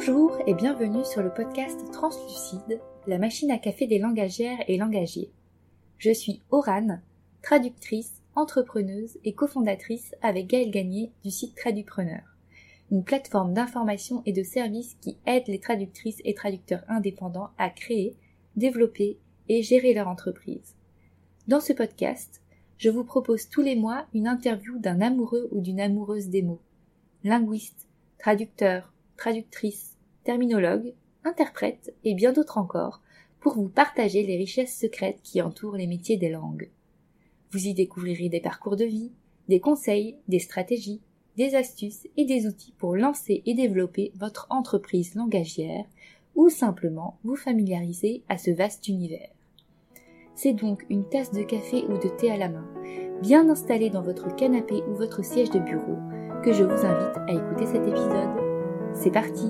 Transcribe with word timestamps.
Bonjour 0.00 0.38
et 0.46 0.54
bienvenue 0.54 1.04
sur 1.04 1.22
le 1.22 1.28
podcast 1.28 1.78
Translucide, 1.92 2.80
la 3.06 3.18
machine 3.18 3.50
à 3.50 3.58
café 3.58 3.86
des 3.86 3.98
langagières 3.98 4.64
et 4.66 4.78
langagiers. 4.78 5.30
Je 5.98 6.10
suis 6.10 6.40
Orane, 6.50 7.02
traductrice, 7.42 8.22
entrepreneuse 8.34 9.18
et 9.24 9.34
cofondatrice 9.34 10.14
avec 10.22 10.46
Gaëlle 10.46 10.70
Gagné 10.70 11.12
du 11.22 11.30
site 11.30 11.54
Tradupreneur, 11.54 12.22
une 12.90 13.04
plateforme 13.04 13.52
d'information 13.52 14.22
et 14.24 14.32
de 14.32 14.42
services 14.42 14.96
qui 15.02 15.18
aide 15.26 15.46
les 15.48 15.60
traductrices 15.60 16.22
et 16.24 16.32
traducteurs 16.32 16.84
indépendants 16.88 17.50
à 17.58 17.68
créer, 17.68 18.16
développer 18.56 19.18
et 19.50 19.62
gérer 19.62 19.92
leur 19.92 20.08
entreprise. 20.08 20.76
Dans 21.46 21.60
ce 21.60 21.74
podcast, 21.74 22.40
je 22.78 22.88
vous 22.88 23.04
propose 23.04 23.50
tous 23.50 23.60
les 23.60 23.76
mois 23.76 24.06
une 24.14 24.28
interview 24.28 24.78
d'un 24.78 25.02
amoureux 25.02 25.50
ou 25.52 25.60
d'une 25.60 25.80
amoureuse 25.80 26.30
des 26.30 26.40
mots, 26.40 26.62
linguiste, 27.22 27.86
traducteur, 28.18 28.94
traductrice, 29.20 29.98
terminologue, 30.24 30.94
interprète 31.24 31.94
et 32.04 32.14
bien 32.14 32.32
d'autres 32.32 32.56
encore, 32.56 33.02
pour 33.38 33.54
vous 33.54 33.68
partager 33.68 34.22
les 34.22 34.36
richesses 34.36 34.76
secrètes 34.76 35.20
qui 35.22 35.42
entourent 35.42 35.76
les 35.76 35.86
métiers 35.86 36.16
des 36.16 36.30
langues. 36.30 36.70
Vous 37.52 37.66
y 37.66 37.74
découvrirez 37.74 38.30
des 38.30 38.40
parcours 38.40 38.76
de 38.76 38.86
vie, 38.86 39.12
des 39.48 39.60
conseils, 39.60 40.16
des 40.28 40.38
stratégies, 40.38 41.02
des 41.36 41.54
astuces 41.54 42.08
et 42.16 42.24
des 42.24 42.46
outils 42.46 42.72
pour 42.78 42.96
lancer 42.96 43.42
et 43.44 43.54
développer 43.54 44.10
votre 44.16 44.46
entreprise 44.48 45.14
langagière 45.14 45.84
ou 46.34 46.48
simplement 46.48 47.18
vous 47.22 47.36
familiariser 47.36 48.22
à 48.30 48.38
ce 48.38 48.50
vaste 48.50 48.88
univers. 48.88 49.30
C'est 50.34 50.54
donc 50.54 50.86
une 50.88 51.06
tasse 51.06 51.32
de 51.32 51.42
café 51.42 51.84
ou 51.84 51.98
de 51.98 52.08
thé 52.08 52.30
à 52.30 52.38
la 52.38 52.48
main, 52.48 52.66
bien 53.20 53.50
installée 53.50 53.90
dans 53.90 54.02
votre 54.02 54.34
canapé 54.34 54.82
ou 54.88 54.94
votre 54.94 55.22
siège 55.22 55.50
de 55.50 55.58
bureau, 55.58 55.98
que 56.42 56.54
je 56.54 56.64
vous 56.64 56.86
invite 56.86 57.18
à 57.28 57.32
écouter 57.32 57.66
cet 57.66 57.86
épisode. 57.86 58.39
C'est 58.94 59.10
parti 59.10 59.48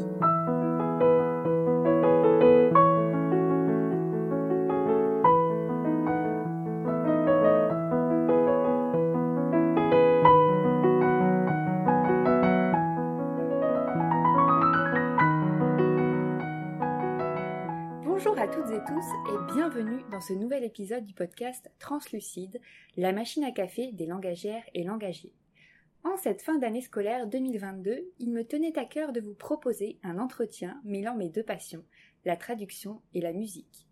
Bonjour 18.04 18.38
à 18.38 18.46
toutes 18.46 18.70
et 18.70 18.78
tous 18.86 19.04
et 19.28 19.54
bienvenue 19.54 20.02
dans 20.10 20.20
ce 20.20 20.34
nouvel 20.34 20.62
épisode 20.64 21.04
du 21.04 21.14
podcast 21.14 21.70
Translucide, 21.78 22.60
la 22.96 23.12
machine 23.12 23.44
à 23.44 23.50
café 23.50 23.92
des 23.92 24.06
langagères 24.06 24.62
et 24.74 24.84
langagiers. 24.84 25.32
En 26.02 26.16
cette 26.16 26.40
fin 26.40 26.56
d'année 26.56 26.80
scolaire 26.80 27.26
2022, 27.26 28.10
il 28.18 28.30
me 28.30 28.42
tenait 28.42 28.78
à 28.78 28.86
cœur 28.86 29.12
de 29.12 29.20
vous 29.20 29.34
proposer 29.34 29.98
un 30.02 30.18
entretien 30.18 30.80
mêlant 30.82 31.14
mes 31.14 31.28
deux 31.28 31.42
passions, 31.42 31.84
la 32.24 32.36
traduction 32.36 33.02
et 33.12 33.20
la 33.20 33.34
musique. 33.34 33.86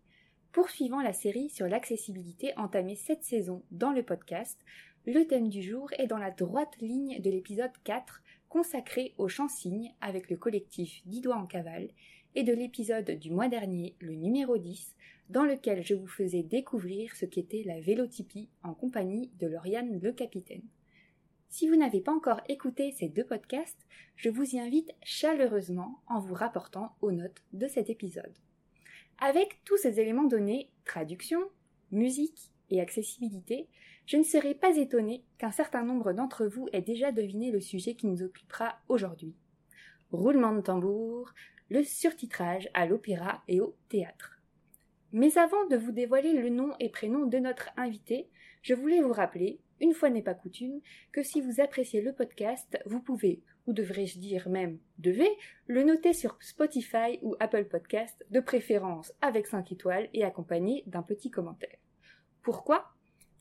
Poursuivant 0.51 1.01
la 1.01 1.13
série 1.13 1.51
sur 1.51 1.67
l'accessibilité 1.67 2.51
entamée 2.57 2.95
cette 2.95 3.23
saison 3.23 3.63
dans 3.69 3.91
le 3.91 4.01
podcast, 4.01 4.59
le 5.05 5.25
thème 5.25 5.49
du 5.49 5.61
jour 5.61 5.91
est 5.99 6.07
dans 6.07 6.17
la 6.17 6.31
droite 6.31 6.75
ligne 6.81 7.21
de 7.21 7.29
l'épisode 7.29 7.71
4 7.83 8.23
consacré 8.49 9.13
aux 9.19 9.29
chants-signes 9.29 9.93
avec 10.01 10.31
le 10.31 10.37
collectif 10.37 11.03
Dix 11.05 11.27
en 11.27 11.45
cavale 11.45 11.89
et 12.33 12.41
de 12.41 12.53
l'épisode 12.53 13.11
du 13.11 13.29
mois 13.29 13.49
dernier, 13.49 13.95
le 13.99 14.15
numéro 14.15 14.57
10, 14.57 14.95
dans 15.29 15.43
lequel 15.43 15.85
je 15.85 15.93
vous 15.93 16.07
faisais 16.07 16.41
découvrir 16.41 17.15
ce 17.15 17.25
qu'était 17.25 17.63
la 17.67 17.79
vélotypie 17.79 18.49
en 18.63 18.73
compagnie 18.73 19.29
de 19.39 19.45
Lauriane 19.45 19.99
le 20.01 20.11
Capitaine. 20.11 20.67
Si 21.49 21.67
vous 21.67 21.75
n'avez 21.75 21.99
pas 21.99 22.13
encore 22.13 22.41
écouté 22.47 22.91
ces 22.91 23.09
deux 23.09 23.25
podcasts, 23.25 23.87
je 24.15 24.29
vous 24.29 24.55
y 24.55 24.59
invite 24.59 24.91
chaleureusement 25.01 26.01
en 26.07 26.19
vous 26.19 26.35
rapportant 26.35 26.95
aux 27.01 27.11
notes 27.11 27.43
de 27.53 27.67
cet 27.67 27.89
épisode. 27.89 28.33
Avec 29.19 29.59
tous 29.65 29.77
ces 29.77 29.99
éléments 29.99 30.27
donnés, 30.27 30.69
traduction, 30.85 31.41
musique 31.91 32.51
et 32.69 32.79
accessibilité, 32.79 33.67
je 34.05 34.17
ne 34.17 34.23
serais 34.23 34.53
pas 34.53 34.77
étonnée 34.77 35.23
qu'un 35.39 35.51
certain 35.51 35.83
nombre 35.83 36.13
d'entre 36.13 36.45
vous 36.45 36.67
aient 36.71 36.81
déjà 36.81 37.11
deviné 37.11 37.51
le 37.51 37.61
sujet 37.61 37.95
qui 37.95 38.07
nous 38.07 38.21
occupera 38.21 38.79
aujourd'hui. 38.87 39.35
Roulement 40.11 40.53
de 40.53 40.61
tambour, 40.61 41.33
le 41.69 41.83
surtitrage 41.83 42.69
à 42.73 42.85
l'opéra 42.85 43.43
et 43.47 43.59
au 43.59 43.75
théâtre. 43.89 44.39
Mais 45.11 45.37
avant 45.37 45.65
de 45.65 45.75
vous 45.75 45.91
dévoiler 45.91 46.33
le 46.33 46.49
nom 46.49 46.73
et 46.79 46.89
prénom 46.89 47.25
de 47.25 47.39
notre 47.39 47.69
invité, 47.75 48.29
je 48.61 48.75
voulais 48.75 49.01
vous 49.01 49.13
rappeler, 49.13 49.59
une 49.79 49.93
fois 49.93 50.09
n'est 50.09 50.21
pas 50.21 50.33
coutume, 50.33 50.81
que 51.11 51.23
si 51.23 51.41
vous 51.41 51.61
appréciez 51.61 52.01
le 52.01 52.13
podcast, 52.13 52.77
vous 52.85 53.01
pouvez, 53.01 53.41
ou 53.67 53.73
devrais-je 53.73 54.19
dire 54.19 54.49
même 54.49 54.79
devez, 54.97 55.29
le 55.67 55.83
noter 55.83 56.13
sur 56.13 56.37
Spotify 56.41 57.19
ou 57.21 57.35
Apple 57.39 57.65
Podcast, 57.65 58.25
de 58.29 58.39
préférence 58.39 59.13
avec 59.21 59.47
5 59.47 59.71
étoiles 59.71 60.09
et 60.13 60.23
accompagné 60.23 60.83
d'un 60.87 61.03
petit 61.03 61.31
commentaire. 61.31 61.77
Pourquoi? 62.41 62.91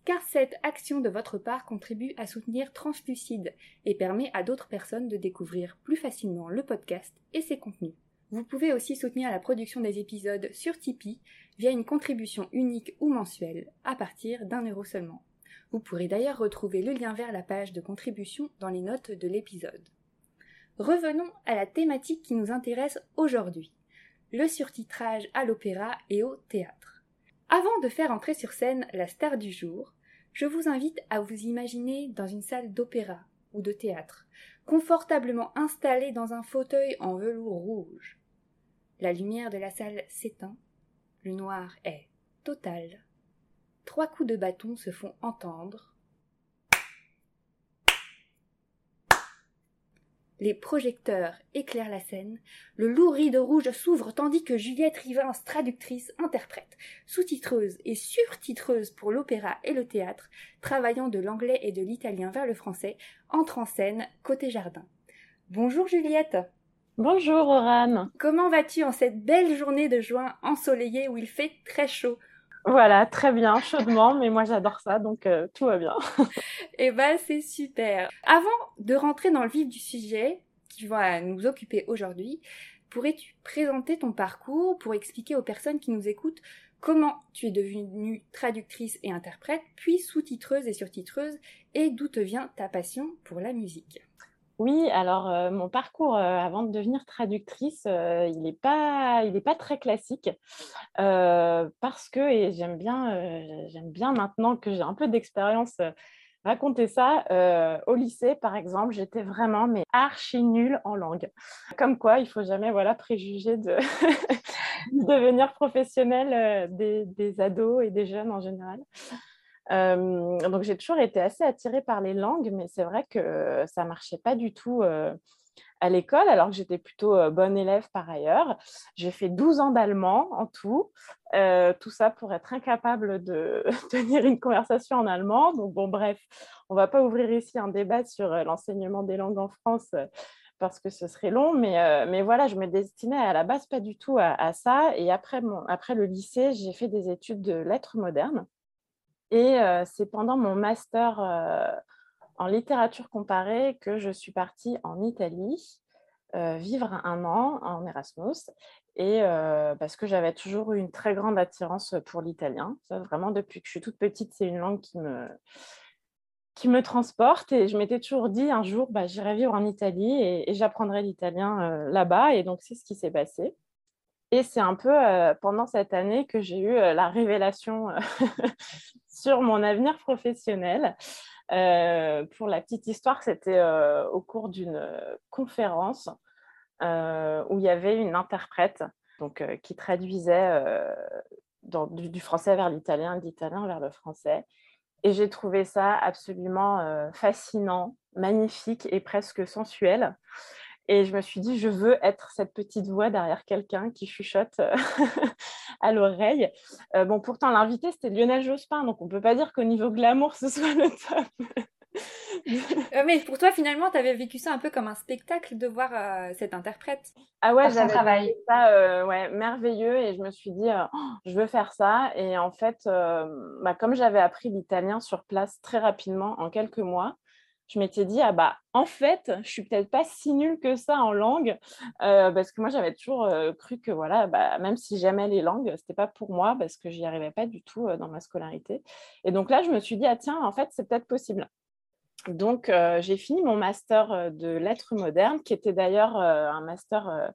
Car 0.04 0.22
cette 0.22 0.54
action 0.62 1.00
de 1.00 1.08
votre 1.08 1.38
part 1.38 1.64
contribue 1.64 2.14
à 2.16 2.26
soutenir 2.26 2.72
Translucide 2.72 3.54
et 3.84 3.94
permet 3.94 4.30
à 4.32 4.42
d'autres 4.42 4.68
personnes 4.68 5.08
de 5.08 5.16
découvrir 5.16 5.76
plus 5.84 5.96
facilement 5.96 6.48
le 6.48 6.62
podcast 6.62 7.14
et 7.34 7.42
ses 7.42 7.58
contenus. 7.58 7.94
Vous 8.30 8.44
pouvez 8.44 8.74
aussi 8.74 8.96
soutenir 8.96 9.30
la 9.30 9.38
production 9.38 9.80
des 9.80 9.98
épisodes 9.98 10.48
sur 10.52 10.78
Tipeee 10.78 11.18
via 11.58 11.70
une 11.70 11.84
contribution 11.84 12.48
unique 12.52 12.94
ou 13.00 13.08
mensuelle 13.08 13.70
à 13.84 13.94
partir 13.94 14.44
d'un 14.44 14.62
euro 14.62 14.84
seulement. 14.84 15.22
Vous 15.70 15.80
pourrez 15.80 16.08
d'ailleurs 16.08 16.38
retrouver 16.38 16.82
le 16.82 16.92
lien 16.92 17.12
vers 17.12 17.32
la 17.32 17.42
page 17.42 17.72
de 17.72 17.80
contribution 17.80 18.50
dans 18.58 18.68
les 18.68 18.80
notes 18.80 19.10
de 19.10 19.28
l'épisode. 19.28 19.88
Revenons 20.78 21.30
à 21.44 21.54
la 21.54 21.66
thématique 21.66 22.22
qui 22.22 22.34
nous 22.34 22.50
intéresse 22.50 22.98
aujourd'hui, 23.16 23.72
le 24.32 24.46
surtitrage 24.48 25.28
à 25.34 25.44
l'opéra 25.44 25.98
et 26.08 26.22
au 26.22 26.36
théâtre. 26.48 27.02
Avant 27.48 27.78
de 27.82 27.88
faire 27.88 28.10
entrer 28.10 28.34
sur 28.34 28.52
scène 28.52 28.86
la 28.92 29.06
star 29.06 29.38
du 29.38 29.52
jour, 29.52 29.92
je 30.32 30.46
vous 30.46 30.68
invite 30.68 31.00
à 31.10 31.20
vous 31.20 31.34
imaginer 31.34 32.08
dans 32.08 32.26
une 32.26 32.42
salle 32.42 32.72
d'opéra 32.72 33.20
ou 33.52 33.60
de 33.60 33.72
théâtre, 33.72 34.26
confortablement 34.66 35.56
installé 35.58 36.12
dans 36.12 36.32
un 36.32 36.42
fauteuil 36.42 36.96
en 37.00 37.16
velours 37.16 37.60
rouge. 37.60 38.18
La 39.00 39.12
lumière 39.12 39.50
de 39.50 39.58
la 39.58 39.70
salle 39.70 40.04
s'éteint, 40.08 40.56
le 41.24 41.32
noir 41.32 41.74
est 41.84 42.06
total. 42.44 43.00
Trois 43.88 44.06
coups 44.06 44.28
de 44.28 44.36
bâton 44.36 44.76
se 44.76 44.90
font 44.90 45.14
entendre. 45.22 45.94
Les 50.40 50.52
projecteurs 50.52 51.32
éclairent 51.54 51.88
la 51.88 51.98
scène, 51.98 52.38
le 52.76 52.92
lourd 52.92 53.14
rideau 53.14 53.46
rouge 53.46 53.70
s'ouvre 53.70 54.12
tandis 54.12 54.44
que 54.44 54.58
Juliette 54.58 54.98
Rivins, 54.98 55.32
traductrice, 55.46 56.12
interprète, 56.18 56.76
sous-titreuse 57.06 57.78
et 57.86 57.94
surtitreuse 57.94 58.90
pour 58.90 59.10
l'opéra 59.10 59.56
et 59.64 59.72
le 59.72 59.88
théâtre, 59.88 60.28
travaillant 60.60 61.08
de 61.08 61.18
l'anglais 61.18 61.60
et 61.62 61.72
de 61.72 61.80
l'italien 61.80 62.30
vers 62.30 62.46
le 62.46 62.52
français, 62.52 62.98
entre 63.30 63.56
en 63.56 63.64
scène 63.64 64.06
côté 64.22 64.50
jardin. 64.50 64.84
Bonjour 65.48 65.88
Juliette. 65.88 66.36
Bonjour 66.98 67.48
Oran. 67.48 68.10
Comment 68.18 68.50
vas-tu 68.50 68.84
en 68.84 68.92
cette 68.92 69.24
belle 69.24 69.56
journée 69.56 69.88
de 69.88 70.02
juin 70.02 70.36
ensoleillée 70.42 71.08
où 71.08 71.16
il 71.16 71.26
fait 71.26 71.52
très 71.64 71.88
chaud? 71.88 72.18
Voilà, 72.64 73.06
très 73.06 73.32
bien, 73.32 73.60
chaudement, 73.60 74.14
mais 74.14 74.30
moi 74.30 74.44
j'adore 74.44 74.80
ça, 74.80 74.98
donc 74.98 75.26
euh, 75.26 75.46
tout 75.54 75.66
va 75.66 75.78
bien. 75.78 75.94
Eh 76.80 76.92
ben, 76.92 77.18
c'est 77.26 77.40
super. 77.40 78.08
Avant 78.24 78.48
de 78.78 78.94
rentrer 78.94 79.30
dans 79.30 79.42
le 79.42 79.48
vif 79.48 79.68
du 79.68 79.78
sujet 79.78 80.40
qui 80.68 80.86
va 80.86 81.20
nous 81.20 81.46
occuper 81.46 81.84
aujourd'hui, 81.88 82.40
pourrais-tu 82.90 83.34
présenter 83.42 83.98
ton 83.98 84.12
parcours 84.12 84.78
pour 84.78 84.94
expliquer 84.94 85.34
aux 85.34 85.42
personnes 85.42 85.80
qui 85.80 85.90
nous 85.90 86.08
écoutent 86.08 86.40
comment 86.80 87.16
tu 87.32 87.46
es 87.46 87.50
devenue 87.50 88.22
traductrice 88.32 88.98
et 89.02 89.12
interprète, 89.12 89.62
puis 89.74 89.98
sous-titreuse 89.98 90.66
et 90.68 90.72
surtitreuse, 90.72 91.38
et 91.74 91.90
d'où 91.90 92.08
te 92.08 92.20
vient 92.20 92.50
ta 92.56 92.68
passion 92.68 93.10
pour 93.24 93.40
la 93.40 93.52
musique? 93.52 94.00
Oui, 94.58 94.90
alors 94.90 95.52
mon 95.52 95.68
parcours 95.68 96.16
avant 96.16 96.62
de 96.62 96.72
devenir 96.72 97.04
traductrice, 97.04 97.84
il 97.84 98.42
n'est 98.42 98.52
pas, 98.52 99.22
très 99.58 99.78
classique 99.78 100.30
parce 100.96 102.08
que, 102.08 102.20
et 102.20 102.52
j'aime 102.52 102.76
bien, 102.76 103.46
j'aime 103.68 103.90
bien 103.90 104.12
maintenant 104.12 104.56
que 104.56 104.72
j'ai 104.72 104.82
un 104.82 104.94
peu 104.94 105.08
d'expérience 105.08 105.76
raconter 106.44 106.88
ça. 106.88 107.24
au 107.86 107.94
lycée, 107.94 108.34
par 108.36 108.56
exemple, 108.56 108.94
j'étais 108.94 109.22
vraiment 109.22 109.66
mais 109.68 109.84
archi 109.92 110.42
nulle 110.42 110.80
en 110.84 110.96
langue. 110.96 111.30
Comme 111.76 111.98
quoi, 111.98 112.18
il 112.18 112.26
faut 112.26 112.42
jamais 112.42 112.72
voilà 112.72 112.94
préjuger 112.94 113.56
de 113.56 113.76
devenir 114.92 115.52
professionnel 115.52 116.68
des, 116.74 117.04
des, 117.06 117.40
ados 117.40 117.84
et 117.84 117.90
des 117.90 118.06
jeunes 118.06 118.30
en 118.30 118.40
général 118.40 118.80
donc 119.70 120.62
j'ai 120.62 120.76
toujours 120.76 120.98
été 120.98 121.20
assez 121.20 121.44
attirée 121.44 121.82
par 121.82 122.00
les 122.00 122.14
langues, 122.14 122.50
mais 122.52 122.68
c'est 122.68 122.84
vrai 122.84 123.06
que 123.10 123.64
ça 123.66 123.84
marchait 123.84 124.18
pas 124.18 124.34
du 124.34 124.54
tout 124.54 124.82
à 125.80 125.90
l'école, 125.90 126.28
alors 126.28 126.48
que 126.48 126.54
j'étais 126.54 126.78
plutôt 126.78 127.30
bonne 127.30 127.56
élève 127.56 127.88
par 127.92 128.08
ailleurs. 128.08 128.56
J'ai 128.96 129.10
fait 129.10 129.28
12 129.28 129.60
ans 129.60 129.70
d'allemand 129.70 130.28
en 130.32 130.46
tout, 130.46 130.90
tout 131.80 131.90
ça 131.90 132.10
pour 132.10 132.32
être 132.32 132.52
incapable 132.52 133.22
de 133.22 133.64
tenir 133.90 134.24
une 134.24 134.40
conversation 134.40 134.96
en 134.96 135.06
allemand. 135.06 135.52
Donc 135.52 135.74
bon, 135.74 135.88
bref, 135.88 136.18
on 136.68 136.74
va 136.74 136.88
pas 136.88 137.02
ouvrir 137.02 137.30
ici 137.30 137.58
un 137.58 137.68
débat 137.68 138.04
sur 138.04 138.28
l'enseignement 138.28 139.02
des 139.02 139.16
langues 139.16 139.38
en 139.38 139.48
France 139.48 139.94
parce 140.58 140.80
que 140.80 140.90
ce 140.90 141.06
serait 141.06 141.30
long, 141.30 141.54
mais, 141.54 142.06
mais 142.06 142.22
voilà, 142.22 142.48
je 142.48 142.56
me 142.56 142.66
destinais 142.66 143.16
à 143.16 143.32
la 143.32 143.44
base 143.44 143.66
pas 143.66 143.80
du 143.80 143.96
tout 143.96 144.18
à, 144.18 144.52
ça. 144.52 144.96
Et 144.96 145.10
après, 145.10 145.40
mon, 145.40 145.64
après 145.66 145.94
le 145.94 146.06
lycée, 146.06 146.52
j'ai 146.52 146.72
fait 146.72 146.88
des 146.88 147.10
études 147.10 147.42
de 147.42 147.54
lettres 147.54 147.96
modernes. 147.96 148.46
Et 149.30 149.58
c'est 149.86 150.10
pendant 150.10 150.36
mon 150.36 150.54
master 150.54 151.20
en 152.36 152.46
littérature 152.46 153.10
comparée 153.10 153.78
que 153.80 153.98
je 153.98 154.10
suis 154.10 154.32
partie 154.32 154.78
en 154.82 155.02
Italie 155.02 155.80
vivre 156.34 156.92
un 157.04 157.24
an 157.24 157.58
en 157.62 157.86
Erasmus 157.86 158.50
et 158.96 159.20
parce 159.78 159.96
que 159.96 160.06
j'avais 160.06 160.32
toujours 160.32 160.72
eu 160.72 160.78
une 160.78 160.90
très 160.90 161.14
grande 161.14 161.38
attirance 161.38 161.94
pour 162.06 162.22
l'italien. 162.22 162.76
Vraiment, 162.90 163.30
depuis 163.30 163.60
que 163.60 163.66
je 163.66 163.72
suis 163.72 163.80
toute 163.80 163.98
petite, 163.98 164.34
c'est 164.34 164.46
une 164.46 164.58
langue 164.58 164.80
qui 164.80 164.98
me, 164.98 165.28
qui 166.54 166.68
me 166.68 166.82
transporte 166.82 167.52
et 167.52 167.68
je 167.68 167.78
m'étais 167.78 168.00
toujours 168.00 168.28
dit 168.28 168.50
un 168.50 168.64
jour, 168.64 168.88
bah, 168.90 169.06
j'irai 169.06 169.36
vivre 169.36 169.54
en 169.54 169.64
Italie 169.64 170.20
et, 170.22 170.54
j'apprendrai 170.54 171.02
l'italien 171.02 171.88
là-bas. 171.88 172.34
Et 172.34 172.42
donc, 172.42 172.58
c'est 172.62 172.74
ce 172.74 172.84
qui 172.84 172.96
s'est 172.96 173.12
passé. 173.12 173.54
Et 174.30 174.42
c'est 174.42 174.60
un 174.60 174.74
peu 174.74 174.92
pendant 175.40 175.66
cette 175.66 175.94
année 175.94 176.26
que 176.26 176.40
j'ai 176.40 176.58
eu 176.58 176.74
la 176.74 177.08
révélation 177.08 177.88
sur 179.20 179.42
mon 179.42 179.62
avenir 179.62 179.98
professionnel. 179.98 180.96
Euh, 181.50 182.24
pour 182.36 182.46
la 182.46 182.60
petite 182.60 182.86
histoire, 182.86 183.22
c'était 183.22 183.58
euh, 183.58 184.08
au 184.10 184.20
cours 184.20 184.48
d'une 184.48 184.76
euh, 184.76 185.16
conférence 185.30 186.08
où 186.80 187.58
il 187.58 187.64
y 187.64 187.68
avait 187.68 187.96
une 187.96 188.14
interprète 188.14 188.84
donc, 189.18 189.42
qui 189.64 189.74
traduisait 189.74 190.62
du, 191.64 192.20
français 192.20 192.54
vers 192.54 192.70
l'italien, 192.70 193.16
de 193.16 193.24
l'italien 193.24 193.66
vers 193.66 193.80
le 193.80 193.90
français. 193.90 194.46
Et 195.02 195.12
j'ai 195.12 195.28
trouvé 195.28 195.64
ça 195.64 195.96
absolument 195.96 197.10
fascinant, 197.12 197.96
magnifique 198.14 198.86
et 198.92 199.00
presque 199.00 199.44
sensuel. 199.44 200.16
Et 200.88 201.04
je 201.04 201.14
me 201.14 201.20
suis 201.20 201.40
dit, 201.40 201.58
je 201.58 201.68
veux 201.68 201.98
être 202.02 202.30
cette 202.30 202.54
petite 202.54 202.86
voix 202.86 203.10
derrière 203.10 203.44
quelqu'un 203.44 203.90
qui 203.90 204.06
chuchote 204.06 204.58
euh, 204.58 204.74
à 205.82 205.92
l'oreille. 205.92 206.50
Euh, 206.96 207.04
bon, 207.04 207.20
pourtant, 207.20 207.50
l'invité, 207.50 207.92
c'était 207.92 208.08
Lionel 208.08 208.42
Jospin, 208.42 208.84
donc 208.84 209.00
on 209.02 209.04
ne 209.04 209.10
peut 209.10 209.20
pas 209.20 209.34
dire 209.34 209.52
qu'au 209.52 209.64
niveau 209.64 209.90
glamour, 209.90 210.34
ce 210.34 210.48
soit 210.48 210.74
le 210.74 210.88
top. 210.88 211.26
Euh, 212.94 213.02
mais 213.04 213.18
pour 213.20 213.36
toi, 213.36 213.50
finalement, 213.50 213.90
tu 213.90 213.98
avais 213.98 214.14
vécu 214.14 214.38
ça 214.38 214.52
un 214.52 214.58
peu 214.58 214.70
comme 214.70 214.86
un 214.86 214.94
spectacle 214.94 215.58
de 215.58 215.66
voir 215.66 215.90
cette 216.38 216.54
interprète. 216.54 217.12
Ah 217.42 217.54
ouais, 217.54 217.68
j'avais 217.70 217.92
travail. 217.92 218.32
ça 218.46 219.04
ouais, 219.06 219.28
merveilleux 219.30 219.96
et 219.96 220.14
je 220.14 220.20
me 220.20 220.30
suis 220.30 220.52
dit, 220.52 220.68
oh, 220.68 220.98
je 221.26 221.34
veux 221.34 221.48
faire 221.48 221.72
ça. 221.72 222.12
Et 222.14 222.38
en 222.38 222.52
fait, 222.52 222.78
bah, 222.84 223.74
comme 223.74 223.94
j'avais 223.94 224.20
appris 224.20 224.50
l'italien 224.50 225.00
sur 225.00 225.24
place 225.24 225.60
très 225.60 225.78
rapidement, 225.78 226.36
en 226.38 226.48
quelques 226.48 226.78
mois, 226.78 227.16
je 227.68 227.78
m'étais 227.78 228.04
dit, 228.04 228.20
ah 228.20 228.32
bah, 228.32 228.56
en 228.72 228.86
fait, 228.86 229.30
je 229.42 229.48
suis 229.48 229.64
peut-être 229.64 229.90
pas 229.90 230.04
si 230.04 230.32
nulle 230.32 230.58
que 230.58 230.74
ça 230.74 230.96
en 230.96 231.12
langue, 231.12 231.58
euh, 232.02 232.30
parce 232.32 232.50
que 232.50 232.60
moi, 232.60 232.70
j'avais 232.70 232.94
toujours 232.94 233.24
euh, 233.24 233.52
cru 233.52 233.78
que, 233.78 233.90
voilà, 233.90 234.26
bah, 234.26 234.58
même 234.58 234.76
si 234.76 234.98
j'aimais 234.98 235.28
les 235.28 235.42
langues, 235.42 235.74
c'était 235.76 235.94
pas 235.94 236.06
pour 236.06 236.32
moi, 236.32 236.56
parce 236.58 236.76
que 236.76 236.88
j'y 236.88 237.04
arrivais 237.04 237.30
pas 237.30 237.46
du 237.46 237.62
tout 237.62 237.86
euh, 237.86 237.96
dans 237.96 238.08
ma 238.08 238.20
scolarité. 238.20 238.82
Et 239.24 239.32
donc 239.32 239.50
là, 239.50 239.62
je 239.62 239.70
me 239.70 239.80
suis 239.80 239.98
dit, 239.98 240.06
ah 240.06 240.16
tiens, 240.16 240.40
en 240.42 240.52
fait, 240.52 240.68
c'est 240.72 240.88
peut-être 240.88 241.06
possible. 241.06 241.48
Donc, 242.26 242.70
j'ai 242.98 243.16
fini 243.16 243.42
mon 243.42 243.56
master 243.56 244.32
de 244.32 244.48
lettres 244.48 244.94
modernes, 244.94 245.40
qui 245.40 245.54
était 245.54 245.72
d'ailleurs 245.72 246.16
un 246.16 246.60
master 246.60 247.32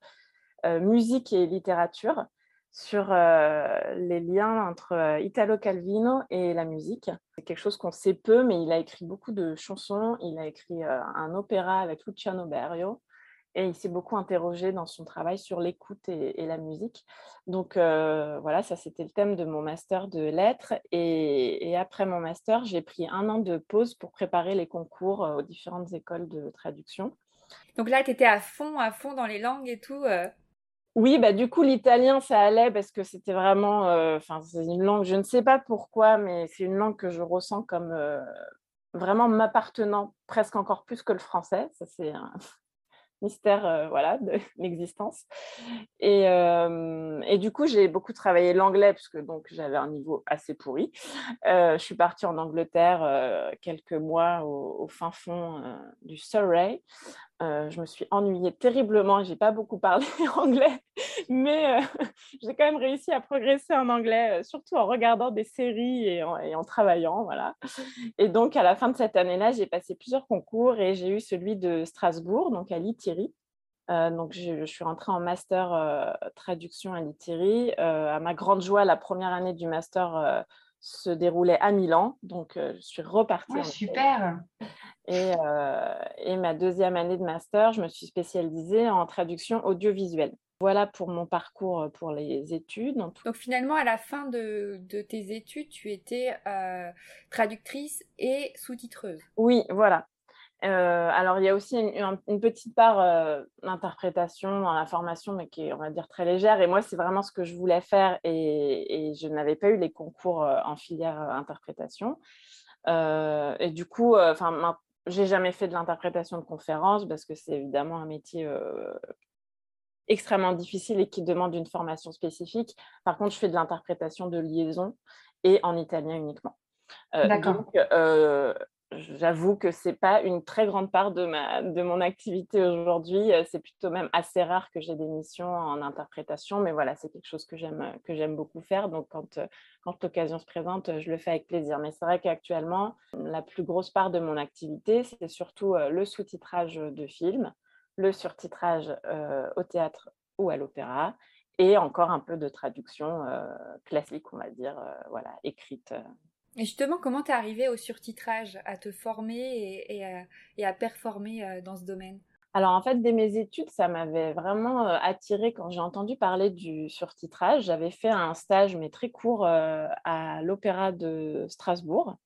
musique 0.82 1.34
et 1.34 1.48
littérature 1.48 2.26
sur 2.74 3.12
euh, 3.12 3.94
les 3.96 4.20
liens 4.20 4.68
entre 4.68 4.94
euh, 4.94 5.20
Italo 5.20 5.60
Calvino 5.60 6.22
et 6.32 6.56
la 6.56 6.66
musique. 6.66 7.12
C'est 7.36 7.44
quelque 7.44 7.60
chose 7.60 7.78
qu'on 7.78 7.92
sait 7.92 8.16
peu, 8.16 8.44
mais 8.44 8.62
il 8.64 8.72
a 8.72 8.80
écrit 8.80 9.06
beaucoup 9.06 9.32
de 9.32 9.54
chansons. 9.54 10.18
Il 10.22 10.40
a 10.40 10.48
écrit 10.48 10.84
euh, 10.84 11.00
un 11.16 11.36
opéra 11.36 11.82
avec 11.82 12.04
Luciano 12.08 12.48
Berio 12.48 13.00
et 13.54 13.68
il 13.68 13.76
s'est 13.76 13.90
beaucoup 13.90 14.18
interrogé 14.18 14.72
dans 14.72 14.88
son 14.88 15.06
travail 15.06 15.38
sur 15.38 15.60
l'écoute 15.60 16.10
et, 16.10 16.48
la 16.48 16.58
musique. 16.58 17.06
Donc 17.46 17.76
voilà, 17.76 18.64
ça 18.64 18.76
c'était 18.76 19.04
le 19.04 19.12
thème 19.12 19.36
de 19.36 19.46
mon 19.46 19.62
master 19.62 20.08
de 20.08 20.22
lettres. 20.22 20.74
Et, 20.92 21.78
après 21.78 22.08
mon 22.08 22.20
master, 22.20 22.66
j'ai 22.66 22.82
pris 22.82 23.08
un 23.08 23.30
an 23.30 23.38
de 23.38 23.58
pause 23.58 23.94
pour 23.94 24.12
préparer 24.12 24.56
les 24.56 24.66
concours 24.66 25.20
aux 25.20 25.44
différentes 25.44 25.94
écoles 25.94 26.28
de 26.30 26.50
traduction. 26.50 27.16
Donc 27.78 27.90
là, 27.90 28.04
tu 28.04 28.10
étais 28.10 28.26
à 28.26 28.40
fond, 28.40 28.80
à 28.80 28.92
fond 28.92 29.14
dans 29.14 29.28
les 29.28 29.38
langues 29.38 29.70
et 29.70 29.80
tout. 29.80 30.04
Oui, 30.96 31.18
bah, 31.18 31.34
du 31.34 31.50
coup, 31.50 31.64
l'italien, 31.64 32.20
ça 32.20 32.40
allait 32.40 32.70
parce 32.70 32.92
que 32.92 33.04
c'était 33.04 33.34
vraiment, 33.34 33.88
euh, 33.90 34.18
enfin, 34.18 34.42
c'est 34.44 34.64
une 34.64 34.84
langue, 34.84 35.04
je 35.04 35.16
ne 35.16 35.24
sais 35.24 35.42
pas 35.42 35.58
pourquoi, 35.58 36.18
mais 36.18 36.48
c'est 36.48 36.66
une 36.66 36.76
langue 36.76 36.96
que 36.96 37.10
je 37.10 37.22
ressens 37.22 37.64
comme 37.64 37.92
euh, 37.92 38.22
vraiment 38.94 39.28
m'appartenant 39.28 40.14
presque 40.28 40.56
encore 40.56 40.86
plus 40.86 41.02
que 41.02 41.12
le 41.12 41.18
français. 41.18 41.68
Ça, 41.74 41.88
c'est 41.88 42.12
un 42.12 42.32
mystère, 43.24 43.66
euh, 43.66 43.90
voilà, 43.90 44.20
de 44.20 44.34
l'existence. 44.58 45.26
Et, 46.00 46.26
et, 46.26 47.38
du 47.40 47.52
coup, 47.52 47.66
j'ai 47.66 47.88
beaucoup 47.88 48.14
travaillé 48.14 48.54
l'anglais 48.54 48.94
parce 48.94 49.10
que 49.10 49.18
donc 49.18 49.48
j'avais 49.50 49.78
un 49.78 49.88
niveau 49.88 50.22
assez 50.28 50.54
pourri. 50.54 50.92
je 51.44 51.78
suis 51.80 51.96
partie 51.96 52.28
en 52.28 52.38
Angleterre 52.38 53.52
quelques 53.62 53.94
mois 53.94 54.44
au, 54.44 54.84
au 54.84 54.88
fin 54.88 55.10
fond 55.10 55.64
du 56.04 56.18
Surrey 56.18 56.84
euh, 57.42 57.70
je 57.70 57.82
me 57.82 57.86
suis 57.86 58.06
ennuyée 58.12 58.52
terriblement, 58.54 59.24
j'ai 59.24 59.36
pas 59.36 59.52
beaucoup 59.52 59.80
parlé 59.80 60.06
anglais, 60.38 60.80
mais 61.30 61.80
euh, 61.80 61.82
j'ai 62.42 62.56
quand 62.56 62.66
même 62.66 62.78
réussi 62.78 63.12
à 63.12 63.20
progresser 63.20 63.74
en 63.74 63.90
anglais, 63.90 64.40
euh, 64.40 64.44
surtout 64.44 64.76
en 64.76 64.86
regardant 64.86 65.32
des 65.32 65.44
séries 65.44 66.08
et 66.08 66.24
en, 66.24 66.64
travaillant, 66.64 67.24
voilà. 67.24 67.56
Et 68.18 68.30
donc 68.30 68.56
à 68.56 68.64
la 68.64 68.76
fin 68.76 68.90
de 68.90 68.96
cette 68.96 69.16
année-là, 69.16 69.52
j'ai 69.52 69.66
passé 69.66 69.96
plusieurs 69.96 70.28
concours 70.28 70.80
et 70.80 70.94
j'ai 70.94 71.10
eu 71.10 71.20
celui 71.20 71.56
de 71.56 71.84
Strasbourg, 71.86 72.52
donc 72.52 72.72
à 72.72 72.78
l'ITIRI. 72.80 73.34
donc 73.90 74.34
je, 74.34 74.66
suis 74.66 74.84
rentrée 74.84 75.12
en 75.12 75.20
master 75.20 76.18
traduction 76.36 76.94
à 76.94 77.02
l'ITIRI. 77.02 77.74
à 77.78 78.20
ma 78.20 78.34
grande 78.34 78.62
joie, 78.62 78.86
la 78.86 78.96
première 78.96 79.34
année 79.34 79.54
du 79.54 79.68
master 79.68 80.46
se 80.86 81.10
déroulait 81.10 81.60
à 81.60 81.72
Milan, 81.72 82.18
donc 82.24 82.54
je 82.56 82.80
suis 82.80 83.02
repartie. 83.02 83.58
Ah, 83.58 83.64
super. 83.64 84.40
Euh, 85.10 85.96
et, 86.18 86.38
ma 86.38 86.54
deuxième 86.54 86.96
année 86.96 87.18
de 87.18 87.24
master, 87.24 87.74
je 87.74 87.82
me 87.82 87.88
suis 87.88 88.06
spécialisée 88.06 88.90
en 88.90 89.06
traduction 89.06 89.66
audiovisuelle. 89.66 90.34
Voilà 90.60 90.88
pour 90.88 91.10
mon 91.10 91.26
parcours 91.26 91.82
euh, 91.82 91.90
pour 91.90 92.12
les 92.12 92.54
études. 92.54 92.96
Donc 92.98 93.36
finalement, 93.36 93.76
à 93.76 93.84
la 93.84 93.98
fin 93.98 94.28
de, 94.28 94.80
tes 95.10 95.36
études, 95.36 95.68
tu 95.68 95.92
étais 95.92 96.36
euh, 96.48 96.90
traductrice 97.30 98.04
et 98.18 98.54
sous-titreuse. 98.56 99.20
Oui, 99.36 99.64
voilà. 99.70 100.08
Alors 100.68 101.40
il 101.40 101.46
y 101.46 101.50
a 101.50 101.56
aussi 101.56 101.78
une, 101.78 102.40
petite 102.40 102.76
part 102.76 102.98
d'interprétation 103.62 104.62
dans 104.62 104.74
la 104.74 104.86
formation, 104.86 105.34
mais 105.34 105.48
qui 105.48 105.68
est, 105.68 105.74
on 105.74 105.78
va 105.78 105.90
dire, 105.90 106.08
très 106.08 106.26
légère. 106.26 106.62
Et 106.62 106.68
moi, 106.68 106.82
c'est 106.82 106.96
vraiment 106.96 107.22
ce 107.22 107.32
que 107.32 107.44
je 107.44 107.56
voulais 107.56 107.82
faire 107.82 108.20
et, 108.24 109.10
et 109.10 109.14
je 109.16 109.28
n'avais 109.28 109.56
pas 109.56 109.70
eu 109.70 109.78
les 109.78 109.92
concours 109.92 110.40
en 110.42 110.76
filière 110.76 111.20
interprétation. 111.20 112.18
et 112.88 113.72
du 113.72 113.86
coup, 113.86 114.16
enfin, 114.18 114.78
j'ai 115.08 115.26
jamais 115.26 115.52
fait 115.52 115.68
de 115.68 115.74
l'interprétation 115.74 116.38
de 116.38 116.44
conférences 116.44 117.06
parce 117.08 117.26
que 117.26 117.36
c'est 117.36 117.54
évidemment 117.54 117.98
un 117.98 118.06
métier 118.06 118.46
euh, 118.46 118.94
extrêmement 120.08 120.54
difficile 120.54 121.00
et 121.00 121.10
qui 121.10 121.24
demande 121.24 121.54
une 121.56 121.66
formation 121.66 122.12
spécifique. 122.12 122.76
Par 123.04 123.18
contre, 123.18 123.32
je 123.32 123.40
fais 123.40 123.50
de 123.50 123.54
l'interprétation 123.54 124.28
de 124.28 124.40
liaison 124.40 124.96
et 125.44 125.60
en 125.64 125.76
italien 125.76 126.16
uniquement. 126.16 126.58
Euh, 127.16 127.28
D'accord. 127.28 127.66
Euh, 127.76 128.54
j'avoue 128.98 129.56
que 129.56 129.72
c'est 129.72 129.94
pas 129.94 130.22
une 130.22 130.44
très 130.44 130.66
grande 130.66 130.92
part 130.92 131.12
de, 131.12 131.26
ma, 131.26 131.62
de 131.62 131.82
mon 131.82 132.02
activité 132.02 132.62
aujourd'hui. 132.62 133.32
Euh, 133.32 133.44
c'est 133.46 133.60
plutôt 133.60 133.90
même 133.90 134.10
assez 134.14 134.44
rare 134.44 134.70
que 134.72 134.82
j'ai 134.82 134.96
des 134.96 135.08
missions 135.08 135.48
en 135.48 135.82
interprétation, 135.82 136.60
mais 136.60 136.72
voilà, 136.72 136.96
c'est 136.96 137.10
quelque 137.10 137.28
chose 137.28 137.46
que 137.46 137.58
j'aime, 137.58 137.94
que 138.06 138.16
j'aime 138.16 138.36
beaucoup 138.36 138.62
faire. 138.62 138.90
Donc, 138.90 139.08
quand, 139.10 139.38
euh, 139.38 139.48
quand 139.84 140.02
l'occasion 140.04 140.40
se 140.40 140.46
présente, 140.46 141.00
je 141.00 141.10
le 141.12 141.18
fais 141.18 141.32
avec 141.32 141.48
plaisir. 141.48 141.80
Mais 141.80 141.92
c'est 141.92 142.06
vrai 142.06 142.20
qu'actuellement, 142.20 142.96
la 143.14 143.42
plus 143.42 143.64
grosse 143.64 143.90
part 143.90 144.12
de 144.12 144.20
mon 144.20 144.38
activité, 144.38 145.04
c'est 145.04 145.28
surtout 145.28 145.76
euh, 145.76 145.90
le 145.90 146.06
sous-titrage 146.06 146.76
de 146.76 147.08
films, 147.08 147.54
le 147.96 148.12
surtitrage 148.12 148.90
au 149.56 149.64
théâtre 149.64 150.10
ou 150.40 150.50
à 150.50 150.58
l'opéra, 150.58 151.16
et 151.60 151.78
encore 151.78 152.10
un 152.10 152.20
peu 152.20 152.38
de 152.38 152.50
traduction 152.50 153.24
classique, 153.86 154.34
on 154.34 154.38
va 154.38 154.50
dire, 154.50 154.76
voilà, 155.12 155.30
écrite. 155.44 155.94
Et 156.56 156.66
justement, 156.66 156.98
comment 157.02 157.24
t'es 157.24 157.34
arrivé 157.34 157.68
au 157.68 157.78
surtitrage, 157.78 158.60
à 158.66 158.78
te 158.78 158.92
former 158.92 159.86
et, 159.90 160.66
à, 160.66 160.74
performer 160.74 161.44
euh, 161.44 161.62
dans 161.62 161.76
ce 161.76 161.84
domaine? 161.84 162.20
Alors 162.54 162.74
en 162.74 162.82
fait, 162.84 163.02
dès 163.02 163.14
mes 163.14 163.38
études, 163.38 163.72
ça 163.72 163.88
m'avait 163.88 164.34
vraiment 164.34 164.88
euh, 164.88 164.98
attiré 165.02 165.54
quand 165.54 165.72
j'ai 165.72 165.80
entendu 165.80 166.16
parler 166.16 166.52
du 166.52 166.88
surtitrage. 166.90 167.64
J'avais 167.64 167.90
fait 167.90 168.10
un 168.10 168.36
stage, 168.36 168.76
mais 168.76 168.90
très 168.90 169.10
court, 169.10 169.48
euh, 169.48 169.88
à 170.04 170.44
l'Opéra 170.44 170.92
de 170.92 171.48
Strasbourg 171.50 172.18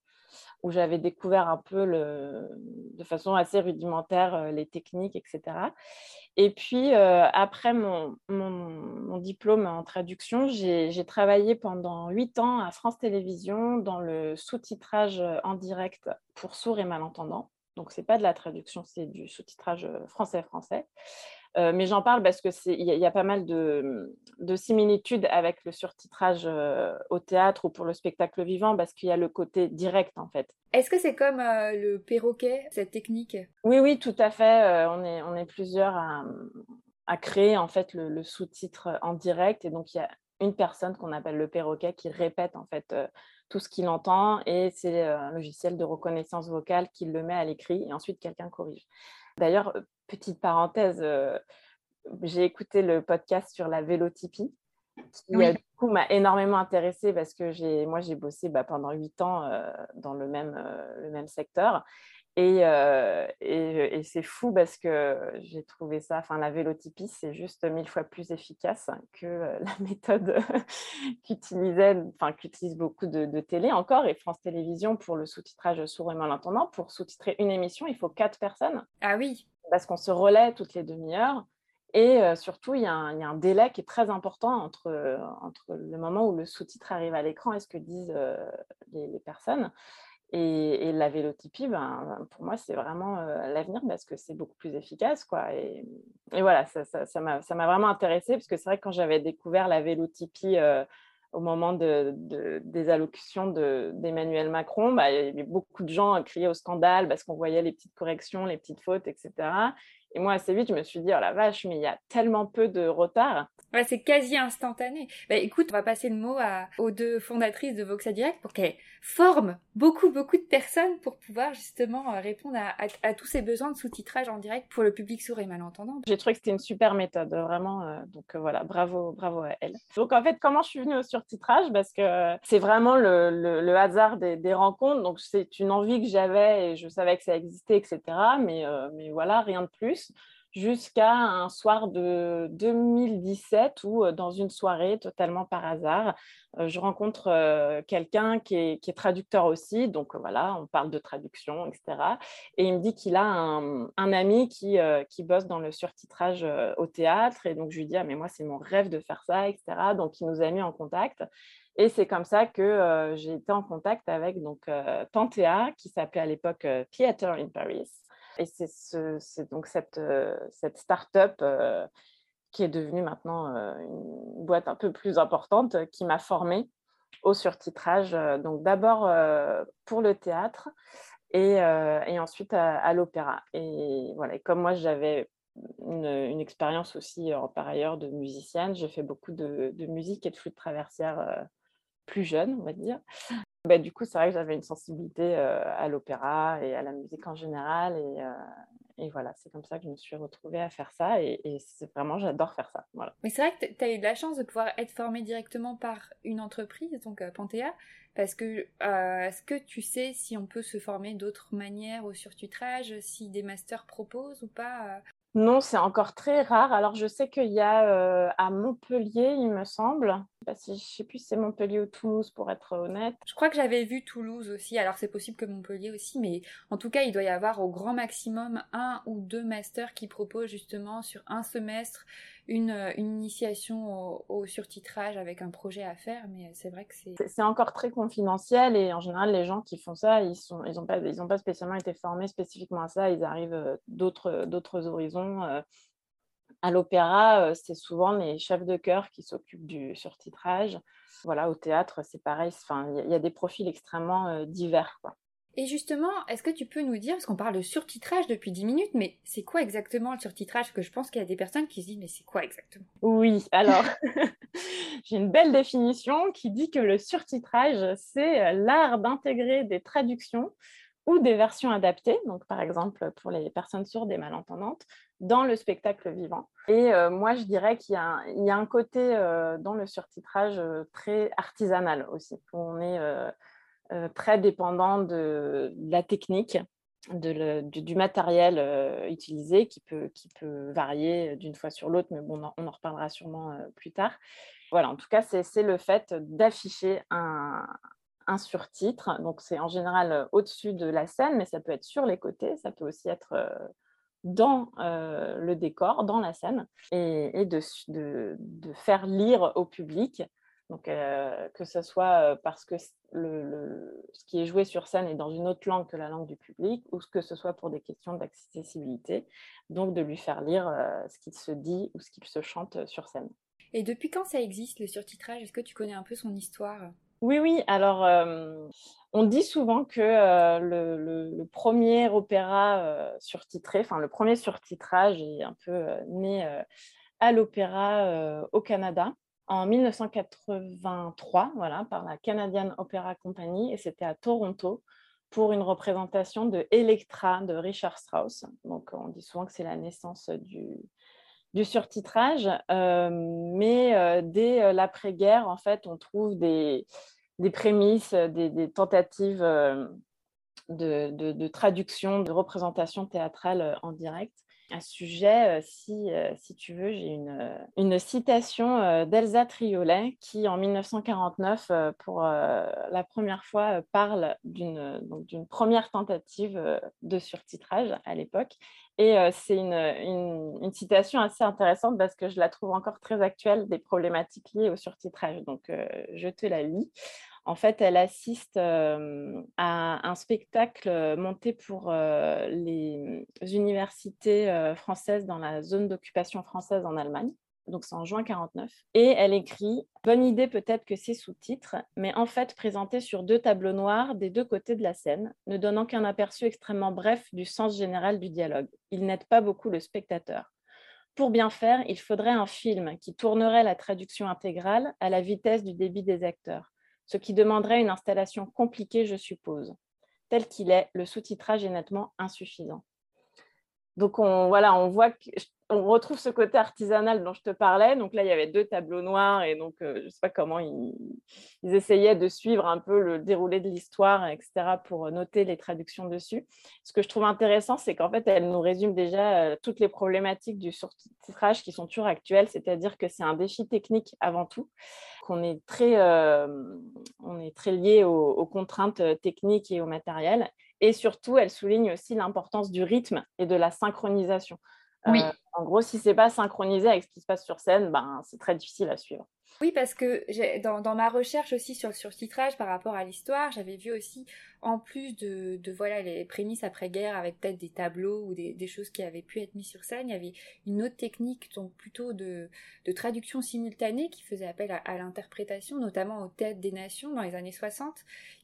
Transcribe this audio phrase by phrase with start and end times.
[0.63, 5.41] où j'avais découvert un peu de façon assez rudimentaire euh, les techniques, etc.
[6.35, 12.71] Et puis, euh, après mon, mon, diplôme en traduction, j'ai travaillé pendant huit ans à
[12.71, 17.49] France Télévisions dans le sous-titrage en direct pour sourds et malentendants.
[17.75, 20.87] Donc, ce n'est pas de la traduction, c'est du sous-titrage français-français.
[21.57, 25.63] Euh, mais j'en parle parce qu'il y, y, a pas mal de, de similitudes avec
[25.65, 29.27] le surtitrage euh, au théâtre ou pour le spectacle vivant parce qu'il y a le
[29.27, 30.53] côté direct en fait.
[30.73, 33.37] Est-ce que c'est comme euh, le perroquet, cette technique?
[33.63, 34.85] Oui, oui, tout à fait.
[34.85, 36.25] on, est, on est plusieurs à,
[37.07, 40.09] à créer en fait le, le sous-titre en direct et donc il y a
[40.39, 42.93] une personne qu'on appelle le perroquet qui répète en fait
[43.49, 47.43] tout ce qu'il entend et c'est un logiciel de reconnaissance vocale qui le met à
[47.45, 48.85] l'écrit et ensuite quelqu'un corrige.
[49.39, 49.73] D'ailleurs,
[50.07, 51.37] petite parenthèse, euh,
[52.23, 54.53] j'ai écouté le podcast sur la vélotypie,
[55.13, 58.91] qui euh, du coup m'a énormément intéressée parce que j'ai, moi j'ai bossé bah, pendant
[58.91, 60.57] huit ans euh, dans le même,
[61.01, 61.83] le même secteur.
[62.39, 62.59] Et,
[63.41, 68.03] et, c'est fou parce que j'ai trouvé ça, enfin la vélotypie, c'est juste mille fois
[68.03, 69.25] plus efficace que
[69.59, 70.37] la méthode
[71.25, 76.11] qu'utilisait, enfin qu'utilise beaucoup de, de, télé encore et France Télévisions pour le sous-titrage sourd
[76.11, 76.67] et malentendant.
[76.67, 78.85] Pour sous-titrer une émission, il faut quatre personnes.
[79.01, 81.45] Ah oui parce qu'on se relaie toutes les demi-heures.
[81.93, 85.73] Et euh, surtout, il y, a un, délai qui est très important entre, euh, entre
[85.73, 88.35] le moment où le sous-titre arrive à l'écran et ce que disent euh,
[88.91, 89.71] les, personnes.
[90.33, 95.23] Et, la vélotypie, ben, pour moi, c'est vraiment l'avenir parce que c'est beaucoup plus efficace.
[95.23, 95.53] Quoi.
[95.53, 95.85] Et,
[96.33, 100.57] voilà, ça m'a vraiment intéressée parce que c'est vrai que quand j'avais découvert la vélotypie
[101.31, 102.13] au moment de,
[102.63, 105.07] des allocutions d'Emmanuel Macron, bah,
[105.47, 109.07] beaucoup de gens criaient au scandale parce qu'on voyait les petites corrections, les petites fautes,
[109.07, 109.31] etc.
[110.13, 111.99] Et moi, assez vite, je me suis dit, oh la vache, mais il y a
[112.09, 113.47] tellement peu de retard.
[113.73, 115.07] Ouais, c'est quasi instantané.
[115.29, 118.53] Bah, écoute, on va passer le mot à, aux deux fondatrices de Voxa Direct pour
[118.53, 123.71] qu'elles forment beaucoup, beaucoup de personnes pour pouvoir justement euh, répondre à, tous ces besoins
[123.71, 126.01] de sous-titrage en direct pour le public sourd et malentendant.
[126.07, 127.83] J'ai trouvé que c'était une super méthode, vraiment.
[127.83, 129.75] Euh, donc euh, voilà, bravo, bravo à elle.
[129.95, 131.71] Donc en fait, comment je suis venue au surtitrage?
[131.71, 133.29] Parce que c'est vraiment le,
[133.61, 135.03] le, hasard des, des, rencontres.
[135.03, 138.01] Donc c'est une envie que j'avais et je savais que ça existait, etc.
[138.39, 138.63] Mais,
[138.95, 139.96] mais voilà, rien de plus
[140.57, 146.15] jusqu'à un soir de 2017 où, euh, dans une soirée, totalement par hasard,
[146.59, 149.87] euh, je rencontre euh, quelqu'un qui est, traducteur aussi.
[149.87, 152.17] Donc voilà, on parle de traduction, etc.
[152.57, 154.79] Et il me dit qu'il a un, ami qui,
[155.23, 156.45] bosse dans le surtitrage
[156.77, 157.45] au théâtre.
[157.45, 159.93] Et donc je lui dis, ah, mais moi, c'est mon rêve de faire ça, etc.
[159.95, 161.23] Donc il nous a mis en contact.
[161.75, 164.65] Et c'est comme ça que j'ai été en contact avec donc
[165.11, 167.87] Panthea, qui s'appelait à l'époque Theater in Paris,
[168.37, 171.87] et c'est donc cette, euh, cette start-up euh,
[172.51, 176.69] qui est devenue maintenant euh, une boîte un peu plus importante qui m'a formée
[177.23, 178.11] au surtitrage.
[178.43, 179.09] Donc d'abord
[179.85, 180.69] pour le théâtre
[181.31, 181.59] et,
[182.19, 183.41] ensuite à, l'opéra.
[183.53, 185.29] Et voilà, comme moi j'avais
[185.79, 190.55] une, expérience aussi par ailleurs de musicienne, j'ai fait beaucoup de, musique et de flûte
[190.55, 191.47] traversière
[192.05, 192.99] plus jeune, on va dire.
[193.65, 197.25] Bah, du coup, c'est vrai que j'avais une sensibilité à l'opéra et à la musique
[197.27, 197.97] en général.
[197.97, 201.21] Et, et voilà, c'est comme ça que je me suis retrouvée à faire ça.
[201.21, 202.85] Et, c'est vraiment, j'adore faire ça.
[202.93, 203.13] Voilà.
[203.23, 205.75] Mais c'est vrai que tu as eu de la chance de pouvoir être formée directement
[205.75, 207.73] par une entreprise, donc Panthéa.
[208.15, 212.99] Parce que est-ce que tu sais si on peut se former d'autres manières au surtitrage,
[213.01, 215.01] si des masters proposent ou pas
[215.35, 216.73] non, c'est encore très rare.
[216.73, 220.23] Alors, je sais qu'il y a à Montpellier, il me semble.
[220.47, 223.15] Je ne sais plus si c'est Montpellier ou Toulouse, pour être honnête.
[223.27, 224.77] Je crois que j'avais vu Toulouse aussi.
[224.79, 226.41] Alors, c'est possible que Montpellier aussi, mais
[226.71, 230.07] en tout cas, il doit y avoir au grand maximum un ou deux masters qui
[230.07, 232.05] proposent justement sur un semestre
[232.47, 237.15] une, euh, initiation au, surtitrage avec un projet à faire, mais c'est vrai que c'est...
[237.27, 240.33] C'est encore très confidentiel et en général, les gens qui font ça, ils
[240.75, 245.43] n'ont pas, spécialement été formés spécifiquement à ça, ils arrivent euh, d'autres horizons.
[245.43, 245.61] Euh.
[246.63, 250.79] À l'opéra, c'est souvent les chefs de chœur qui s'occupent du surtitrage.
[251.23, 252.51] Voilà, au théâtre, c'est pareil.
[252.71, 254.99] Il y, a des profils extrêmement divers.
[255.59, 258.63] Et justement, est-ce que tu peux nous dire, parce qu'on parle de surtitrage depuis 10
[258.63, 260.71] minutes, mais c'est quoi exactement le surtitrage?
[260.71, 262.85] Que je pense qu'il y a des personnes qui se disent, mais c'est quoi exactement?
[263.01, 263.83] Oui, alors,
[265.03, 270.53] j'ai une belle définition qui dit que le surtitrage, c'est l'art d'intégrer des traductions
[271.07, 274.83] ou des versions adaptées, donc par exemple pour les personnes sourdes et malentendantes,
[275.21, 276.49] dans le spectacle vivant.
[276.67, 280.83] Et euh, moi, je dirais qu'il y, a un côté euh, dans le surtitrage euh,
[280.93, 282.39] très artisanal aussi.
[282.51, 283.31] On est euh,
[284.13, 286.57] très dépendant de, la technique,
[287.13, 292.51] du, matériel euh, utilisé qui peut, qui peut varier d'une fois sur l'autre, mais bon,
[292.57, 294.11] on en reparlera sûrement euh, plus tard.
[294.71, 297.65] Voilà, en tout cas, c'est le fait d'afficher un,
[298.27, 299.21] un surtitre.
[299.21, 302.57] Donc, c'est en général au-dessus de la scène, mais ça peut être sur les côtés,
[302.57, 303.33] ça peut aussi être
[304.25, 310.21] dans le décor, dans la scène, et, de, de, de, faire lire au public
[310.69, 312.75] Donc, que ce soit parce que
[313.13, 316.27] le, ce qui est joué sur scène est dans une autre langue que la langue
[316.27, 319.25] du public, ou que ce soit pour des questions d'accessibilité,
[319.69, 320.69] donc de lui faire lire
[321.09, 323.29] ce qu'il se dit ou ce qu'il se chante sur scène.
[323.73, 325.41] Et depuis quand ça existe, le surtitrage?
[325.41, 326.91] Est-ce que tu connais un peu son histoire?
[327.21, 327.63] Oui, oui.
[327.67, 328.05] Alors,
[329.13, 335.85] on dit souvent que le, premier opéra surtitré, enfin le premier surtitrage est un peu
[336.09, 336.45] né
[337.21, 339.13] à l'opéra au Canada
[339.47, 344.83] en 1983, voilà, par la Canadian Opera Company, et c'était à Toronto
[345.29, 348.45] pour une représentation de Electra de Richard Strauss.
[348.65, 350.77] Donc, on dit souvent que c'est la naissance du,
[351.63, 356.85] surtitrage, euh, mais euh, dès euh, l'après-guerre, en fait, on trouve des,
[357.39, 364.37] des prémices, des, tentatives de, de, traduction, de représentation théâtrale en direct
[364.71, 367.29] à ce sujet, euh, si, euh, si tu veux, j'ai une,
[367.77, 376.79] euh, citation d'Elsa Triolet qui, en 1949, pour la première fois, parle d'une première tentative
[377.01, 378.53] de surtitrage à l'époque.
[378.97, 383.79] Et c'est une, citation assez intéressante parce que je la trouve encore très actuelle des
[383.79, 385.41] problématiques liées au surtitrage.
[385.43, 385.71] Donc,
[386.13, 386.91] je te la lis.
[387.47, 388.97] En fait, elle assiste à
[390.09, 397.31] un spectacle monté pour les universités françaises dans la zone d'occupation française en Allemagne.
[397.67, 398.69] Donc, c'est en juin 49.
[398.95, 403.39] Et elle écrit Bonne idée peut-être que ces sous-titres, mais en fait présentés sur deux
[403.39, 407.45] tableaux noirs des deux côtés de la scène, ne donnant qu'un aperçu extrêmement bref du
[407.45, 408.67] sens général du dialogue.
[408.91, 410.51] Ils n'aident pas beaucoup le spectateur.
[411.15, 415.63] Pour bien faire, il faudrait un film qui tournerait la traduction intégrale à la vitesse
[415.63, 416.73] du débit des acteurs
[417.07, 419.73] ce qui demanderait une installation compliquée, je suppose.
[420.29, 422.83] Tel qu'il est, le sous-titrage est nettement insuffisant.
[423.95, 425.11] Donc on, voilà, on voit
[425.67, 427.95] qu'on retrouve ce côté artisanal dont je te parlais.
[427.95, 430.29] Donc là, il y avait deux tableaux noirs et donc euh, je ne sais pas
[430.29, 430.93] comment ils,
[431.63, 436.45] essayaient de suivre un peu le déroulé de l'histoire, etc., pour noter les traductions dessus.
[436.83, 439.89] Ce que je trouve intéressant, c'est qu'en fait, elle nous résume déjà euh, toutes les
[439.89, 444.69] problématiques du sous-titrage qui sont toujours actuelles, c'est-à-dire que c'est un défi technique avant tout
[445.23, 446.47] qu'on est très, euh,
[447.21, 450.49] on est très lié aux, contraintes techniques et au matériel.
[450.79, 454.57] Et surtout, elle souligne aussi l'importance du rythme et de la synchronisation.
[455.07, 455.21] Oui.
[455.21, 458.21] Euh, en gros, si c'est pas synchronisé avec ce qui se passe sur scène, ben,
[458.23, 459.25] c'est très difficile à suivre.
[459.59, 463.51] Oui, parce que dans, dans, ma recherche aussi sur le surtitrage par rapport à l'histoire,
[463.51, 464.27] j'avais vu aussi,
[464.61, 468.89] en plus de, de voilà les prémices après-guerre avec peut-être des tableaux ou des, choses
[468.89, 470.33] qui avaient pu être mises sur scène, il y avait
[470.65, 472.49] une autre technique, donc plutôt de,
[472.85, 477.35] de traduction simultanée qui faisait appel à, l'interprétation, notamment au Théâtre des Nations dans les
[477.35, 477.95] années 60,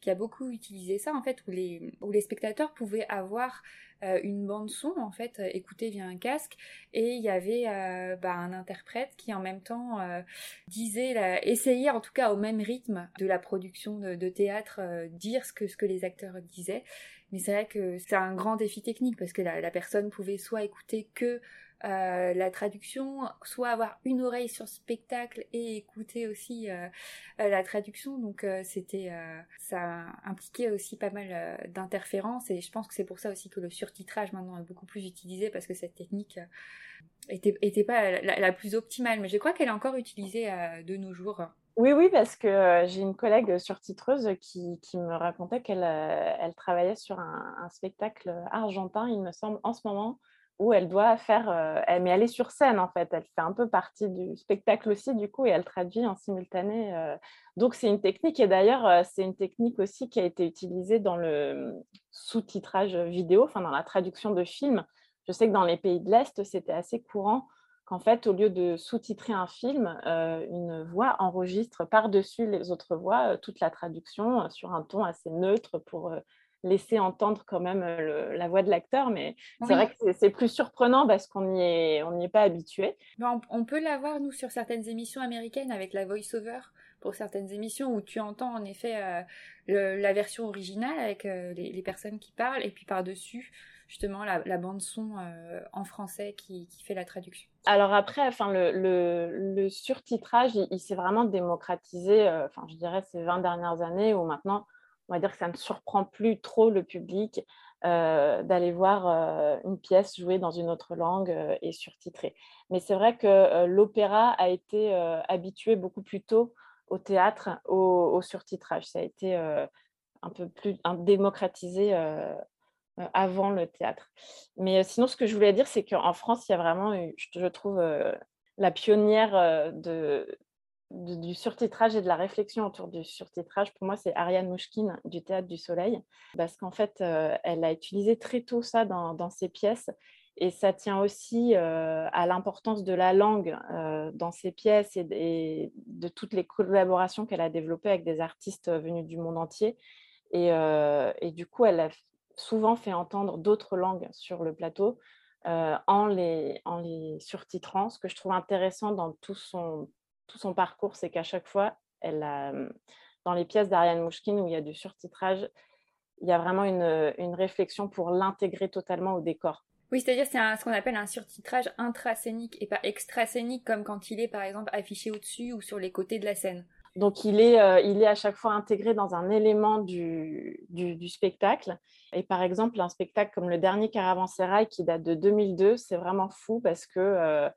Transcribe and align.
qui 0.01 0.09
a 0.09 0.15
beaucoup 0.15 0.49
utilisé 0.49 0.97
ça 0.97 1.13
en 1.13 1.23
fait, 1.23 1.43
où 1.47 1.51
les, 1.51 1.91
où 2.01 2.11
les 2.11 2.21
spectateurs 2.21 2.73
pouvaient 2.73 3.07
avoir 3.09 3.63
euh, 4.03 4.19
une 4.23 4.45
bande 4.45 4.69
son 4.69 4.93
en 4.97 5.11
fait 5.11 5.39
euh, 5.39 5.49
écoutée 5.53 5.89
via 5.89 6.05
un 6.05 6.17
casque. 6.17 6.57
Et 6.93 7.13
il 7.13 7.21
y 7.21 7.29
avait 7.29 7.65
euh, 7.67 8.15
bah, 8.17 8.33
un 8.33 8.51
interprète 8.51 9.11
qui 9.17 9.33
en 9.33 9.39
même 9.39 9.61
temps 9.61 9.99
disait 10.67 11.39
essayait 11.43 11.89
en 11.89 12.01
tout 12.01 12.11
cas 12.13 12.31
au 12.31 12.37
même 12.37 12.59
rythme 12.61 13.09
de 13.19 13.25
la 13.25 13.39
production 13.39 13.99
de, 13.99 14.29
théâtre 14.29 14.81
dire 15.11 15.45
ce 15.45 15.53
que 15.53 15.67
ce 15.67 15.77
que 15.77 15.85
les 15.85 16.02
acteurs 16.03 16.35
disaient 16.41 16.83
mais 17.33 17.39
c'est 17.39 17.51
vrai 17.51 17.65
que 17.65 17.97
c'est 17.97 18.15
un 18.15 18.35
grand 18.35 18.55
défi 18.55 18.83
technique 18.83 19.17
parce 19.17 19.33
que 19.33 19.41
la, 19.41 19.71
personne 19.71 20.11
pouvait 20.11 20.37
soit 20.37 20.63
écouter 20.63 21.09
que 21.15 21.41
euh, 21.83 22.33
la 22.35 22.51
traduction, 22.51 23.21
soit 23.41 23.69
avoir 23.69 23.99
une 24.05 24.21
oreille 24.21 24.47
sur 24.47 24.67
spectacle 24.67 25.43
et 25.51 25.77
écouter 25.77 26.27
aussi 26.27 26.69
euh, 26.69 26.87
euh, 27.41 27.49
la 27.49 27.63
traduction. 27.63 28.19
Donc 28.19 28.45
c'était, 28.63 29.11
ça 29.57 30.05
impliquait 30.25 30.69
aussi 30.69 30.95
pas 30.95 31.09
mal 31.09 31.71
d'interférences 31.73 32.51
et 32.51 32.61
je 32.61 32.71
pense 32.71 32.87
que 32.87 32.93
c'est 32.93 33.03
pour 33.03 33.17
ça 33.17 33.31
aussi 33.31 33.49
que 33.49 33.59
le 33.59 33.71
surtitrage 33.71 34.31
maintenant 34.31 34.59
est 34.59 34.67
beaucoup 34.67 34.85
plus 34.85 35.07
utilisé 35.07 35.49
parce 35.49 35.65
que 35.65 35.73
cette 35.73 35.95
technique 35.95 36.39
était, 37.29 37.57
était 37.63 37.83
pas 37.83 38.21
la, 38.21 38.51
plus 38.53 38.75
optimale, 38.75 39.19
mais 39.19 39.27
je 39.27 39.37
crois 39.37 39.53
qu'elle 39.53 39.69
est 39.69 39.71
encore 39.71 39.95
utilisée 39.95 40.51
de 40.85 40.97
nos 40.97 41.13
jours. 41.13 41.41
Oui, 41.75 41.91
oui, 41.91 42.09
parce 42.11 42.35
que 42.35 42.83
j'ai 42.85 43.01
une 43.01 43.15
collègue 43.15 43.57
surtitreuse 43.57 44.29
qui, 44.39 44.79
qui 44.81 44.97
me 44.99 45.15
racontait 45.15 45.61
qu'elle 45.63 45.83
elle 45.83 46.53
travaillait 46.53 46.95
sur 46.95 47.19
un, 47.19 47.67
spectacle 47.71 48.31
argentin, 48.51 49.09
il 49.09 49.19
me 49.19 49.31
semble, 49.31 49.59
en 49.63 49.73
ce 49.73 49.81
moment, 49.87 50.19
où 50.59 50.71
elle 50.71 50.87
doit 50.87 51.17
faire, 51.17 51.49
euh, 51.49 51.81
mais 51.99 52.11
elle 52.11 52.21
est 52.21 52.27
sur 52.27 52.51
scène 52.51 52.79
en 52.79 52.89
fait, 52.89 53.09
elle 53.11 53.23
fait 53.23 53.41
un 53.41 53.53
peu 53.53 53.67
partie 53.67 54.07
du 54.07 54.37
spectacle 54.37 54.91
aussi 54.91 55.15
du 55.15 55.31
coup 55.31 55.47
et 55.47 55.49
elle 55.49 55.65
traduit 55.65 56.05
en 56.05 56.15
simultané. 56.15 57.15
Donc 57.57 57.73
c'est 57.73 57.87
une 57.87 58.01
technique 58.01 58.39
et 58.39 58.47
d'ailleurs 58.47 59.03
c'est 59.03 59.23
une 59.23 59.35
technique 59.35 59.79
aussi 59.79 60.09
qui 60.09 60.19
a 60.19 60.25
été 60.25 60.45
utilisée 60.45 60.99
dans 60.99 61.17
le 61.17 61.73
sous-titrage 62.11 62.95
vidéo, 62.95 63.45
enfin 63.45 63.61
dans 63.61 63.71
la 63.71 63.83
traduction 63.83 64.29
de 64.29 64.43
films. 64.43 64.85
Je 65.27 65.31
sais 65.31 65.47
que 65.47 65.53
dans 65.53 65.65
les 65.65 65.77
pays 65.77 66.01
de 66.01 66.11
l'Est 66.11 66.43
c'était 66.43 66.71
assez 66.71 67.01
courant 67.01 67.47
qu'en 67.93 67.99
fait 67.99 68.25
au 68.25 68.33
lieu 68.33 68.49
de 68.49 68.75
sous-titrer 68.75 69.33
un 69.33 69.45
film, 69.45 69.99
une 70.05 70.83
voix 70.83 71.15
enregistre 71.19 71.85
par-dessus 71.85 72.49
les 72.49 72.71
autres 72.71 72.95
voix 72.95 73.37
toute 73.37 73.59
la 73.59 73.69
traduction 73.69 74.49
sur 74.49 74.73
un 74.73 74.81
ton 74.81 75.03
assez 75.03 75.29
neutre 75.29 75.77
pour 75.77 76.11
laisser 76.63 76.97
entendre 76.99 77.43
quand 77.45 77.59
même 77.59 77.83
euh, 77.83 78.35
la 78.35 78.47
voix 78.47 78.63
de 78.63 78.69
l'acteur, 78.69 79.09
mais 79.09 79.35
c'est 79.67 79.73
vrai 79.73 79.89
que 79.89 80.13
c'est 80.13 80.29
plus 80.29 80.47
surprenant 80.47 81.05
parce 81.05 81.27
qu'on 81.27 81.41
n'y 81.41 81.61
est, 81.61 82.03
on 82.03 82.19
est 82.19 82.29
pas 82.29 82.41
habitué. 82.41 82.97
On, 83.49 83.65
peut 83.65 83.81
l'avoir, 83.81 84.19
nous, 84.19 84.31
sur 84.31 84.49
certaines 84.49 84.87
émissions 84.87 85.21
américaines 85.21 85.71
avec 85.71 85.93
la 85.93 86.05
voice-over, 86.05 86.61
pour 87.03 87.15
certaines 87.15 87.51
émissions 87.51 87.93
où 87.93 88.01
tu 88.01 88.21
entends 88.21 88.55
en 88.55 88.63
effet 88.63 88.95
euh, 89.69 89.97
la 89.97 90.13
version 90.13 90.47
originale 90.47 90.97
avec 90.97 91.25
euh, 91.25 91.53
les, 91.53 91.81
personnes 91.81 92.17
qui 92.17 92.31
parlent, 92.31 92.63
et 92.63 92.71
puis 92.71 92.85
par-dessus, 92.85 93.51
justement, 93.89 94.23
la, 94.23 94.57
bande-son 94.57 95.11
en 95.73 95.83
français 95.83 96.33
qui, 96.37 96.69
fait 96.85 96.93
la 96.93 97.03
traduction. 97.03 97.49
Alors 97.65 97.93
après, 97.93 98.25
enfin, 98.25 98.51
le, 98.51 98.71
le, 98.71 99.69
surtitrage, 99.69 100.51
il, 100.71 100.79
s'est 100.79 100.95
vraiment 100.95 101.25
démocratisé, 101.25 102.27
enfin, 102.29 102.65
je 102.69 102.75
dirais, 102.75 103.03
ces 103.11 103.21
20 103.21 103.39
dernières 103.39 103.81
années 103.81 104.13
où 104.13 104.23
maintenant, 104.23 104.65
on 105.09 105.13
va 105.13 105.19
dire 105.19 105.31
que 105.31 105.37
ça 105.37 105.49
ne 105.49 105.57
surprend 105.57 106.05
plus 106.05 106.39
trop 106.39 106.69
le 106.69 106.83
public 106.83 107.41
euh, 107.85 108.43
d'aller 108.43 108.71
voir 108.71 109.07
euh, 109.07 109.57
une 109.65 109.77
pièce 109.77 110.17
jouée 110.17 110.39
dans 110.39 110.51
une 110.51 110.69
autre 110.69 110.95
langue 110.95 111.29
euh, 111.29 111.57
et 111.61 111.73
surtitrée. 111.73 112.33
Mais 112.69 112.79
c'est 112.79 112.95
vrai 112.95 113.17
que 113.17 113.65
l'opéra 113.65 114.29
a 114.31 114.47
été 114.47 114.93
habitué 115.27 115.75
beaucoup 115.75 116.01
plus 116.01 116.21
tôt 116.21 116.53
au 116.87 116.97
théâtre, 116.97 117.49
au, 117.65 118.21
surtitrage. 118.21 118.85
Ça 118.85 118.99
a 118.99 119.01
été 119.01 119.35
un 119.35 120.29
peu 120.29 120.49
plus 120.49 120.77
démocratisé 120.99 121.93
avant 123.13 123.49
le 123.49 123.67
théâtre. 123.67 124.11
Mais 124.57 124.83
sinon, 124.83 125.07
ce 125.07 125.15
que 125.15 125.25
je 125.25 125.33
voulais 125.33 125.53
dire, 125.53 125.67
c'est 125.67 125.83
qu'en 125.83 126.13
France, 126.13 126.47
il 126.47 126.51
y 126.51 126.55
a 126.55 126.57
vraiment, 126.57 126.93
je, 127.17 127.39
je 127.39 127.47
trouve, 127.47 127.81
la 128.57 128.71
pionnière 128.71 129.71
du 130.91 131.33
surtitrage 131.33 131.95
et 131.95 132.01
de 132.01 132.07
la 132.07 132.15
réflexion 132.15 132.65
autour 132.65 132.87
du 132.87 133.03
surtitrage, 133.03 133.73
pour 133.73 133.85
moi, 133.85 133.97
c'est 133.97 134.15
Ariane 134.15 134.49
Mouchkine 134.49 134.99
du 135.05 135.23
Théâtre 135.23 135.47
du 135.47 135.57
Soleil, 135.57 135.99
parce 136.37 136.55
qu'en 136.57 136.71
fait, 136.71 136.95
elle 136.99 137.63
a 137.63 137.71
utilisé 137.71 138.17
très 138.17 138.41
tôt 138.41 138.61
ça 138.61 138.85
dans 138.85 139.29
ses 139.29 139.49
pièces 139.49 139.89
et 140.37 140.49
ça 140.51 140.73
tient 140.73 140.99
aussi 140.99 141.55
à 141.55 142.25
l'importance 142.25 142.83
de 142.83 142.93
la 142.93 143.13
langue 143.13 143.57
dans 144.13 144.31
ses 144.31 144.51
pièces 144.51 144.97
et, 144.97 145.71
de 145.75 146.07
toutes 146.07 146.33
les 146.33 146.45
collaborations 146.45 147.25
qu'elle 147.25 147.41
a 147.41 147.49
développées 147.49 147.89
avec 147.89 148.03
des 148.03 148.19
artistes 148.19 148.71
venus 148.71 149.05
du 149.05 149.17
monde 149.17 149.37
entier. 149.37 149.77
Et, 150.31 151.31
du 151.31 151.45
coup, 151.45 151.65
elle 151.65 151.79
a 151.79 151.89
souvent 152.35 152.75
fait 152.75 152.93
entendre 152.93 153.37
d'autres 153.37 153.77
langues 153.77 154.09
sur 154.11 154.43
le 154.43 154.55
plateau 154.55 154.97
en, 155.45 156.07
les, 156.07 156.61
en 156.65 156.79
les 156.79 157.19
surtitrant. 157.19 157.89
Ce 157.89 157.99
que 157.99 158.07
je 158.07 158.15
trouve 158.15 158.31
intéressant 158.31 158.91
dans 158.91 159.11
tout 159.21 159.35
son, 159.35 159.89
tout 160.25 160.39
son 160.39 160.55
parcours, 160.55 160.95
c'est 160.95 161.11
qu'à 161.11 161.23
chaque 161.23 161.47
fois, 161.47 161.75
elle 162.01 162.23
a, 162.23 162.51
dans 163.23 163.33
les 163.33 163.45
pièces 163.45 163.69
d'Ariane 163.69 164.01
Mouchkine 164.01 164.39
où 164.39 164.47
il 164.47 164.53
y 164.53 164.55
a 164.55 164.61
du 164.61 164.73
surtitrage, 164.73 165.47
il 166.21 166.27
y 166.27 166.31
a 166.31 166.39
vraiment 166.39 166.63
une, 166.63 167.13
une 167.17 167.35
réflexion 167.35 167.87
pour 167.87 168.09
l'intégrer 168.09 168.69
totalement 168.69 169.13
au 169.13 169.21
décor. 169.21 169.63
Oui, 169.93 170.01
c'est-à-dire 170.01 170.25
c'est 170.25 170.39
ce 170.39 170.63
qu'on 170.63 170.73
appelle 170.73 170.95
un 170.95 171.05
surtitrage 171.05 171.71
intrascénique 171.77 172.57
et 172.59 172.65
pas 172.65 172.79
extrascénique 172.81 173.63
comme 173.63 173.83
quand 173.83 174.09
il 174.09 174.19
est 174.19 174.27
par 174.27 174.41
exemple 174.41 174.71
affiché 174.73 175.11
au-dessus 175.11 175.53
ou 175.53 175.61
sur 175.61 175.77
les 175.77 175.91
côtés 175.91 176.17
de 176.17 176.25
la 176.25 176.33
scène. 176.33 176.65
Donc 176.95 177.25
il 177.25 177.39
est, 177.39 177.61
euh, 177.61 177.79
il 177.79 178.01
est 178.01 178.07
à 178.07 178.15
chaque 178.15 178.35
fois 178.35 178.53
intégré 178.53 178.95
dans 178.95 179.13
un 179.13 179.29
élément 179.29 179.77
du, 179.77 180.57
spectacle. 181.07 181.77
Et 182.11 182.23
par 182.23 182.41
exemple, 182.41 182.81
un 182.81 182.89
spectacle 182.89 183.33
comme 183.35 183.51
le 183.51 183.59
dernier 183.59 183.91
Caravansérail 183.91 184.65
qui 184.65 184.83
date 184.83 185.03
de 185.03 185.13
2002, 185.13 185.77
c'est 185.77 185.97
vraiment 185.97 186.29
fou 186.29 186.59
parce 186.59 186.87
que 186.87 186.99
euh, 186.99 187.49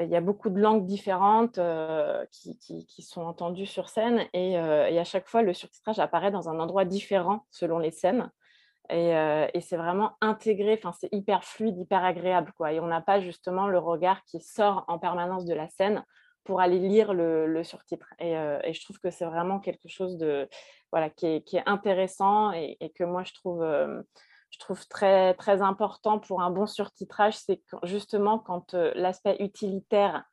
il 0.00 0.08
y 0.08 0.16
a 0.16 0.22
beaucoup 0.22 0.48
de 0.48 0.58
langues 0.58 0.86
différentes 0.86 1.58
euh, 1.58 2.24
qui, 2.32 3.02
sont 3.02 3.20
entendues 3.20 3.66
sur 3.66 3.90
scène 3.90 4.24
et, 4.32 4.52
et, 4.52 4.98
à 4.98 5.04
chaque 5.04 5.28
fois 5.28 5.42
le 5.42 5.52
surtitrage 5.52 5.98
apparaît 5.98 6.30
dans 6.30 6.48
un 6.48 6.58
endroit 6.58 6.86
différent 6.86 7.44
selon 7.50 7.78
les 7.78 7.90
scènes. 7.90 8.30
Euh, 8.92 9.48
et, 9.54 9.60
c'est 9.60 9.76
vraiment 9.76 10.16
intégré, 10.20 10.74
enfin, 10.78 10.92
c'est 10.92 11.08
hyper 11.12 11.44
fluide, 11.44 11.78
hyper 11.78 12.04
agréable. 12.04 12.52
Quoi. 12.56 12.72
Et 12.72 12.80
on 12.80 12.86
n'a 12.86 13.00
pas 13.00 13.20
justement 13.20 13.66
le 13.68 13.78
regard 13.78 14.24
qui 14.24 14.40
sort 14.40 14.84
en 14.88 14.98
permanence 14.98 15.44
de 15.44 15.54
la 15.54 15.68
scène 15.68 16.04
pour 16.44 16.60
aller 16.60 16.78
lire 16.78 17.12
le, 17.14 17.62
surtitre. 17.62 18.06
Euh, 18.20 18.58
et, 18.64 18.72
je 18.72 18.82
trouve 18.82 18.98
que 18.98 19.10
c'est 19.10 19.24
vraiment 19.24 19.60
quelque 19.60 19.88
chose 19.88 20.16
de, 20.16 20.48
voilà, 20.90 21.10
qui, 21.10 21.26
est, 21.26 21.62
intéressant 21.66 22.52
et, 22.52 22.92
que 22.96 23.04
moi, 23.04 23.22
je 23.24 23.32
trouve, 23.34 23.62
euh, 23.62 24.02
je 24.50 24.58
trouve 24.58 24.86
très, 24.88 25.34
très 25.34 25.62
important 25.62 26.18
pour 26.18 26.42
un 26.42 26.50
bon 26.50 26.66
surtitrage. 26.66 27.36
C'est 27.36 27.62
justement 27.84 28.38
quand 28.38 28.74
l'aspect 28.74 29.36
utilitaire 29.40 30.24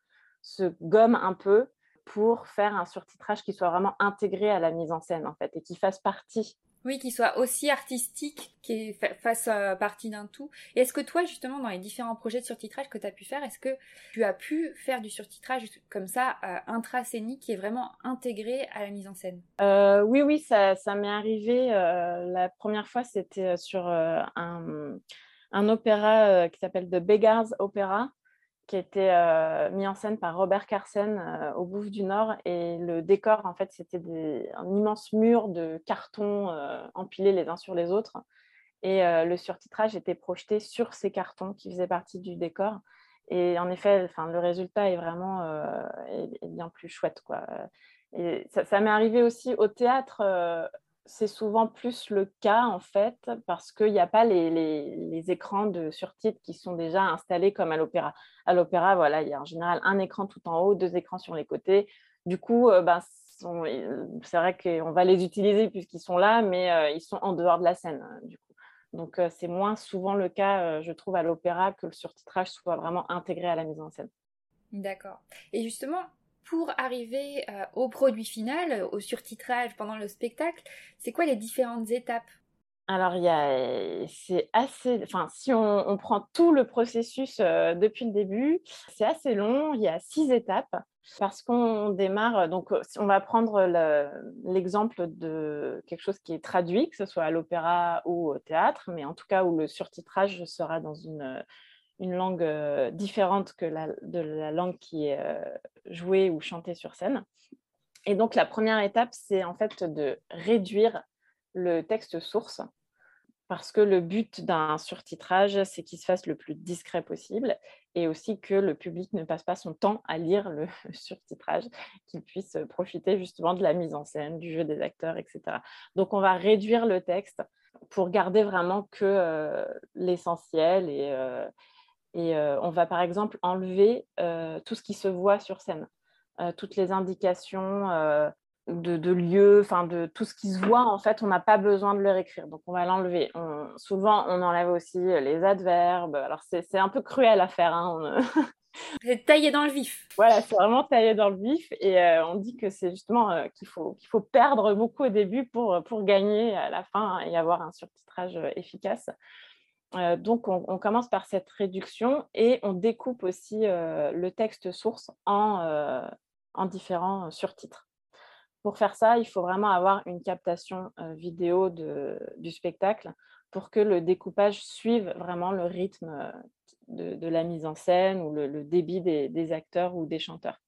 se 0.41 0.73
gomme 0.81 1.15
un 1.15 1.33
peu 1.33 1.67
pour 2.05 2.47
faire 2.47 2.75
un 2.75 2.85
surtitrage 2.85 3.43
qui 3.43 3.53
soit 3.53 3.69
vraiment 3.69 3.95
intégré 3.99 4.49
à 4.49 4.59
la 4.59 4.71
mise 4.71 4.93
en 4.93 5.01
scène 5.01 5.27
en 5.27 5.35
fait 5.35 5.51
et 5.55 5.61
qui 5.61 5.75
fasse 5.75 5.99
partie 5.99 6.57
oui, 6.87 6.99
qu'il 6.99 7.11
soit 7.11 7.37
aussi 7.37 7.69
artistique, 7.69 8.55
qu'il 8.61 8.95
fasse 9.21 9.49
euh, 9.49 9.75
partie 9.75 10.09
d'un 10.09 10.25
tout. 10.25 10.49
Est-ce 10.77 10.93
que 10.93 11.01
toi, 11.01 11.25
justement, 11.25 11.59
dans 11.59 11.67
les 11.67 11.79
différents 11.79 12.15
projets 12.15 12.39
de 12.39 12.45
surtitrage 12.45 12.89
que 12.89 12.97
tu 12.97 13.05
as 13.05 13.11
pu 13.11 13.25
faire, 13.25 13.43
est-ce 13.43 13.59
que 13.59 13.75
tu 14.13 14.23
as 14.23 14.33
pu 14.33 14.73
faire 14.85 15.01
du 15.01 15.09
surtitrage 15.09 15.63
comme 15.89 16.07
ça, 16.07 16.37
euh, 16.43 16.57
intrascénique, 16.67 17.41
qui 17.41 17.51
est 17.51 17.57
vraiment 17.57 17.91
intégré 18.05 18.69
à 18.73 18.83
la 18.83 18.89
mise 18.89 19.07
en 19.07 19.13
scène? 19.13 19.41
Euh, 19.59 20.01
Oui, 20.01 20.21
oui, 20.21 20.39
ça, 20.39 20.75
m'est 20.95 21.09
arrivé. 21.09 21.67
la 21.67 22.49
première 22.57 22.87
fois, 22.87 23.03
c'était 23.03 23.57
sur 23.57 23.85
un, 23.85 24.97
un, 25.51 25.69
opéra 25.69 26.47
qui 26.47 26.59
s'appelle 26.59 26.89
The 26.89 26.99
Beggars 26.99 27.47
Opera 27.59 28.09
qui 28.67 28.75
été 28.75 29.11
euh, 29.11 29.69
mis 29.71 29.87
en 29.87 29.95
scène 29.95 30.17
par 30.17 30.35
Robert 30.35 30.67
Carsen 30.67 31.17
euh, 31.17 31.53
au 31.53 31.65
Bouffe 31.65 31.89
du 31.89 32.03
Nord. 32.03 32.35
Et 32.45 32.77
le 32.77 33.01
décor, 33.01 33.45
en 33.45 33.53
fait, 33.53 33.71
c'était 33.71 34.01
un 34.55 34.65
immense 34.65 35.13
mur 35.13 35.47
de 35.47 35.81
cartons 35.85 36.49
euh, 36.49 36.85
empilés 36.93 37.31
les 37.31 37.47
uns 37.47 37.55
sur 37.55 37.73
les 37.73 37.91
autres. 37.91 38.17
Et 38.83 39.01
le 39.01 39.37
surtitrage 39.37 39.95
était 39.95 40.13
projeté 40.13 40.59
sur 40.59 40.93
ces 40.93 41.09
cartons 41.09 41.53
qui 41.55 41.71
faisaient 41.71 41.87
partie 41.87 42.19
du 42.19 42.35
décor. 42.35 42.79
Et 43.27 43.57
en 43.57 43.71
effet, 43.71 44.07
le 44.15 44.39
résultat 44.39 44.91
est 44.91 44.97
vraiment 44.97 45.43
est, 46.07 46.29
bien 46.43 46.69
plus 46.69 46.87
chouette. 46.87 47.21
Quoi. 47.25 47.43
Et 48.13 48.47
ça 48.51 48.79
m'est 48.79 48.91
arrivé 48.91 49.23
aussi 49.23 49.55
au 49.55 49.67
théâtre 49.67 50.21
c'est 51.07 51.27
souvent 51.27 51.67
plus 51.67 52.09
le 52.09 52.25
cas 52.41 52.65
en 52.65 52.79
fait 52.79 53.17
parce 53.45 53.71
qu'il 53.71 53.91
n'y 53.91 53.99
a 53.99 54.07
pas 54.07 54.25
les, 54.25 55.23
écrans 55.31 55.65
de 55.65 55.89
surtitres 55.91 56.39
qui 56.43 56.53
sont 56.53 56.73
déjà 56.73 57.01
installés 57.03 57.53
comme 57.53 57.71
à 57.71 57.77
l'opéra. 57.77 58.13
À 58.45 58.53
l'opéra, 58.53 58.95
voilà, 58.95 59.21
il 59.21 59.29
y 59.29 59.33
a 59.33 59.41
en 59.41 59.45
général 59.45 59.79
un 59.83 59.99
écran 59.99 60.27
tout 60.27 60.41
en 60.45 60.59
haut, 60.59 60.75
deux 60.75 60.95
écrans 60.95 61.17
sur 61.17 61.35
les 61.35 61.45
côtés. 61.45 61.87
Du 62.25 62.37
coup, 62.37 62.69
euh, 62.69 62.81
ben, 62.81 62.99
c'est 63.01 64.37
vrai 64.37 64.57
qu'on 64.57 64.91
va 64.91 65.03
les 65.03 65.23
utiliser 65.23 65.69
puisqu'ils 65.69 65.99
sont 65.99 66.17
là, 66.17 66.41
mais 66.41 66.71
euh, 66.71 66.89
ils 66.91 67.01
sont 67.01 67.19
en 67.21 67.33
dehors 67.33 67.59
de 67.59 67.63
la 67.63 67.75
scène. 67.75 68.01
Hein, 68.01 68.19
du 68.23 68.37
coup. 68.37 68.43
Donc 68.93 69.19
euh, 69.19 69.29
c'est 69.29 69.47
moins 69.47 69.75
souvent 69.75 70.13
le 70.13 70.29
cas, 70.29 70.81
je 70.81 70.91
trouve, 70.91 71.15
à 71.15 71.23
l'opéra 71.23 71.73
que 71.73 71.87
le 71.87 71.93
surtitrage 71.93 72.49
soit 72.49 72.75
vraiment 72.75 73.09
intégré 73.11 73.47
à 73.47 73.55
la 73.55 73.63
mise 73.63 73.79
en 73.79 73.89
scène. 73.89 74.09
D'accord. 74.71 75.21
Et 75.53 75.63
justement, 75.63 76.03
pour 76.49 76.71
arriver 76.77 77.43
euh, 77.49 77.65
au 77.73 77.89
produit 77.89 78.25
final, 78.25 78.87
au 78.91 78.99
surtitrage 78.99 79.75
pendant 79.75 79.97
le 79.97 80.07
spectacle, 80.07 80.61
c'est 80.97 81.11
quoi 81.11 81.25
les 81.25 81.35
différentes 81.35 81.91
étapes? 81.91 82.29
Alors, 82.89 83.15
c'est 84.07 84.49
assez, 84.53 85.01
enfin, 85.03 85.27
si 85.29 85.51
on, 85.51 85.97
prend 85.97 86.25
tout 86.31 86.53
le 86.53 86.65
processus 86.65 87.41
euh, 87.41 87.75
depuis 87.75 88.05
le 88.05 88.11
début, 88.11 88.61
c'est 88.87 89.03
assez 89.03 89.35
long. 89.35 89.73
Il 89.73 89.81
y 89.81 89.89
a 89.89 89.99
six 89.99 90.31
étapes 90.31 90.73
parce 91.19 91.41
qu'on 91.41 91.89
démarre. 91.89 92.47
Donc, 92.47 92.71
on 92.97 93.05
va 93.05 93.19
prendre 93.19 93.61
l'exemple 94.45 95.07
de 95.07 95.83
quelque 95.85 96.01
chose 96.01 96.19
qui 96.19 96.33
est 96.33 96.41
traduit, 96.41 96.89
que 96.89 96.95
ce 96.95 97.05
soit 97.05 97.23
à 97.23 97.31
l'opéra 97.31 98.01
ou 98.05 98.29
au 98.29 98.39
théâtre, 98.39 98.89
mais 98.93 99.03
en 99.03 99.13
tout 99.13 99.25
cas 99.27 99.43
où 99.43 99.57
le 99.57 99.67
surtitrage 99.67 100.45
sera 100.45 100.79
dans 100.79 100.93
une 100.93 101.43
une 101.99 102.13
langue 102.13 102.45
différente 102.91 103.53
que 103.53 103.65
la, 103.65 103.87
de 104.01 104.19
la 104.19 104.51
langue 104.51 104.77
qui 104.79 105.07
est 105.07 105.19
jouée 105.85 106.29
ou 106.29 106.39
chantée 106.41 106.75
sur 106.75 106.95
scène. 106.95 107.23
Et 108.05 108.15
donc, 108.15 108.35
la 108.35 108.45
première 108.45 108.79
étape, 108.79 109.09
c'est 109.11 109.43
en 109.43 109.53
fait 109.53 109.83
de 109.83 110.19
réduire 110.31 111.03
le 111.53 111.81
texte 111.81 112.19
source 112.19 112.61
parce 113.49 113.71
que 113.71 113.81
le 113.81 114.01
but 114.01 114.41
d'un 114.41 114.77
surtitrage, 114.77 115.63
c'est 115.63 115.83
qu'il 115.83 115.99
se 115.99 116.05
fasse 116.05 116.25
le 116.25 116.35
plus 116.35 116.55
discret 116.55 117.01
possible 117.01 117.57
et 117.95 118.07
aussi 118.07 118.39
que 118.39 118.53
le 118.53 118.75
public 118.75 119.11
ne 119.13 119.23
passe 119.23 119.43
pas 119.43 119.55
son 119.55 119.73
temps 119.73 120.03
à 120.07 120.17
lire 120.17 120.49
le 120.49 120.67
surtitrage, 120.93 121.63
qu'il 122.07 122.21
puisse 122.21 122.57
profiter 122.69 123.17
justement 123.17 123.53
de 123.53 123.63
la 123.63 123.73
mise 123.73 123.93
en 123.93 124.05
scène, 124.05 124.39
du 124.39 124.53
jeu 124.53 124.63
des 124.63 124.81
acteurs, 124.81 125.17
etc. 125.17 125.41
Donc, 125.95 126.13
on 126.13 126.21
va 126.21 126.33
réduire 126.33 126.85
le 126.85 127.01
texte 127.01 127.41
pour 127.89 128.09
garder 128.09 128.43
vraiment 128.43 128.87
que 128.91 129.65
l'essentiel 129.95 130.89
et, 130.89 131.11
et 132.17 132.35
euh, 132.35 132.59
on 132.61 132.71
va 132.71 132.87
par 132.87 132.99
exemple 133.01 133.37
enlever 133.43 134.07
euh, 134.19 134.59
tout 134.61 134.73
ce 134.73 134.81
qui 134.81 134.95
se 134.95 135.07
voit 135.07 135.39
sur 135.39 135.61
scène, 135.61 135.87
euh, 136.41 136.51
toutes 136.51 136.75
les 136.75 136.91
indications 136.91 137.87
de, 138.67 139.11
lieux, 139.11 139.61
enfin 139.61 139.85
de 139.85 140.07
tout 140.07 140.25
ce 140.25 140.33
qui 140.33 140.51
se 140.51 140.59
voit, 140.65 140.81
en 140.81 140.97
fait, 140.97 141.21
on 141.21 141.27
n'a 141.27 141.39
pas 141.39 141.59
besoin 141.59 141.93
de 141.93 141.99
le 141.99 142.09
réécrire. 142.09 142.47
Donc 142.47 142.63
on 142.65 142.73
va 142.73 142.85
l'enlever. 142.85 143.31
souvent, 143.77 144.25
on 144.27 144.41
enlève 144.41 144.69
aussi 144.69 144.97
les 144.97 145.43
adverbes. 145.43 146.15
Alors 146.15 146.41
c'est 146.49 146.79
un 146.79 146.89
peu 146.89 147.03
cruel 147.03 147.39
à 147.39 147.47
faire. 147.47 147.75
Hein, 147.75 148.19
c'est 149.03 149.23
taillé 149.23 149.51
dans 149.51 149.65
le 149.65 149.71
vif. 149.71 150.07
Voilà, 150.17 150.41
c'est 150.41 150.55
vraiment 150.55 150.85
taillé 150.85 151.13
dans 151.13 151.29
le 151.29 151.37
vif. 151.37 151.67
Et 151.79 151.99
on 152.25 152.33
dit 152.33 152.57
que 152.57 152.71
c'est 152.71 152.89
justement 152.89 153.47
qu'il 153.53 153.67
faut, 153.67 153.93
qu'il 153.93 154.09
faut 154.09 154.21
perdre 154.21 154.73
beaucoup 154.73 155.05
au 155.05 155.09
début 155.09 155.45
pour, 155.45 155.83
pour 155.83 156.03
gagner 156.03 156.57
à 156.57 156.71
la 156.71 156.83
fin 156.85 157.19
et 157.19 157.37
avoir 157.37 157.61
un 157.61 157.71
surtitrage 157.71 158.39
efficace. 158.55 159.07
Euh, 159.95 160.17
donc, 160.17 160.47
on, 160.47 160.77
commence 160.77 161.07
par 161.07 161.25
cette 161.25 161.49
réduction 161.51 162.25
et 162.33 162.59
on 162.63 162.73
découpe 162.73 163.23
aussi 163.23 163.65
euh, 163.65 164.11
le 164.11 164.31
texte 164.31 164.71
source 164.71 165.11
en, 165.25 165.61
euh, 165.61 166.07
en 166.53 166.65
différents 166.65 167.31
surtitres. 167.31 167.87
Pour 168.63 168.77
faire 168.77 168.95
ça, 168.95 169.17
il 169.17 169.25
faut 169.25 169.41
vraiment 169.41 169.69
avoir 169.69 170.05
une 170.05 170.21
captation 170.21 170.91
vidéo 171.15 171.69
du 171.69 172.51
spectacle 172.51 173.13
pour 173.49 173.69
que 173.69 173.79
le 173.79 174.01
découpage 174.01 174.61
suive 174.65 175.13
vraiment 175.15 175.51
le 175.51 175.63
rythme 175.63 176.33
de, 176.89 177.27
la 177.27 177.45
mise 177.45 177.65
en 177.65 177.75
scène 177.75 178.19
ou 178.19 178.33
le, 178.33 178.65
débit 178.65 178.99
des, 178.99 179.51
acteurs 179.53 179.95
ou 179.95 180.05
des 180.05 180.19
chanteurs. 180.19 180.59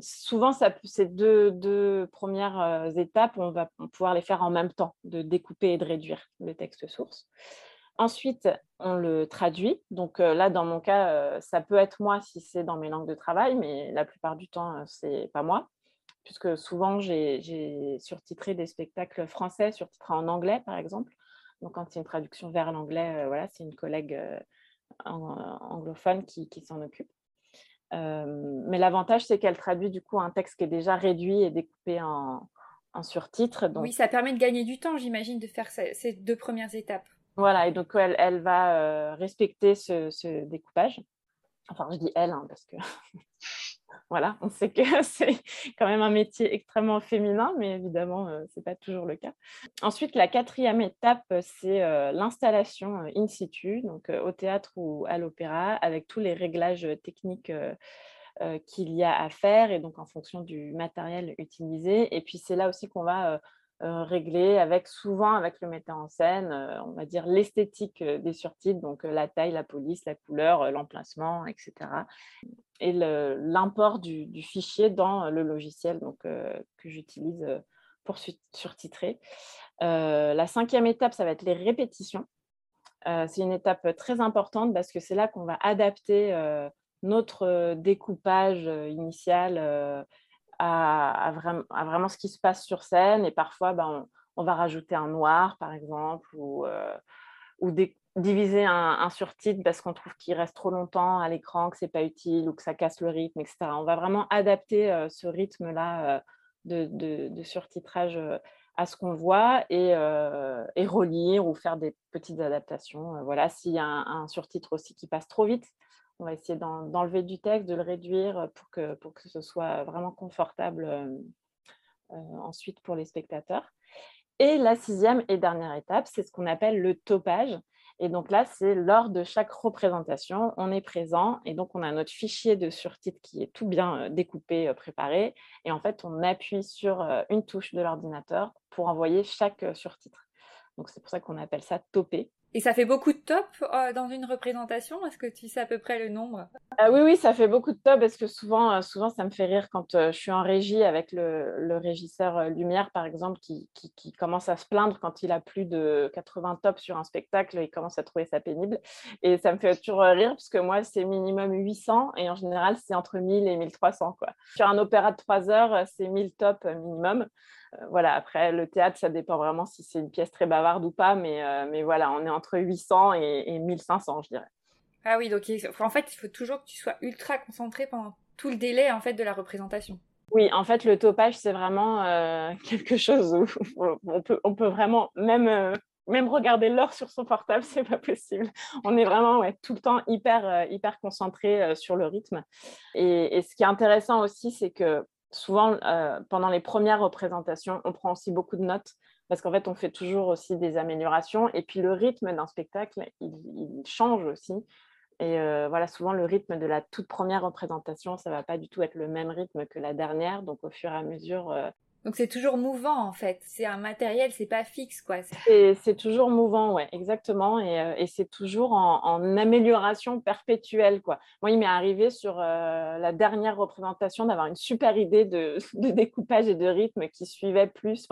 Souvent, 0.00 0.50
ça, 0.50 0.74
ces 0.82 1.06
deux 1.06 2.08
premières 2.10 2.90
étapes, 2.96 3.34
on 3.36 3.52
va 3.52 3.70
pouvoir 3.92 4.14
les 4.14 4.22
faire 4.22 4.42
en 4.42 4.50
même 4.50 4.72
temps, 4.72 4.96
de 5.04 5.22
découper 5.22 5.74
et 5.74 5.78
de 5.78 5.84
réduire 5.84 6.28
le 6.40 6.52
texte 6.54 6.88
source. 6.88 7.28
Ensuite, 7.98 8.48
on 8.78 8.94
le 8.94 9.26
traduit. 9.26 9.80
Donc 9.90 10.18
là, 10.18 10.50
dans 10.50 10.64
mon 10.64 10.80
cas, 10.80 11.40
ça 11.40 11.60
peut 11.60 11.76
être 11.76 12.02
moi 12.02 12.20
si 12.20 12.40
c'est 12.40 12.64
dans 12.64 12.76
mes 12.76 12.88
langues 12.88 13.08
de 13.08 13.14
travail, 13.14 13.54
mais 13.54 13.90
la 13.92 14.04
plupart 14.04 14.36
du 14.36 14.48
temps, 14.48 14.84
c'est 14.86 15.30
pas 15.32 15.42
moi, 15.42 15.68
puisque 16.24 16.58
souvent 16.58 17.00
j'ai 17.00 17.98
surtitré 18.00 18.54
des 18.54 18.66
spectacles 18.66 19.26
français, 19.26 19.72
surtitrés 19.72 20.14
en 20.14 20.28
anglais, 20.28 20.62
par 20.66 20.76
exemple. 20.76 21.12
Donc 21.62 21.72
quand 21.72 21.86
c'est 21.90 21.98
une 21.98 22.04
traduction 22.04 22.50
vers 22.50 22.70
l'anglais, 22.70 23.24
voilà, 23.26 23.48
c'est 23.48 23.64
une 23.64 23.74
collègue 23.74 24.20
anglophone 25.04 26.26
qui, 26.26 26.48
s'en 26.66 26.82
occupe. 26.82 27.10
mais 27.92 28.78
l'avantage, 28.78 29.24
c'est 29.24 29.38
qu'elle 29.38 29.56
traduit 29.56 29.88
du 29.88 30.02
coup 30.02 30.20
un 30.20 30.30
texte 30.30 30.56
qui 30.56 30.64
est 30.64 30.68
déjà 30.68 30.96
réduit 30.96 31.42
et 31.42 31.50
découpé 31.50 32.02
en, 32.02 32.46
en 32.92 33.02
surtitre. 33.02 33.70
Oui, 33.76 33.92
ça 33.92 34.08
permet 34.08 34.32
de 34.32 34.38
gagner 34.38 34.64
du 34.64 34.78
temps, 34.78 34.96
j'imagine, 34.96 35.38
de 35.38 35.46
faire 35.46 35.70
ces 35.70 36.12
deux 36.12 36.36
premières 36.36 36.74
étapes. 36.74 37.08
Voilà, 37.36 37.68
et 37.68 37.72
donc 37.72 37.94
elle, 37.94 38.40
va 38.40 39.14
respecter 39.16 39.74
ce, 39.74 40.44
découpage. 40.44 41.00
Enfin, 41.68 41.88
je 41.90 41.96
dis 41.96 42.12
elle, 42.14 42.30
hein, 42.30 42.46
parce 42.48 42.64
que 42.64 42.76
voilà, 44.10 44.38
on 44.40 44.48
sait 44.48 44.70
que 44.70 44.82
c'est 45.02 45.36
quand 45.78 45.86
même 45.86 46.00
un 46.00 46.10
métier 46.10 46.54
extrêmement 46.54 47.00
féminin, 47.00 47.52
mais 47.58 47.72
évidemment, 47.74 48.28
ce 48.48 48.58
n'est 48.58 48.64
pas 48.64 48.74
toujours 48.74 49.04
le 49.04 49.16
cas. 49.16 49.32
Ensuite, 49.82 50.14
la 50.14 50.28
quatrième 50.28 50.80
étape, 50.80 51.24
c'est 51.42 51.80
l'installation 52.12 53.00
in 53.14 53.26
situ, 53.26 53.82
donc 53.82 54.08
au 54.08 54.32
théâtre 54.32 54.72
ou 54.76 55.04
à 55.08 55.18
l'opéra, 55.18 55.74
avec 55.74 56.06
tous 56.06 56.20
les 56.20 56.32
réglages 56.32 56.88
techniques 57.02 57.52
qu'il 58.66 58.92
y 58.92 59.02
a 59.02 59.20
à 59.20 59.28
faire, 59.28 59.72
et 59.72 59.80
donc 59.80 59.98
en 59.98 60.06
fonction 60.06 60.40
du 60.40 60.72
matériel 60.72 61.34
utilisé. 61.36 62.14
Et 62.16 62.22
puis, 62.22 62.38
c'est 62.38 62.56
là 62.56 62.68
aussi 62.68 62.88
qu'on 62.88 63.02
va 63.02 63.40
régler 63.80 64.58
avec 64.58 64.88
souvent 64.88 65.34
avec 65.34 65.60
le 65.60 65.68
metteur 65.68 65.98
en 65.98 66.08
scène, 66.08 66.52
on 66.84 66.92
va 66.92 67.04
dire 67.04 67.26
l'esthétique 67.26 68.02
des 68.02 68.32
surtitres, 68.32 68.80
donc 68.80 69.02
la 69.02 69.28
taille, 69.28 69.52
la 69.52 69.64
police, 69.64 70.04
la 70.06 70.14
couleur, 70.14 70.70
l'emplacement, 70.70 71.44
etc. 71.46 71.72
Et 72.80 72.92
l'import 72.92 73.98
du, 73.98 74.42
fichier 74.42 74.88
dans 74.88 75.30
le 75.30 75.42
logiciel 75.42 76.00
donc, 76.00 76.18
que 76.22 76.88
j'utilise 76.88 77.46
pour 78.04 78.16
surtitrer. 78.52 79.20
la 79.80 80.46
cinquième 80.46 80.86
étape, 80.86 81.12
ça 81.12 81.24
va 81.24 81.32
être 81.32 81.42
les 81.42 81.52
répétitions. 81.52 82.24
c'est 83.04 83.42
une 83.42 83.52
étape 83.52 83.94
très 83.96 84.20
importante 84.20 84.72
parce 84.72 84.90
que 84.90 85.00
c'est 85.00 85.14
là 85.14 85.28
qu'on 85.28 85.44
va 85.44 85.58
adapter 85.60 86.32
notre 87.02 87.74
découpage 87.74 88.64
initial 88.64 90.06
à, 90.58 91.32
vraiment, 91.34 92.08
ce 92.08 92.18
qui 92.18 92.28
se 92.28 92.38
passe 92.40 92.64
sur 92.64 92.82
scène. 92.82 93.24
Et 93.24 93.30
parfois, 93.30 93.72
ben, 93.72 94.06
on, 94.36 94.44
va 94.44 94.54
rajouter 94.54 94.94
un 94.94 95.08
noir, 95.08 95.56
par 95.58 95.72
exemple, 95.72 96.28
ou, 96.34 96.66
euh, 96.66 96.96
diviser 98.16 98.64
un, 98.64 98.96
un 99.00 99.10
surtitre 99.10 99.62
parce 99.62 99.80
qu'on 99.80 99.92
trouve 99.92 100.14
qu'il 100.18 100.34
reste 100.34 100.54
trop 100.54 100.70
longtemps 100.70 101.18
à 101.18 101.28
l'écran, 101.28 101.70
que 101.70 101.76
c'est 101.76 101.88
pas 101.88 102.02
utile 102.02 102.48
ou 102.48 102.54
que 102.54 102.62
ça 102.62 102.74
casse 102.74 103.00
le 103.00 103.08
rythme, 103.08 103.40
etc. 103.40 103.56
On 103.72 103.84
va 103.84 103.96
vraiment 103.96 104.26
adapter 104.28 104.90
euh, 104.90 105.08
ce 105.08 105.26
rythme-là 105.26 106.22
euh, 106.70 106.86
de, 106.88 107.42
surtitrage 107.42 108.18
à 108.76 108.86
ce 108.86 108.96
qu'on 108.96 109.14
voit 109.14 109.64
et, 109.70 109.94
relire 110.86 111.46
ou 111.46 111.54
faire 111.54 111.76
des 111.76 111.94
petites 112.10 112.40
adaptations. 112.40 113.22
voilà, 113.24 113.48
s'il 113.48 113.72
y 113.72 113.78
a 113.78 113.84
un, 113.84 114.26
surtitre 114.28 114.72
aussi 114.72 114.94
qui 114.94 115.06
passe 115.06 115.28
trop 115.28 115.44
vite, 115.44 115.66
on 116.18 116.24
va 116.24 116.32
essayer 116.32 116.58
d'enlever 116.58 117.22
du 117.22 117.38
texte, 117.38 117.68
de 117.68 117.74
le 117.74 117.82
réduire 117.82 118.48
pour 118.54 118.70
que, 118.70 118.94
pour 118.94 119.14
que 119.14 119.28
ce 119.28 119.40
soit 119.40 119.84
vraiment 119.84 120.10
confortable 120.10 120.84
euh, 120.84 121.06
euh, 122.12 122.38
ensuite 122.42 122.80
pour 122.80 122.96
les 122.96 123.04
spectateurs. 123.04 123.70
Et 124.38 124.58
la 124.58 124.76
sixième 124.76 125.24
et 125.28 125.38
dernière 125.38 125.74
étape, 125.74 126.06
c'est 126.06 126.22
ce 126.22 126.30
qu'on 126.30 126.46
appelle 126.46 126.80
le 126.80 126.94
topage. 126.94 127.58
Et 127.98 128.10
donc 128.10 128.30
là, 128.30 128.44
c'est 128.44 128.74
lors 128.74 129.08
de 129.08 129.24
chaque 129.24 129.50
représentation, 129.50 130.52
on 130.58 130.70
est 130.70 130.82
présent 130.82 131.40
et 131.46 131.54
donc 131.54 131.74
on 131.74 131.82
a 131.82 131.92
notre 131.92 132.12
fichier 132.12 132.54
de 132.54 132.68
surtitre 132.68 133.18
qui 133.22 133.42
est 133.42 133.52
tout 133.52 133.66
bien 133.66 133.96
euh, 133.96 134.08
découpé, 134.10 134.72
préparé. 134.74 135.34
Et 135.64 135.70
en 135.70 135.80
fait, 135.80 136.04
on 136.04 136.22
appuie 136.22 136.62
sur 136.62 137.06
une 137.30 137.44
touche 137.44 137.74
de 137.74 137.80
l'ordinateur 137.80 138.52
pour 138.70 138.88
envoyer 138.88 139.22
chaque 139.24 139.64
surtitre. 139.74 140.26
Donc 140.76 140.90
c'est 140.90 141.00
pour 141.00 141.08
ça 141.08 141.20
qu'on 141.20 141.38
appelle 141.38 141.62
ça 141.62 141.80
toper. 141.92 142.30
Et 142.54 142.60
ça 142.60 142.72
fait 142.72 142.84
beaucoup 142.84 143.12
de 143.12 143.18
top 143.18 143.46
euh, 143.62 143.92
dans 143.92 144.08
une 144.08 144.24
représentation? 144.24 145.04
Est-ce 145.06 145.18
que 145.18 145.26
tu 145.26 145.48
sais 145.48 145.60
à 145.60 145.66
peu 145.66 145.78
près 145.78 145.98
le 145.98 146.08
nombre? 146.08 146.48
Ah 146.78 146.90
Oui, 146.90 147.00
oui, 147.00 147.16
ça 147.16 147.34
fait 147.34 147.48
beaucoup 147.48 147.72
de 147.72 147.78
top 147.78 148.00
parce 148.00 148.16
que 148.16 148.26
souvent, 148.26 148.72
euh, 148.72 148.80
souvent 148.80 149.10
ça 149.10 149.24
me 149.24 149.30
fait 149.30 149.44
rire 149.44 149.68
quand 149.70 149.94
euh, 149.94 150.12
je 150.12 150.16
suis 150.16 150.30
en 150.30 150.42
régie 150.42 150.82
avec 150.82 151.12
le, 151.12 151.76
régisseur 151.76 152.48
Lumière, 152.48 152.90
par 152.92 153.04
exemple, 153.04 153.38
qui, 153.40 153.68
qui, 153.74 154.12
commence 154.12 154.48
à 154.48 154.56
se 154.56 154.66
plaindre 154.66 154.98
quand 155.00 155.22
il 155.22 155.32
a 155.32 155.40
plus 155.40 155.66
de 155.66 156.10
80 156.14 156.60
tops 156.62 156.80
sur 156.80 156.96
un 156.96 157.04
spectacle, 157.04 157.58
il 157.60 157.70
commence 157.70 157.98
à 157.98 158.02
trouver 158.02 158.24
ça 158.24 158.40
pénible. 158.40 158.80
Et 159.22 159.36
ça 159.36 159.52
me 159.52 159.58
fait 159.58 159.76
toujours 159.76 160.00
rire 160.00 160.30
parce 160.30 160.48
que 160.48 160.58
moi, 160.58 160.82
c'est 160.82 161.04
minimum 161.04 161.52
800 161.52 162.12
et 162.16 162.30
en 162.30 162.36
général, 162.36 162.76
c'est 162.82 162.94
entre 162.94 163.18
1000 163.18 163.46
et 163.46 163.56
1300. 163.56 164.16
Quoi. 164.18 164.28
Sur 164.54 164.66
un 164.66 164.78
opéra 164.78 165.12
de 165.12 165.16
3 165.16 165.50
heures, 165.50 165.86
c'est 165.96 166.08
1000 166.08 166.32
tops 166.32 166.64
minimum. 166.64 167.26
Euh, 167.80 167.86
voilà, 167.90 168.14
après, 168.14 168.52
le 168.52 168.66
théâtre, 168.66 168.98
ça 168.98 169.08
dépend 169.08 169.36
vraiment 169.36 169.66
si 169.66 169.82
c'est 169.82 169.98
une 169.98 170.10
pièce 170.10 170.30
très 170.30 170.46
bavarde 170.46 170.84
ou 170.84 170.90
pas, 170.90 171.14
mais, 171.14 171.42
euh, 171.42 171.66
mais 171.70 171.82
voilà, 171.82 172.10
on 172.12 172.24
est 172.24 172.30
entre 172.30 172.58
800 172.58 173.14
et, 173.14 173.58
1500, 173.58 174.22
je 174.22 174.28
dirais. 174.28 174.46
Ah 175.04 175.18
oui, 175.18 175.28
donc 175.28 175.42
en 175.80 175.90
fait, 175.90 176.12
il 176.12 176.16
faut 176.16 176.28
toujours 176.28 176.60
que 176.62 176.66
tu 176.66 176.78
sois 176.78 176.96
ultra 177.00 177.38
concentré 177.38 177.86
pendant 177.86 178.16
tout 178.36 178.50
le 178.50 178.56
délai 178.56 178.90
en 178.90 179.00
fait 179.00 179.14
de 179.14 179.22
la 179.22 179.32
représentation. 179.32 180.00
Oui, 180.32 180.50
en 180.52 180.64
fait, 180.64 180.84
le 180.84 180.98
topage, 180.98 181.38
c'est 181.38 181.52
vraiment 181.52 182.04
euh, 182.04 182.52
quelque 182.68 182.96
chose 182.96 183.32
où 183.32 183.46
on 184.04 184.20
peut, 184.20 184.40
on 184.42 184.54
peut 184.56 184.66
vraiment 184.66 185.10
même, 185.14 185.78
même 186.08 186.28
regarder 186.28 186.68
l'heure 186.68 186.92
sur 186.92 187.08
son 187.08 187.24
portable, 187.24 187.62
c'est 187.62 187.84
pas 187.84 187.98
possible. 187.98 188.50
On 188.84 188.96
est 188.96 189.04
vraiment 189.04 189.38
ouais, 189.38 189.56
tout 189.62 189.74
le 189.74 189.80
temps 189.80 190.00
hyper, 190.08 190.66
hyper 190.72 190.98
concentré 190.98 191.76
sur 191.76 191.94
le 191.94 192.06
rythme. 192.06 192.42
Et, 192.94 193.36
et, 193.36 193.42
ce 193.42 193.54
qui 193.54 193.62
est 193.62 193.66
intéressant 193.66 194.20
aussi, 194.22 194.50
c'est 194.50 194.70
que 194.70 195.06
souvent, 195.30 195.78
euh, 195.84 196.20
pendant 196.28 196.48
les 196.48 196.60
premières 196.60 197.00
représentations, 197.00 197.80
on 197.84 197.92
prend 197.92 198.12
aussi 198.12 198.32
beaucoup 198.32 198.56
de 198.56 198.62
notes 198.62 198.94
parce 199.28 199.40
qu'en 199.40 199.50
fait, 199.50 199.66
on 199.68 199.74
fait 199.74 199.90
toujours 199.90 200.28
aussi 200.28 200.56
des 200.56 200.76
améliorations. 200.76 201.48
Et 201.52 201.62
puis, 201.62 201.80
le 201.80 201.92
rythme 201.92 202.32
d'un 202.34 202.46
spectacle, 202.46 203.08
il, 203.20 203.82
change 203.84 204.24
aussi. 204.24 204.52
Et 205.18 205.38
euh, 205.40 205.68
voilà, 205.68 205.88
souvent, 205.88 206.12
le 206.12 206.24
rythme 206.24 206.58
de 206.58 206.66
la 206.66 206.80
toute 206.80 207.08
première 207.08 207.42
représentation, 207.42 208.16
ça 208.16 208.30
ne 208.30 208.36
va 208.36 208.42
pas 208.42 208.58
du 208.58 208.68
tout 208.68 208.82
être 208.82 208.94
le 208.94 209.08
même 209.08 209.30
rythme 209.30 209.66
que 209.66 209.78
la 209.78 209.94
dernière. 209.94 210.42
Donc, 210.42 210.62
au 210.62 210.70
fur 210.70 210.92
et 210.92 210.96
à 210.96 211.02
mesure, 211.02 211.50
euh, 211.50 211.70
donc 212.06 212.14
c'est 212.14 212.28
toujours 212.28 212.56
mouvant 212.56 213.02
en 213.08 213.12
fait. 213.12 213.40
C'est 213.46 213.64
un 213.64 213.78
matériel, 213.78 214.30
c'est 214.30 214.46
pas 214.46 214.62
fixe 214.62 215.02
quoi. 215.02 215.16
C'est 215.24 215.96
toujours 215.96 216.30
mouvant, 216.30 216.72
ouais, 216.72 216.86
exactement. 216.92 217.58
Et, 217.58 217.80
euh, 217.80 218.06
c'est 218.06 218.30
toujours 218.30 218.74
en, 218.74 219.36
amélioration 219.36 220.20
perpétuelle 220.20 221.02
quoi. 221.02 221.18
Moi, 221.42 221.50
il 221.50 221.58
m'est 221.58 221.66
arrivé 221.66 222.10
sur 222.10 222.38
euh, 222.38 222.98
la 222.98 223.12
dernière 223.12 223.56
représentation 223.56 224.24
d'avoir 224.24 224.46
une 224.46 224.54
super 224.54 224.96
idée 224.96 225.24
de, 225.24 225.58
découpage 225.74 226.46
et 226.46 226.54
de 226.54 226.66
rythme 226.66 227.08
qui 227.08 227.26
suivait 227.26 227.66
plus, 227.66 228.06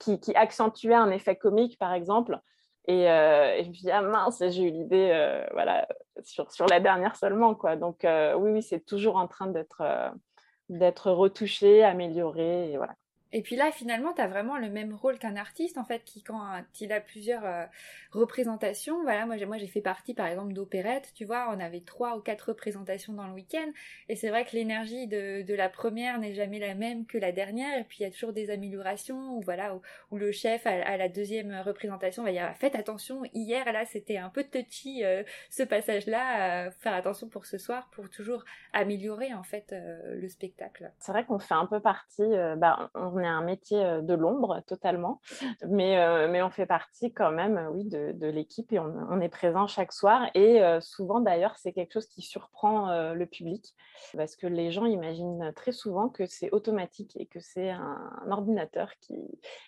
qui, 0.00 0.18
qui 0.18 0.34
accentuait 0.34 0.96
un 0.96 1.12
effet 1.12 1.36
comique 1.36 1.78
par 1.78 1.94
exemple. 1.94 2.40
Et, 2.88 3.08
euh, 3.08 3.62
je 3.62 3.68
me 3.68 3.72
dit, 3.72 3.90
ah 3.92 4.02
mince, 4.02 4.42
j'ai 4.48 4.64
eu 4.64 4.70
l'idée 4.72 5.44
voilà, 5.52 5.86
sur, 6.24 6.66
la 6.68 6.80
dernière 6.80 7.14
seulement. 7.14 7.54
Quoi. 7.54 7.76
Donc, 7.76 8.00
oui, 8.02 8.50
oui, 8.50 8.62
c'est 8.64 8.84
toujours 8.84 9.14
en 9.14 9.28
train 9.28 9.46
d'être 9.46 11.12
retouché, 11.12 11.84
amélioré. 11.84 12.74
Voilà. 12.76 12.94
Et 13.32 13.42
puis 13.42 13.56
là, 13.56 13.70
finalement, 13.70 14.14
tu 14.14 14.22
as 14.22 14.26
vraiment 14.26 14.56
le 14.56 14.70
même 14.70 14.94
rôle 14.94 15.18
qu'un 15.18 15.36
artiste, 15.36 15.76
en 15.76 15.84
fait, 15.84 16.02
qui, 16.04 16.22
quand 16.22 16.62
il 16.80 16.92
a 16.92 17.00
plusieurs 17.00 17.44
euh, 17.44 17.64
représentations, 18.10 19.02
voilà, 19.02 19.26
moi, 19.26 19.36
moi 19.44 19.58
j'ai 19.58 19.66
fait 19.66 19.82
partie, 19.82 20.14
par 20.14 20.26
exemple, 20.26 20.54
d'opérette, 20.54 21.12
tu 21.14 21.26
vois, 21.26 21.54
on 21.54 21.60
avait 21.60 21.82
trois 21.82 22.16
ou 22.16 22.20
quatre 22.20 22.48
représentations 22.48 23.12
dans 23.12 23.26
le 23.26 23.34
week-end, 23.34 23.70
et 24.08 24.16
c'est 24.16 24.30
vrai 24.30 24.46
que 24.46 24.52
l'énergie 24.52 25.06
de, 25.06 25.42
de, 25.42 25.54
la 25.54 25.68
première 25.68 26.18
n'est 26.18 26.32
jamais 26.32 26.58
la 26.58 26.74
même 26.74 27.04
que 27.04 27.18
la 27.18 27.32
dernière, 27.32 27.78
et 27.78 27.84
puis 27.84 27.98
il 28.00 28.02
y 28.04 28.06
a 28.06 28.10
toujours 28.10 28.32
des 28.32 28.48
améliorations, 28.50 29.36
ou 29.36 29.42
voilà, 29.42 29.78
où, 30.10 30.16
le 30.16 30.32
chef, 30.32 30.66
à, 30.66 30.96
la 30.96 31.08
deuxième 31.10 31.54
représentation, 31.60 32.22
va 32.22 32.32
dire, 32.32 32.50
faites 32.56 32.76
attention, 32.76 33.22
hier, 33.34 33.70
là, 33.70 33.84
c'était 33.84 34.16
un 34.16 34.30
peu 34.30 34.44
touchy, 34.44 35.04
euh, 35.04 35.22
ce 35.50 35.62
passage-là, 35.64 36.70
faire 36.70 36.94
attention 36.94 37.28
pour 37.28 37.44
ce 37.44 37.58
soir, 37.58 37.90
pour 37.92 38.08
toujours 38.08 38.44
améliorer, 38.72 39.34
en 39.34 39.42
fait, 39.42 39.72
euh, 39.72 40.14
le 40.14 40.28
spectacle. 40.28 40.90
C'est 40.98 41.12
vrai 41.12 41.26
qu'on 41.26 41.38
fait 41.38 41.54
un 41.54 41.66
peu 41.66 41.80
partie, 41.80 42.24
bah, 42.56 42.90
on 42.94 43.17
on 43.18 43.20
est 43.20 43.26
un 43.26 43.42
métier 43.42 44.00
de 44.02 44.14
l'ombre 44.14 44.62
totalement, 44.66 45.20
mais, 45.66 46.28
mais 46.28 46.42
on 46.42 46.50
fait 46.50 46.66
partie 46.66 47.12
quand 47.12 47.30
même, 47.30 47.68
oui, 47.72 47.84
de, 47.84 48.26
l'équipe 48.28 48.72
et 48.72 48.78
on, 48.78 49.20
est 49.20 49.28
présent 49.28 49.66
chaque 49.66 49.92
soir. 49.92 50.30
Et 50.34 50.60
souvent 50.80 51.20
d'ailleurs, 51.20 51.56
c'est 51.56 51.72
quelque 51.72 51.92
chose 51.92 52.06
qui 52.06 52.22
surprend 52.22 53.12
le 53.12 53.26
public 53.26 53.74
parce 54.16 54.36
que 54.36 54.46
les 54.46 54.70
gens 54.70 54.86
imaginent 54.86 55.52
très 55.54 55.72
souvent 55.72 56.08
que 56.08 56.26
c'est 56.26 56.50
automatique 56.52 57.16
et 57.16 57.26
que 57.26 57.40
c'est 57.40 57.70
un, 57.70 58.10
ordinateur 58.30 58.92
qui, 59.00 59.16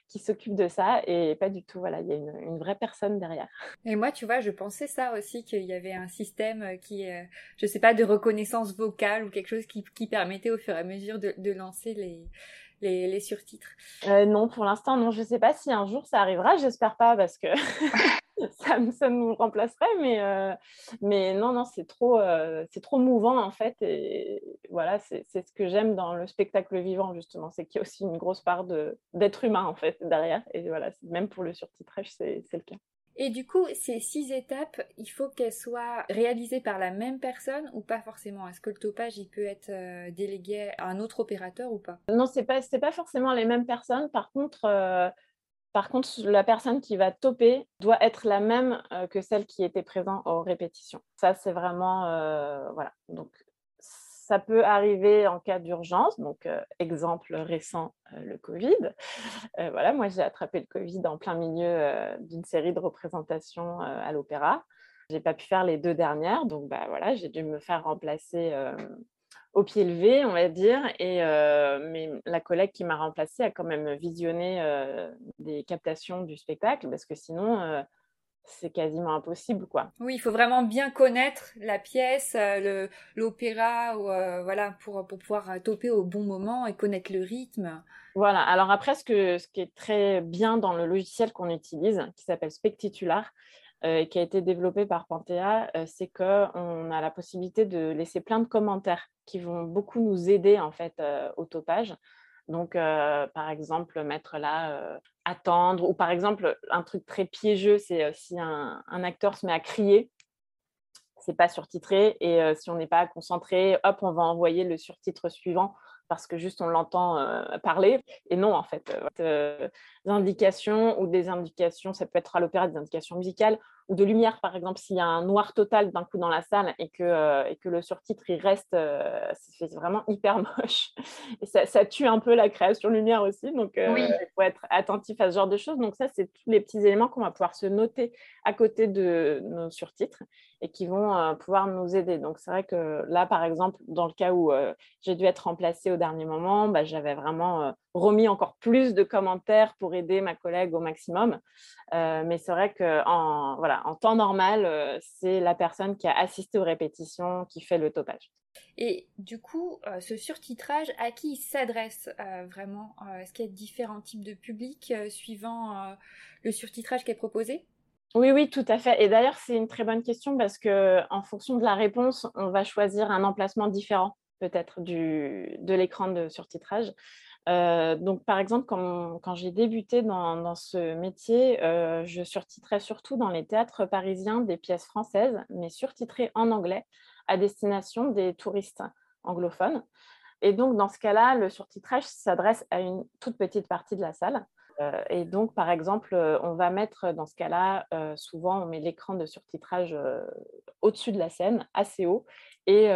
qui 0.09 0.19
s'occupe 0.19 0.55
de 0.55 0.69
ça 0.69 1.03
et 1.07 1.35
pas 1.35 1.49
du 1.49 1.63
tout. 1.63 1.81
Voilà, 1.81 2.01
il 2.01 2.09
y 2.09 2.13
a 2.13 2.17
une, 2.17 2.59
vraie 2.59 2.77
personne 2.77 3.19
derrière. 3.19 3.49
Et 3.85 3.97
moi, 3.97 4.13
tu 4.13 4.27
vois, 4.27 4.41
je 4.41 4.51
pensais 4.51 4.87
ça 4.87 5.13
aussi 5.17 5.45
qu'il 5.45 5.65
y 5.65 5.73
avait 5.73 5.93
un 5.93 6.09
système 6.09 6.79
qui, 6.81 7.07
je 7.57 7.67
sais 7.67 7.81
pas, 7.81 7.95
de 7.95 8.05
reconnaissance 8.05 8.77
vocale 8.77 9.25
ou 9.25 9.31
quelque 9.31 9.49
chose 9.49 9.67
qui, 9.67 10.07
permettait 10.07 10.51
au 10.51 10.59
fur 10.59 10.75
et 10.75 10.79
à 10.79 10.85
mesure 10.85 11.19
de 11.19 11.53
lancer 11.53 11.95
les 11.95 12.25
les, 12.81 13.21
surtitres 13.21 13.71
euh, 14.07 14.25
Non, 14.27 14.49
pour 14.49 14.65
l'instant, 14.65 14.97
non. 14.97 15.11
Je 15.11 15.21
ne 15.21 15.27
sais 15.27 15.39
pas 15.39 15.53
si 15.55 15.73
un 15.73 15.87
jour 15.87 16.07
ça 16.07 16.21
arrivera. 16.21 16.57
J'espère 16.57 16.97
pas 16.97 17.17
parce 17.17 17.39
que 17.39 17.49
ça, 18.53 18.79
ça, 18.93 19.09
nous 19.09 19.35
remplacerait. 19.35 19.87
Mais, 20.01 20.21
euh, 20.21 20.55
mais 21.03 21.35
non, 21.35 21.53
non, 21.53 21.65
c'est 21.65 21.87
trop, 21.87 22.19
euh, 22.21 22.65
c'est 22.71 22.83
trop 22.83 22.99
mouvant 22.99 23.39
en 23.39 23.51
fait. 23.51 23.77
Et 23.83 24.43
voilà, 24.71 24.99
c'est 24.99 25.27
ce 25.33 25.53
que 25.53 25.69
j'aime 25.69 25.95
dans 25.95 26.15
le 26.15 26.27
spectacle 26.27 26.79
vivant 26.81 27.15
justement. 27.15 27.51
C'est 27.51 27.67
qu'il 27.67 27.79
y 27.79 27.81
a 27.81 27.83
aussi 27.83 28.05
une 28.05 28.17
grosse 28.17 28.41
part 28.41 28.65
d'être 29.15 29.45
humain 29.45 29.65
en 29.65 29.75
fait 29.75 29.99
derrière. 30.01 30.43
Et 30.55 30.69
voilà, 30.69 30.91
même 31.03 31.29
pour 31.29 31.43
le 31.43 31.55
surtitrage, 31.55 32.11
c'est 32.11 32.45
le 32.53 32.61
cas. 32.61 32.77
Et 33.23 33.29
du 33.29 33.47
coup, 33.47 33.67
ces 33.75 34.01
six 34.01 34.33
étapes, 34.33 34.81
il 34.97 35.05
faut 35.05 35.29
qu'elles 35.29 35.53
soient 35.53 36.07
réalisées 36.09 36.63
par 36.63 36.79
la 36.79 36.91
même 36.91 37.21
personne 37.21 37.71
ou 37.75 37.83
pas 37.83 38.01
forcément? 38.01 38.49
Est-ce 38.49 38.63
que 38.63 38.71
le 38.71 38.77
topage, 38.77 39.19
il 39.19 39.29
peut 39.29 39.45
être 39.45 39.69
euh, 39.69 40.11
délégué 40.11 40.71
à 40.79 40.87
un 40.87 41.01
autre 41.01 41.21
opérateur 41.21 41.71
ou 41.71 41.79
pas? 41.79 41.99
Non, 42.09 42.25
c'est 42.25 42.45
pas 42.45 42.61
pas 42.81 42.93
forcément 42.93 43.35
les 43.35 43.45
mêmes 43.45 43.67
personnes. 43.67 44.09
Par 44.09 44.33
contre, 44.33 44.65
euh, 44.65 45.11
par 45.75 45.91
contre, 45.91 46.09
la 46.25 46.43
personne 46.45 46.81
qui 46.81 46.97
va 46.97 47.13
toper 47.13 47.69
doit 47.81 48.03
être 48.03 48.27
la 48.27 48.41
même 48.41 48.83
euh, 48.91 49.07
que 49.07 49.21
celle 49.21 49.45
qui 49.45 49.65
était 49.65 49.83
présente 49.83 50.27
aux 50.27 50.41
répétitions. 50.41 51.03
Ça, 51.17 51.35
c'est 51.35 51.53
vraiment 51.53 52.05
voilà. 52.73 52.95
Donc 53.11 53.31
ça 54.31 54.39
peut 54.39 54.65
arriver 54.65 55.27
en 55.27 55.41
cas 55.41 55.59
d'urgence, 55.59 56.21
donc 56.21 56.49
exemple 56.79 57.35
récent, 57.35 57.95
le 58.13 58.39
Covid. 58.39 58.95
voilà, 59.59 59.93
moi 59.93 60.09
j'ai 60.09 60.23
attrapé 60.23 60.61
le 60.61 60.67
Covid 60.67 61.03
en 61.05 61.19
plein 61.19 61.35
milieu 61.35 62.17
d'une 62.21 62.45
série 62.45 62.73
de 62.73 62.79
représentations 62.79 63.81
à 63.81 64.13
l'opéra. 64.13 64.65
J'ai 65.11 65.19
pas 65.19 65.35
pu 65.35 65.47
faire 65.49 65.65
les 65.65 65.79
deux 65.79 65.95
dernières, 65.95 66.47
donc 66.47 66.69
bah, 66.69 66.87
voilà, 66.89 67.17
j'ai 67.17 67.29
dû 67.29 67.43
me 67.43 67.59
faire 67.59 67.83
remplacer 67.83 68.55
au 69.53 69.65
pied 69.65 69.83
levé, 69.83 70.25
on 70.25 70.33
va 70.33 70.49
dire. 70.49 70.81
Et 71.01 71.17
mais 71.19 72.13
la 72.25 72.41
collègue 72.41 72.71
qui 72.71 72.85
m'a 72.85 72.95
remplacée 72.95 73.43
a 73.43 73.51
quand 73.51 73.65
même 73.65 73.95
visionné 73.95 74.63
des 75.41 75.65
captations 75.65 76.23
du 76.23 76.37
spectacle, 76.37 76.89
parce 76.89 77.05
que 77.05 77.17
sinon 77.17 77.85
c'est 78.45 78.71
quasiment 78.71 79.15
impossible 79.15 79.67
quoi. 79.67 79.93
Oui, 80.01 80.15
il 80.15 80.19
faut 80.19 80.31
vraiment 80.31 80.63
bien 80.63 80.91
connaître 80.91 81.53
la 81.57 81.79
pièce, 81.79 82.35
euh, 82.37 82.89
l'opéra 83.15 83.97
euh, 83.97 84.43
voilà 84.43 84.77
pour, 84.81 85.07
pour 85.07 85.19
pouvoir 85.19 85.63
toper 85.63 85.91
au 85.91 86.05
bon 86.05 86.23
moment 86.23 86.67
et 86.67 86.75
connaître 86.75 87.13
le 87.13 87.23
rythme. 87.23 87.83
Voilà. 88.15 88.43
Alors 88.43 88.71
après 88.71 88.95
ce 88.95 89.05
que 89.05 89.39
ce 89.39 89.49
qui 89.49 89.61
est 89.61 89.75
très 89.75 90.21
bien 90.21 90.57
dans 90.57 90.73
le 90.73 90.87
logiciel 90.87 91.33
qu'on 91.33 91.51
utilise 91.51 92.03
qui 92.17 92.25
s'appelle 92.25 92.51
Spectitular 92.51 93.33
euh, 93.85 93.99
et 93.99 94.09
qui 94.09 94.19
a 94.19 94.23
été 94.23 94.43
développé 94.43 94.85
par 94.87 95.07
Panthea, 95.07 95.71
c'est 95.87 96.09
que 96.09 96.47
on 96.57 96.91
a 96.91 97.01
la 97.01 97.11
possibilité 97.11 97.65
de 97.65 97.91
laisser 97.91 98.21
plein 98.21 98.41
de 98.41 98.47
commentaires 98.47 99.09
qui 99.27 99.39
vont 99.39 99.63
beaucoup 99.63 100.01
nous 100.01 100.29
aider 100.29 100.59
en 100.59 100.73
fait 100.73 101.01
au 101.37 101.45
topage. 101.45 101.95
Donc, 102.49 102.73
par 102.73 103.49
exemple, 103.49 104.03
mettre 104.03 104.39
là 104.39 104.99
attendre, 105.31 105.89
ou 105.89 105.95
par 105.95 106.11
exemple, 106.11 106.59
un 106.71 106.83
truc 106.83 107.07
très 107.07 107.25
piégeux, 107.25 107.79
c'est 107.79 108.13
si 108.13 108.39
un, 108.39 108.83
acteur 109.05 109.37
se 109.37 109.47
met 109.47 109.53
à 109.53 109.61
crier, 109.61 110.11
c'est 111.19 111.37
pas 111.37 111.49
surtitré, 111.49 112.17
et 112.21 112.55
si 112.55 112.71
on 112.71 112.75
n'est 112.75 112.87
pas 112.87 113.07
concentré, 113.07 113.79
hop, 113.85 113.99
on 114.03 114.13
va 114.13 114.23
envoyer 114.23 114.65
le 114.65 114.77
surtitre 114.77 115.29
suivant 115.29 115.75
parce 116.09 116.27
que 116.27 116.39
juste 116.39 116.61
on 116.61 116.67
l'entend 116.67 117.25
parler. 117.63 118.05
Et 118.31 118.37
non, 118.37 118.53
en 118.55 118.65
fait, 118.65 118.93
des 119.19 119.71
indications 120.11 121.01
ou 121.01 121.07
des 121.07 121.29
indications, 121.29 121.93
ça 121.93 122.07
peut 122.07 122.19
être 122.19 122.35
à 122.37 122.41
l'opéra 122.41 122.67
des 122.67 122.77
indications 122.77 123.17
musicales 123.17 123.59
ou 123.91 123.97
de 123.97 124.05
lumière, 124.05 124.39
par 124.41 124.55
exemple, 124.55 124.79
s'il 124.79 124.97
y 124.97 125.01
a 125.01 125.05
un 125.05 125.25
noir 125.25 125.53
total 125.53 125.91
d'un 125.91 126.05
coup 126.05 126.17
dans 126.17 126.29
la 126.29 126.43
salle 126.43 126.75
et 126.79 126.91
que, 126.91 127.03
euh, 127.03 127.45
et 127.47 127.57
que 127.57 127.69
le 127.69 127.83
surtitre, 127.83 128.23
il 128.31 128.41
reste, 128.41 128.73
euh, 128.73 129.29
c'est 129.35 129.75
vraiment 129.75 130.05
hyper 130.07 130.37
moche. 130.59 130.93
Et 131.43 131.47
ça, 131.47 131.85
tue 131.85 132.07
un 132.07 132.21
peu 132.21 132.37
la 132.37 132.49
création 132.51 132.89
lumière 132.89 133.23
aussi. 133.23 133.51
Donc, 133.51 133.77
euh, 133.79 133.93
il 133.99 134.27
faut 134.37 134.43
être 134.43 134.65
attentif 134.71 135.21
à 135.21 135.29
ce 135.33 135.35
genre 135.35 135.49
de 135.49 135.57
choses. 135.57 135.77
Donc, 135.79 135.97
ça, 135.97 136.07
c'est 136.15 136.27
tous 136.33 136.51
les 136.51 136.61
petits 136.61 136.79
éléments 136.79 137.09
qu'on 137.09 137.23
va 137.23 137.33
pouvoir 137.33 137.57
se 137.57 137.67
noter 137.67 138.13
à 138.45 138.53
côté 138.53 138.87
de 138.87 139.43
nos 139.43 139.71
surtitres 139.71 140.23
et 140.61 140.71
qui 140.71 140.87
vont 140.87 141.35
pouvoir 141.41 141.67
nous 141.67 141.97
aider. 141.97 142.19
Donc, 142.19 142.39
c'est 142.39 142.51
vrai 142.51 142.63
que 142.63 143.05
là, 143.09 143.27
par 143.27 143.43
exemple, 143.43 143.79
dans 143.89 144.07
le 144.07 144.13
cas 144.13 144.33
où 144.33 144.53
j'ai 145.01 145.17
dû 145.17 145.25
être 145.25 145.41
remplacée 145.41 145.91
au 145.91 145.97
dernier 145.97 146.27
moment, 146.27 146.69
bah, 146.69 146.85
j'avais 146.85 147.15
vraiment 147.15 147.75
remis 147.95 148.29
encore 148.29 148.57
plus 148.61 148.95
de 148.95 149.03
commentaires 149.03 149.75
pour 149.79 149.95
aider 149.95 150.21
ma 150.21 150.35
collègue 150.35 150.75
au 150.75 150.81
maximum. 150.81 151.41
Euh, 151.93 152.23
mais 152.25 152.39
c'est 152.39 152.53
vrai 152.53 152.73
qu'en 152.73 153.57
voilà, 153.57 153.80
en 153.85 153.95
temps 153.95 154.17
normal, 154.17 154.65
euh, 154.65 154.99
c'est 155.01 155.41
la 155.41 155.55
personne 155.55 155.97
qui 155.97 156.07
a 156.07 156.17
assisté 156.17 156.59
aux 156.59 156.65
répétitions 156.65 157.47
qui 157.47 157.61
fait 157.61 157.79
le 157.79 157.91
topage. 157.91 158.31
Et 158.79 159.07
du 159.19 159.41
coup, 159.41 159.79
euh, 159.87 160.01
ce 160.01 160.17
surtitrage, 160.17 160.91
à 160.99 161.13
qui 161.13 161.33
il 161.33 161.37
s'adresse 161.37 162.09
vraiment 162.51 162.97
Est-ce 163.21 163.33
qu'il 163.33 163.45
y 163.45 163.49
a 163.49 163.51
différents 163.51 164.01
types 164.01 164.25
de 164.25 164.35
publics 164.35 164.93
suivant 165.09 165.97
le 166.43 166.53
surtitrage 166.53 167.05
qui 167.05 167.11
est 167.11 167.15
proposé? 167.15 167.67
Oui, 168.15 168.33
oui, 168.33 168.51
tout 168.51 168.65
à 168.67 168.79
fait. 168.79 169.03
Et 169.03 169.09
d'ailleurs, 169.09 169.37
c'est 169.37 169.57
une 169.57 169.69
très 169.69 169.85
bonne 169.85 170.03
question 170.03 170.37
parce 170.37 170.59
que 170.59 171.01
en 171.11 171.23
fonction 171.23 171.57
de 171.57 171.65
la 171.65 171.77
réponse, 171.77 172.27
on 172.35 172.51
va 172.51 172.65
choisir 172.65 173.11
un 173.11 173.23
emplacement 173.23 173.69
différent 173.69 174.17
peut-être 174.41 174.81
de 174.81 175.75
l'écran 175.75 176.09
de 176.09 176.29
surtitrage. 176.29 176.93
Euh, 177.49 177.97
donc, 177.97 178.25
par 178.25 178.39
exemple, 178.39 178.67
quand, 178.67 179.35
j'ai 179.35 179.51
débuté 179.51 180.03
dans, 180.03 180.55
ce 180.55 180.95
métier, 180.95 181.63
euh, 181.63 182.05
je 182.05 182.23
surtitrais 182.23 182.81
surtout 182.81 183.17
dans 183.17 183.31
les 183.31 183.47
théâtres 183.47 183.87
parisiens 183.87 184.41
des 184.41 184.57
pièces 184.57 184.85
françaises, 184.85 185.39
mais 185.49 185.71
surtitrées 185.71 186.31
en 186.35 186.51
anglais 186.51 186.87
à 187.27 187.37
destination 187.37 188.11
des 188.11 188.35
touristes 188.35 188.83
anglophones. 189.25 189.83
Et 190.43 190.53
donc, 190.53 190.77
dans 190.77 190.89
ce 190.89 190.99
cas-là, 190.99 191.35
le 191.35 191.51
surtitrage 191.51 192.05
s'adresse 192.05 192.67
à 192.71 192.81
une 192.81 193.05
toute 193.21 193.37
petite 193.37 193.69
partie 193.69 193.97
de 193.97 194.01
la 194.01 194.13
salle. 194.13 194.47
Euh, 194.81 195.03
et 195.11 195.25
donc, 195.25 195.55
par 195.55 195.71
exemple, 195.71 196.15
on 196.43 196.55
va 196.55 196.71
mettre 196.71 197.13
dans 197.13 197.27
ce 197.27 197.35
cas-là, 197.35 197.87
souvent, 198.17 198.63
on 198.63 198.67
met 198.67 198.81
l'écran 198.81 199.15
de 199.15 199.27
surtitrage 199.27 199.97
au-dessus 200.81 201.13
de 201.13 201.19
la 201.19 201.29
scène, 201.29 201.67
assez 201.75 202.07
haut, 202.07 202.27
et 202.67 202.91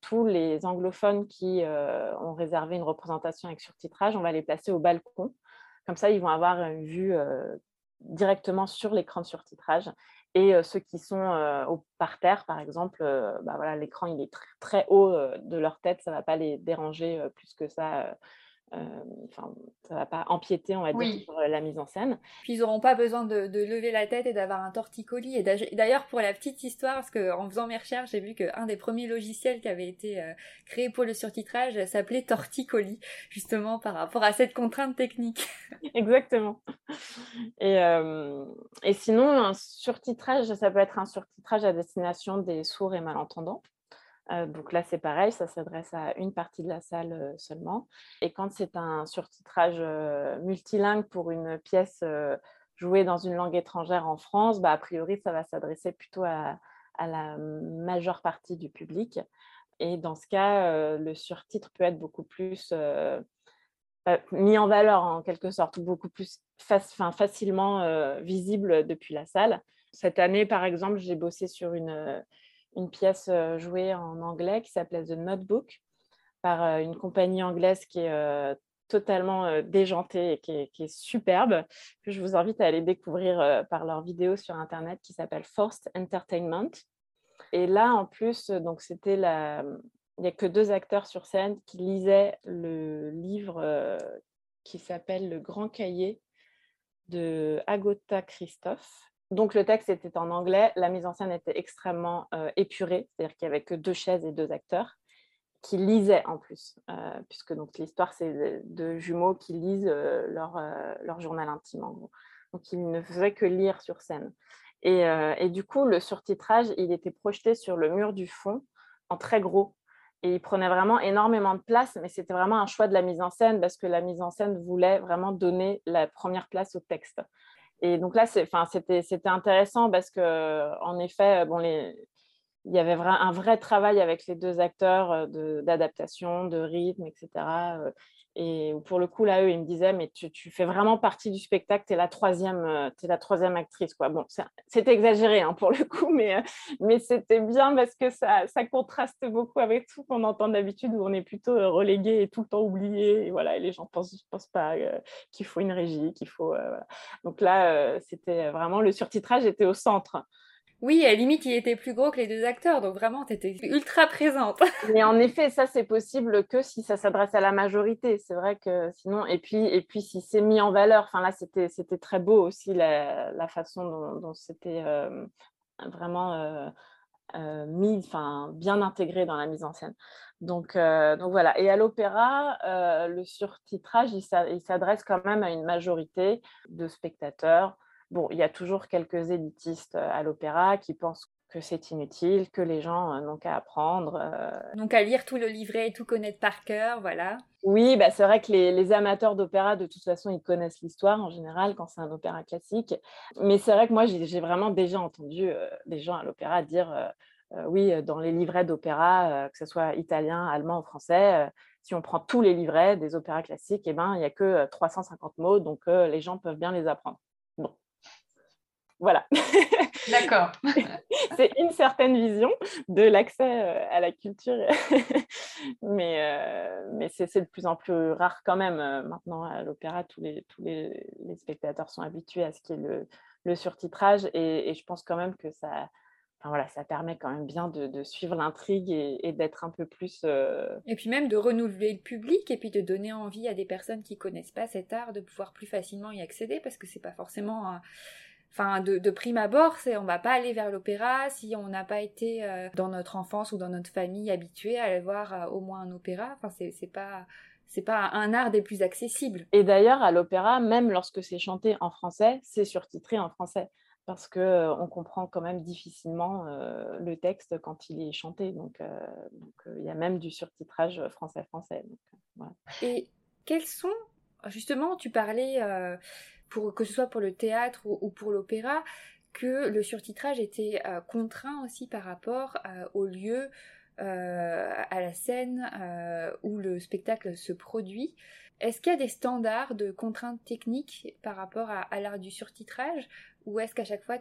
tous 0.00 0.26
les 0.26 0.64
anglophones 0.64 1.26
qui 1.28 1.62
ont 2.20 2.34
réservé 2.34 2.76
une 2.76 2.82
représentation 2.82 3.48
avec 3.48 3.60
surtitrage, 3.60 4.16
on 4.16 4.20
va 4.20 4.32
les 4.32 4.42
placer 4.42 4.72
au 4.72 4.78
balcon. 4.78 5.34
Comme 5.86 5.96
ça, 5.96 6.10
ils 6.10 6.20
vont 6.20 6.28
avoir 6.28 6.60
une 6.62 6.84
vue 6.84 7.14
directement 8.00 8.66
sur 8.66 8.92
l'écran 8.92 9.20
de 9.20 9.26
surtitrage. 9.26 9.90
Et 10.34 10.60
ceux 10.62 10.80
qui 10.80 10.98
sont 10.98 11.64
au 11.68 11.84
parterre, 11.98 12.44
par 12.46 12.58
exemple, 12.58 13.04
bah 13.42 13.76
l'écran 13.76 14.06
il 14.06 14.20
est 14.20 14.32
très 14.60 14.86
haut 14.88 15.12
de 15.12 15.56
leur 15.56 15.78
tête, 15.80 16.00
ça 16.02 16.10
ne 16.10 16.16
va 16.16 16.22
pas 16.22 16.36
les 16.36 16.58
déranger 16.58 17.22
plus 17.34 17.54
que 17.54 17.68
ça 17.68 18.06
euh, 18.06 18.14
enfin, 19.28 19.54
ça 19.88 19.94
va 19.94 20.06
pas 20.06 20.24
empiéter, 20.28 20.76
on 20.76 20.82
va 20.82 20.92
dire, 20.92 21.22
sur 21.22 21.38
euh, 21.38 21.48
la 21.48 21.60
mise 21.60 21.78
en 21.78 21.86
scène. 21.86 22.18
Puis 22.42 22.54
ils 22.54 22.58
n'auront 22.60 22.80
pas 22.80 22.94
besoin 22.94 23.24
de, 23.24 23.46
lever 23.46 23.90
la 23.90 24.06
tête 24.06 24.26
et 24.26 24.32
d'avoir 24.32 24.60
un 24.60 24.70
torticolis. 24.70 25.36
Et 25.36 25.42
d'ailleurs, 25.42 26.06
pour 26.06 26.20
la 26.20 26.32
petite 26.32 26.62
histoire, 26.62 26.94
parce 26.94 27.10
qu'en 27.10 27.48
faisant 27.48 27.66
mes 27.66 27.76
recherches, 27.76 28.10
j'ai 28.10 28.20
vu 28.20 28.34
qu'un 28.34 28.66
des 28.66 28.76
premiers 28.76 29.06
logiciels 29.06 29.60
qui 29.60 29.68
avait 29.68 29.88
été 29.88 30.20
euh, 30.20 30.32
créé 30.66 30.90
pour 30.90 31.04
le 31.04 31.14
surtitrage 31.14 31.84
s'appelait 31.86 32.22
Torticolis, 32.22 32.98
justement 33.30 33.78
par 33.78 33.94
rapport 33.94 34.22
à 34.22 34.32
cette 34.32 34.54
contrainte 34.54 34.96
technique. 34.96 35.46
Exactement. 35.94 36.60
Et, 37.60 37.76
et 38.82 38.92
sinon, 38.92 39.30
un 39.30 39.54
surtitrage, 39.54 40.52
ça 40.54 40.70
peut 40.70 40.78
être 40.78 40.98
un 40.98 41.06
surtitrage 41.06 41.64
à 41.64 41.72
destination 41.72 42.38
des 42.38 42.64
sourds 42.64 42.94
et 42.94 43.00
malentendants. 43.00 43.62
Euh, 44.30 44.46
donc 44.46 44.72
là, 44.72 44.82
c'est 44.84 44.98
pareil, 44.98 45.32
ça 45.32 45.46
s'adresse 45.46 45.92
à 45.92 46.16
une 46.16 46.32
partie 46.32 46.62
de 46.62 46.68
la 46.68 46.80
salle 46.80 47.12
euh, 47.12 47.34
seulement. 47.38 47.88
Et 48.20 48.32
quand 48.32 48.52
c'est 48.52 48.76
un 48.76 49.04
surtitrage 49.06 49.76
euh, 49.78 50.38
multilingue 50.40 51.04
pour 51.04 51.30
une 51.30 51.58
pièce 51.58 52.04
jouée 52.76 53.04
dans 53.04 53.18
une 53.18 53.34
langue 53.34 53.54
étrangère 53.54 54.08
en 54.08 54.16
France, 54.16 54.60
bah, 54.60 54.72
a 54.72 54.78
priori, 54.78 55.20
ça 55.22 55.32
va 55.32 55.44
s'adresser 55.44 55.92
plutôt 55.92 56.24
à, 56.24 56.58
la 56.98 57.36
majeure 57.36 58.22
partie 58.22 58.56
du 58.56 58.68
public. 58.68 59.18
Et 59.80 59.96
dans 59.96 60.14
ce 60.14 60.28
cas, 60.28 60.96
le 60.96 61.14
surtitre 61.14 61.70
peut 61.72 61.82
être 61.82 61.98
beaucoup 61.98 62.22
plus 62.22 62.72
mis 64.30 64.58
en 64.58 64.68
valeur 64.68 65.02
en 65.02 65.22
quelque 65.22 65.50
sorte, 65.50 65.78
ou 65.78 65.82
beaucoup 65.82 66.08
plus 66.08 66.38
facilement 66.58 68.20
visible 68.20 68.86
depuis 68.86 69.14
la 69.14 69.26
salle. 69.26 69.60
Cette 69.92 70.20
année, 70.20 70.46
par 70.46 70.64
exemple, 70.64 70.98
j'ai 70.98 71.16
bossé 71.16 71.48
sur 71.48 71.74
une 71.74 72.22
une 72.76 72.90
pièce 72.90 73.28
euh, 73.28 73.58
jouée 73.58 73.94
en 73.94 74.20
anglais 74.22 74.62
qui 74.62 74.70
s'appelait 74.70 75.04
The 75.04 75.10
Notebook 75.10 75.80
par 76.40 76.62
euh, 76.62 76.78
une 76.78 76.96
compagnie 76.96 77.42
anglaise 77.42 77.84
qui 77.86 78.00
est 78.00 78.10
euh, 78.10 78.54
totalement 78.88 79.62
déjantée 79.62 80.32
et 80.32 80.38
qui 80.38 80.82
est, 80.82 80.88
superbe, 80.88 81.64
que 82.02 82.10
je 82.10 82.20
vous 82.20 82.36
invite 82.36 82.60
à 82.60 82.66
aller 82.66 82.82
découvrir 82.82 83.64
par 83.70 83.86
leur 83.86 84.02
vidéo 84.02 84.36
sur 84.36 84.54
Internet 84.56 85.00
qui 85.02 85.14
s'appelle 85.14 85.44
Forced 85.44 85.90
Entertainment. 85.96 86.70
Et 87.52 87.66
là, 87.66 87.94
en 87.94 88.04
plus, 88.04 88.50
donc 88.50 88.82
c'était 88.82 89.16
la... 89.16 89.64
il 90.18 90.22
n'y 90.22 90.28
a 90.28 90.32
que 90.32 90.44
deux 90.44 90.72
acteurs 90.72 91.06
sur 91.06 91.24
scène 91.24 91.58
qui 91.64 91.78
lisaient 91.78 92.36
le 92.44 93.08
livre 93.12 93.96
qui 94.62 94.78
s'appelle 94.78 95.30
Le 95.30 95.40
Grand 95.40 95.70
Cahier 95.70 96.20
de 97.08 97.62
Agota 97.66 98.20
Christophe, 98.20 99.11
donc 99.32 99.54
le 99.54 99.64
texte 99.64 99.88
était 99.88 100.16
en 100.18 100.30
anglais, 100.30 100.72
la 100.76 100.90
mise 100.90 101.06
en 101.06 101.14
scène 101.14 101.32
était 101.32 101.58
extrêmement 101.58 102.28
euh, 102.34 102.50
épurée, 102.56 103.08
c'est-à-dire 103.10 103.34
qu'il 103.34 103.48
n'y 103.48 103.54
avait 103.54 103.64
que 103.64 103.74
deux 103.74 103.94
chaises 103.94 104.24
et 104.26 104.32
deux 104.32 104.52
acteurs 104.52 104.98
qui 105.62 105.78
lisaient 105.78 106.26
en 106.26 106.36
plus, 106.36 106.78
euh, 106.90 107.20
puisque 107.30 107.54
donc 107.54 107.78
l'histoire 107.78 108.12
c'est 108.12 108.60
deux 108.64 108.98
jumeaux 108.98 109.34
qui 109.34 109.54
lisent 109.54 109.88
euh, 109.88 110.26
leur, 110.28 110.60
leur, 111.02 111.20
journal 111.20 111.48
intime. 111.48 111.80
Donc 112.52 112.72
ils 112.72 112.90
ne 112.90 113.00
faisaient 113.00 113.32
que 113.32 113.46
lire 113.46 113.80
sur 113.80 114.02
scène. 114.02 114.32
Et, 114.82 115.02
et, 115.38 115.48
du 115.48 115.62
coup, 115.62 115.84
le 115.84 116.00
surtitrage, 116.00 116.66
il 116.76 116.90
était 116.90 117.12
projeté 117.12 117.54
sur 117.54 117.76
le 117.76 117.88
mur 117.88 118.12
du 118.12 118.26
fond 118.26 118.64
en 119.10 119.16
très 119.16 119.40
gros. 119.40 119.76
Et 120.24 120.34
il 120.34 120.40
prenait 120.40 120.68
vraiment 120.68 120.98
énormément 120.98 121.54
de 121.54 121.60
place, 121.60 121.96
mais 122.02 122.08
c'était 122.08 122.32
vraiment 122.32 122.60
un 122.60 122.66
choix 122.66 122.88
de 122.88 122.92
la 122.92 123.02
mise 123.02 123.20
en 123.20 123.30
scène 123.30 123.60
parce 123.60 123.76
que 123.76 123.86
la 123.86 124.00
mise 124.00 124.20
en 124.20 124.30
scène 124.30 124.60
voulait 124.64 124.98
vraiment 124.98 125.30
donner 125.30 125.82
la 125.86 126.08
première 126.08 126.48
place 126.48 126.74
au 126.74 126.80
texte. 126.80 127.20
Et 127.82 127.98
donc 127.98 128.14
là, 128.14 128.26
c'était 128.26 129.28
intéressant 129.28 129.90
parce 129.90 130.10
que, 130.10 130.80
en 130.82 130.98
effet, 131.00 131.44
les, 131.58 131.94
il 132.64 132.72
y 132.72 132.78
avait 132.78 132.92
un 132.92 133.32
vrai 133.32 133.58
travail 133.58 134.00
avec 134.00 134.26
les 134.26 134.36
deux 134.36 134.60
acteurs 134.60 135.26
d'adaptation, 135.28 136.44
de, 136.44 136.58
rythme, 136.58 137.04
etc. 137.06 137.28
Et 138.34 138.74
pour 138.86 138.98
le 138.98 139.06
coup, 139.06 139.24
là, 139.24 139.42
eux, 139.42 139.50
ils 139.50 139.58
me 139.58 139.64
disaient, 139.64 139.92
mais 139.92 140.10
tu, 140.14 140.50
fais 140.50 140.64
vraiment 140.64 140.96
partie 140.96 141.30
du 141.30 141.38
spectacle, 141.38 141.84
tu 141.86 141.92
es 141.92 141.96
la 141.96 142.08
troisième, 142.08 142.90
es 143.02 143.06
la 143.06 143.18
troisième 143.18 143.56
actrice. 143.56 143.94
Quoi. 143.94 144.08
Bon, 144.08 144.24
c'est 144.66 144.88
exagéré 144.88 145.42
hein, 145.42 145.52
pour 145.52 145.70
le 145.70 145.84
coup, 145.84 146.10
mais, 146.10 146.42
mais 146.80 146.98
c'était 146.98 147.40
bien 147.40 147.74
parce 147.76 147.94
que 147.94 148.10
ça, 148.10 148.46
ça 148.46 148.64
contraste 148.64 149.24
beaucoup 149.26 149.60
avec 149.60 149.86
tout 149.86 150.02
qu'on 150.04 150.24
entend 150.24 150.48
d'habitude 150.48 150.92
où 150.94 151.04
on 151.04 151.12
est 151.12 151.22
plutôt 151.22 151.54
relégué 151.72 152.22
et 152.22 152.28
tout 152.28 152.40
le 152.40 152.48
temps 152.48 152.62
oublié. 152.62 153.26
Et, 153.26 153.30
voilà, 153.30 153.58
les 153.58 153.72
gens 153.72 153.84
ne 153.84 153.88
pensent, 153.88 154.22
pensent, 154.30 154.46
pas 154.46 154.76
qu'il 155.30 155.44
faut 155.44 155.60
une 155.60 155.72
régie, 155.72 156.14
qu'il 156.14 156.28
faut. 156.28 156.54
Donc 157.24 157.40
là, 157.40 158.00
c'était 158.00 158.50
vraiment 158.50 158.80
le 158.80 158.92
surtitrage 158.92 159.44
était 159.44 159.66
au 159.66 159.74
centre. 159.74 160.24
Oui, 160.82 161.06
à 161.06 161.14
limite, 161.14 161.44
il 161.44 161.52
était 161.52 161.76
plus 161.76 161.94
gros 161.94 162.10
que 162.10 162.16
les 162.16 162.26
deux 162.26 162.44
acteurs, 162.44 162.80
donc 162.80 162.96
vraiment, 162.96 163.24
tu 163.24 163.34
étais 163.34 163.56
ultra 163.62 164.08
présente. 164.08 164.58
Mais 164.92 165.04
en 165.04 165.16
effet, 165.20 165.48
ça, 165.48 165.68
c'est 165.68 165.84
possible 165.84 166.44
que 166.44 166.60
si 166.60 166.82
ça 166.82 166.96
s'adresse 166.96 167.36
à 167.36 167.40
la 167.40 167.52
majorité. 167.52 168.18
C'est 168.18 168.34
vrai 168.34 168.56
que 168.56 168.90
sinon, 168.96 169.24
et 169.26 169.38
puis, 169.38 169.64
et 169.64 169.80
puis 169.82 170.02
si 170.02 170.20
c'est 170.20 170.40
mis 170.40 170.60
en 170.60 170.72
valeur, 170.72 171.04
enfin 171.04 171.20
là, 171.20 171.30
c'était, 171.30 171.68
très 171.98 172.18
beau 172.18 172.42
aussi 172.44 172.74
la, 172.74 173.46
façon 173.46 174.18
dont, 174.18 174.34
c'était 174.34 174.82
euh, 174.84 175.24
vraiment 175.86 176.32
euh, 176.32 176.68
euh, 177.36 177.66
mis, 177.66 178.04
bien 178.54 178.82
intégré 178.82 179.24
dans 179.24 179.36
la 179.36 179.46
mise 179.46 179.62
en 179.62 179.72
scène. 179.72 179.94
Donc, 180.40 180.76
donc 180.76 181.30
voilà. 181.30 181.56
Et 181.60 181.70
à 181.70 181.76
l'opéra, 181.76 182.58
le 183.06 183.22
surtitrage, 183.22 184.10
il 184.12 184.60
s'adresse 184.60 185.04
quand 185.04 185.24
même 185.24 185.44
à 185.44 185.52
une 185.52 185.64
majorité 185.64 186.42
de 186.70 186.88
spectateurs 186.88 187.78
bon, 188.12 188.28
il 188.30 188.36
y 188.36 188.42
a 188.42 188.48
toujours 188.48 188.86
quelques 188.86 189.30
élitistes 189.30 189.96
euh, 189.96 190.08
à 190.12 190.22
l'opéra 190.22 190.76
qui 190.76 190.94
pensent 190.94 191.32
que 191.48 191.60
c'est 191.60 191.90
inutile, 191.90 192.48
que 192.50 192.62
les 192.62 192.80
gens 192.80 193.12
euh, 193.12 193.20
n'ont 193.20 193.36
qu'à 193.36 193.56
apprendre. 193.56 194.18
Donc 194.74 194.94
à 194.94 195.02
lire 195.02 195.24
tout 195.24 195.36
le 195.36 195.48
livret 195.48 195.88
et 195.88 195.92
tout 195.92 196.04
connaître 196.04 196.38
par 196.38 196.64
cœur, 196.64 197.00
voilà. 197.00 197.38
Oui, 197.62 197.96
bah 197.96 198.10
c'est 198.10 198.24
vrai 198.24 198.40
que 198.40 198.52
les, 198.52 198.92
amateurs 198.92 199.36
d'opéra, 199.36 199.76
de 199.76 199.86
toute 199.86 200.02
façon, 200.02 200.30
ils 200.30 200.40
connaissent 200.40 200.80
l'histoire 200.80 201.20
en 201.20 201.30
général 201.30 201.74
quand 201.74 201.86
c'est 201.88 202.00
un 202.00 202.10
opéra 202.10 202.42
classique. 202.42 202.94
Mais 203.40 203.58
c'est 203.58 203.72
vrai 203.72 203.88
que 203.88 203.92
moi, 203.92 204.06
j'ai 204.06 204.40
vraiment 204.40 204.70
déjà 204.70 205.00
entendu 205.00 205.50
des 205.86 206.00
gens 206.00 206.16
à 206.16 206.24
l'opéra 206.24 206.62
dire, 206.62 207.12
oui, 207.66 208.02
dans 208.02 208.18
les 208.18 208.32
livrets 208.32 208.64
d'opéra, 208.64 209.48
que 209.50 209.58
ce 209.58 209.66
soit 209.66 209.94
italien, 209.94 210.48
allemand 210.48 210.80
ou 210.80 210.82
français, 210.82 211.52
si 211.82 211.94
on 211.94 212.02
prend 212.02 212.18
tous 212.18 212.40
les 212.40 212.54
livrets 212.54 212.96
des 212.96 213.14
opéras 213.14 213.42
classiques, 213.42 213.86
eh 213.86 213.92
ben, 213.92 214.14
il 214.16 214.18
n'y 214.18 214.24
a 214.24 214.30
que 214.30 214.66
350 214.66 215.38
mots, 215.38 215.60
donc 215.60 215.86
les 215.86 216.20
gens 216.20 216.38
peuvent 216.38 216.58
bien 216.58 216.72
les 216.72 216.88
apprendre. 216.88 217.20
Voilà. 219.02 219.26
D'accord. 220.12 220.52
c'est 221.36 221.50
une 221.58 221.70
certaine 221.70 222.14
vision 222.14 222.50
de 222.86 223.02
l'accès 223.02 223.42
euh, 223.42 223.84
à 223.90 223.98
la 223.98 224.12
culture, 224.12 224.54
mais, 225.82 226.22
euh, 226.22 226.88
mais 226.92 227.08
c'est 227.08 227.40
de 227.40 227.46
plus 227.46 227.66
en 227.66 227.74
plus 227.74 228.12
rare 228.12 228.42
quand 228.44 228.54
même. 228.54 228.78
Euh, 228.78 229.02
maintenant, 229.02 229.42
à 229.42 229.64
l'opéra, 229.64 230.04
tous, 230.04 230.20
les, 230.20 230.44
tous 230.48 230.62
les, 230.62 230.92
spectateurs 231.38 231.90
sont 231.90 232.02
habitués 232.02 232.44
à 232.44 232.52
ce 232.52 232.60
qui 232.62 232.74
est 232.74 232.76
le, 232.76 233.08
le 233.44 233.56
surtitrage 233.56 234.30
et, 234.34 234.72
je 234.72 234.84
pense 234.84 235.02
quand 235.02 235.16
même 235.16 235.34
que 235.34 235.50
ça, 235.50 235.90
Enfin, 236.38 236.48
voilà, 236.48 236.66
ça 236.68 236.82
permet 236.82 237.16
quand 237.16 237.30
même 237.30 237.46
bien 237.46 237.68
de, 237.68 238.02
suivre 238.02 238.34
l'intrigue 238.34 238.90
et, 238.90 239.32
d'être 239.32 239.62
un 239.62 239.70
peu 239.70 239.86
plus. 239.86 240.24
Et 240.86 240.96
puis 240.96 241.08
même 241.08 241.28
de 241.28 241.36
renouveler 241.36 241.92
le 241.92 242.00
public 242.00 242.50
et 242.50 242.56
puis 242.56 242.70
de 242.70 242.80
donner 242.80 243.12
envie 243.12 243.46
à 243.46 243.54
des 243.54 243.64
personnes 243.64 244.02
qui 244.02 244.18
connaissent 244.18 244.50
pas 244.50 244.66
cet 244.66 244.92
art 244.92 245.12
de 245.12 245.20
pouvoir 245.20 245.52
plus 245.52 245.66
facilement 245.66 246.10
y 246.10 246.20
accéder 246.20 246.58
parce 246.58 246.76
que 246.76 246.88
c'est 246.88 246.98
pas 246.98 247.12
forcément 247.12 247.78
enfin 248.52 248.80
de, 248.80 249.10
prime 249.10 249.38
abord, 249.38 249.76
c'est 249.78 249.96
on 249.96 250.04
va 250.04 250.18
pas 250.18 250.32
aller 250.32 250.52
vers 250.52 250.70
l'opéra 250.70 251.30
si 251.30 251.54
on 251.56 251.68
n'a 251.68 251.84
pas 251.84 252.02
été 252.02 252.44
euh, 252.44 252.68
dans 252.74 252.88
notre 252.88 253.16
enfance 253.16 253.52
ou 253.52 253.58
dans 253.58 253.70
notre 253.70 253.90
famille 253.90 254.30
habitué 254.30 254.78
à 254.78 254.84
aller 254.84 255.00
voir 255.00 255.32
euh, 255.32 255.46
au 255.46 255.60
moins 255.60 255.80
un 255.80 255.90
opéra. 255.90 256.36
Enfin 256.36 256.50
c'est 256.50 256.92
pas 256.92 257.26
c'est 257.66 257.82
pas 257.82 258.10
un 258.12 258.34
art 258.34 258.50
des 258.50 258.60
plus 258.60 258.82
accessibles. 258.82 259.46
Et 259.52 259.64
d'ailleurs 259.64 260.02
à 260.02 260.12
l'opéra, 260.12 260.60
même 260.60 260.90
lorsque 260.90 261.22
c'est 261.22 261.38
chanté 261.38 261.76
en 261.80 261.90
français, 261.90 262.40
c'est 262.42 262.66
surtitré 262.66 263.18
en 263.18 263.30
français 263.30 263.70
parce 264.04 264.28
que 264.28 264.40
euh, 264.40 264.74
on 264.74 264.86
comprend 264.86 265.26
quand 265.26 265.40
même 265.40 265.62
difficilement 265.62 266.44
le 266.44 267.14
texte 267.16 267.58
quand 267.60 267.88
il 267.88 268.06
est 268.06 268.12
chanté. 268.12 268.52
Donc 268.52 268.78
il 269.76 269.82
y 269.84 269.90
a 269.90 269.94
même 269.94 270.18
du 270.18 270.30
surtitrage 270.30 271.02
français-français. 271.08 271.84
Et 272.82 273.08
quels 273.46 273.64
sont 273.64 273.88
justement, 274.48 274.96
tu 274.96 275.10
parlais 275.10 275.60
que 276.74 276.84
ce 276.84 276.92
soit 276.92 277.06
pour 277.06 277.20
le 277.20 277.32
théâtre 277.34 277.80
ou, 277.84 278.10
pour 278.10 278.30
l'opéra, 278.30 278.84
que 279.32 279.68
le 279.68 279.82
surtitrage 279.82 280.38
était 280.40 280.80
euh, 280.86 281.00
contraint 281.00 281.64
aussi 281.64 281.86
par 281.86 282.04
rapport 282.04 282.58
euh, 282.66 282.84
au 282.94 283.06
lieu, 283.06 283.50
euh, 284.00 284.72
à 284.90 285.00
la 285.00 285.12
scène 285.12 285.70
où 286.42 286.58
le 286.58 286.80
spectacle 286.80 287.36
se 287.36 287.52
produit. 287.52 288.14
Est-ce 288.60 288.80
qu'il 288.80 288.92
y 288.92 288.96
a 288.96 288.98
des 288.98 289.08
standards 289.08 289.74
de 289.74 289.90
contraintes 289.90 290.42
techniques 290.44 291.16
par 291.22 291.36
rapport 291.36 291.68
à, 291.70 292.00
l'art 292.00 292.18
du 292.18 292.30
surtitrage 292.30 293.08
ou 293.44 293.58
est-ce 293.60 293.74
qu'à 293.74 293.84
chaque 293.84 294.04
fois 294.04 294.18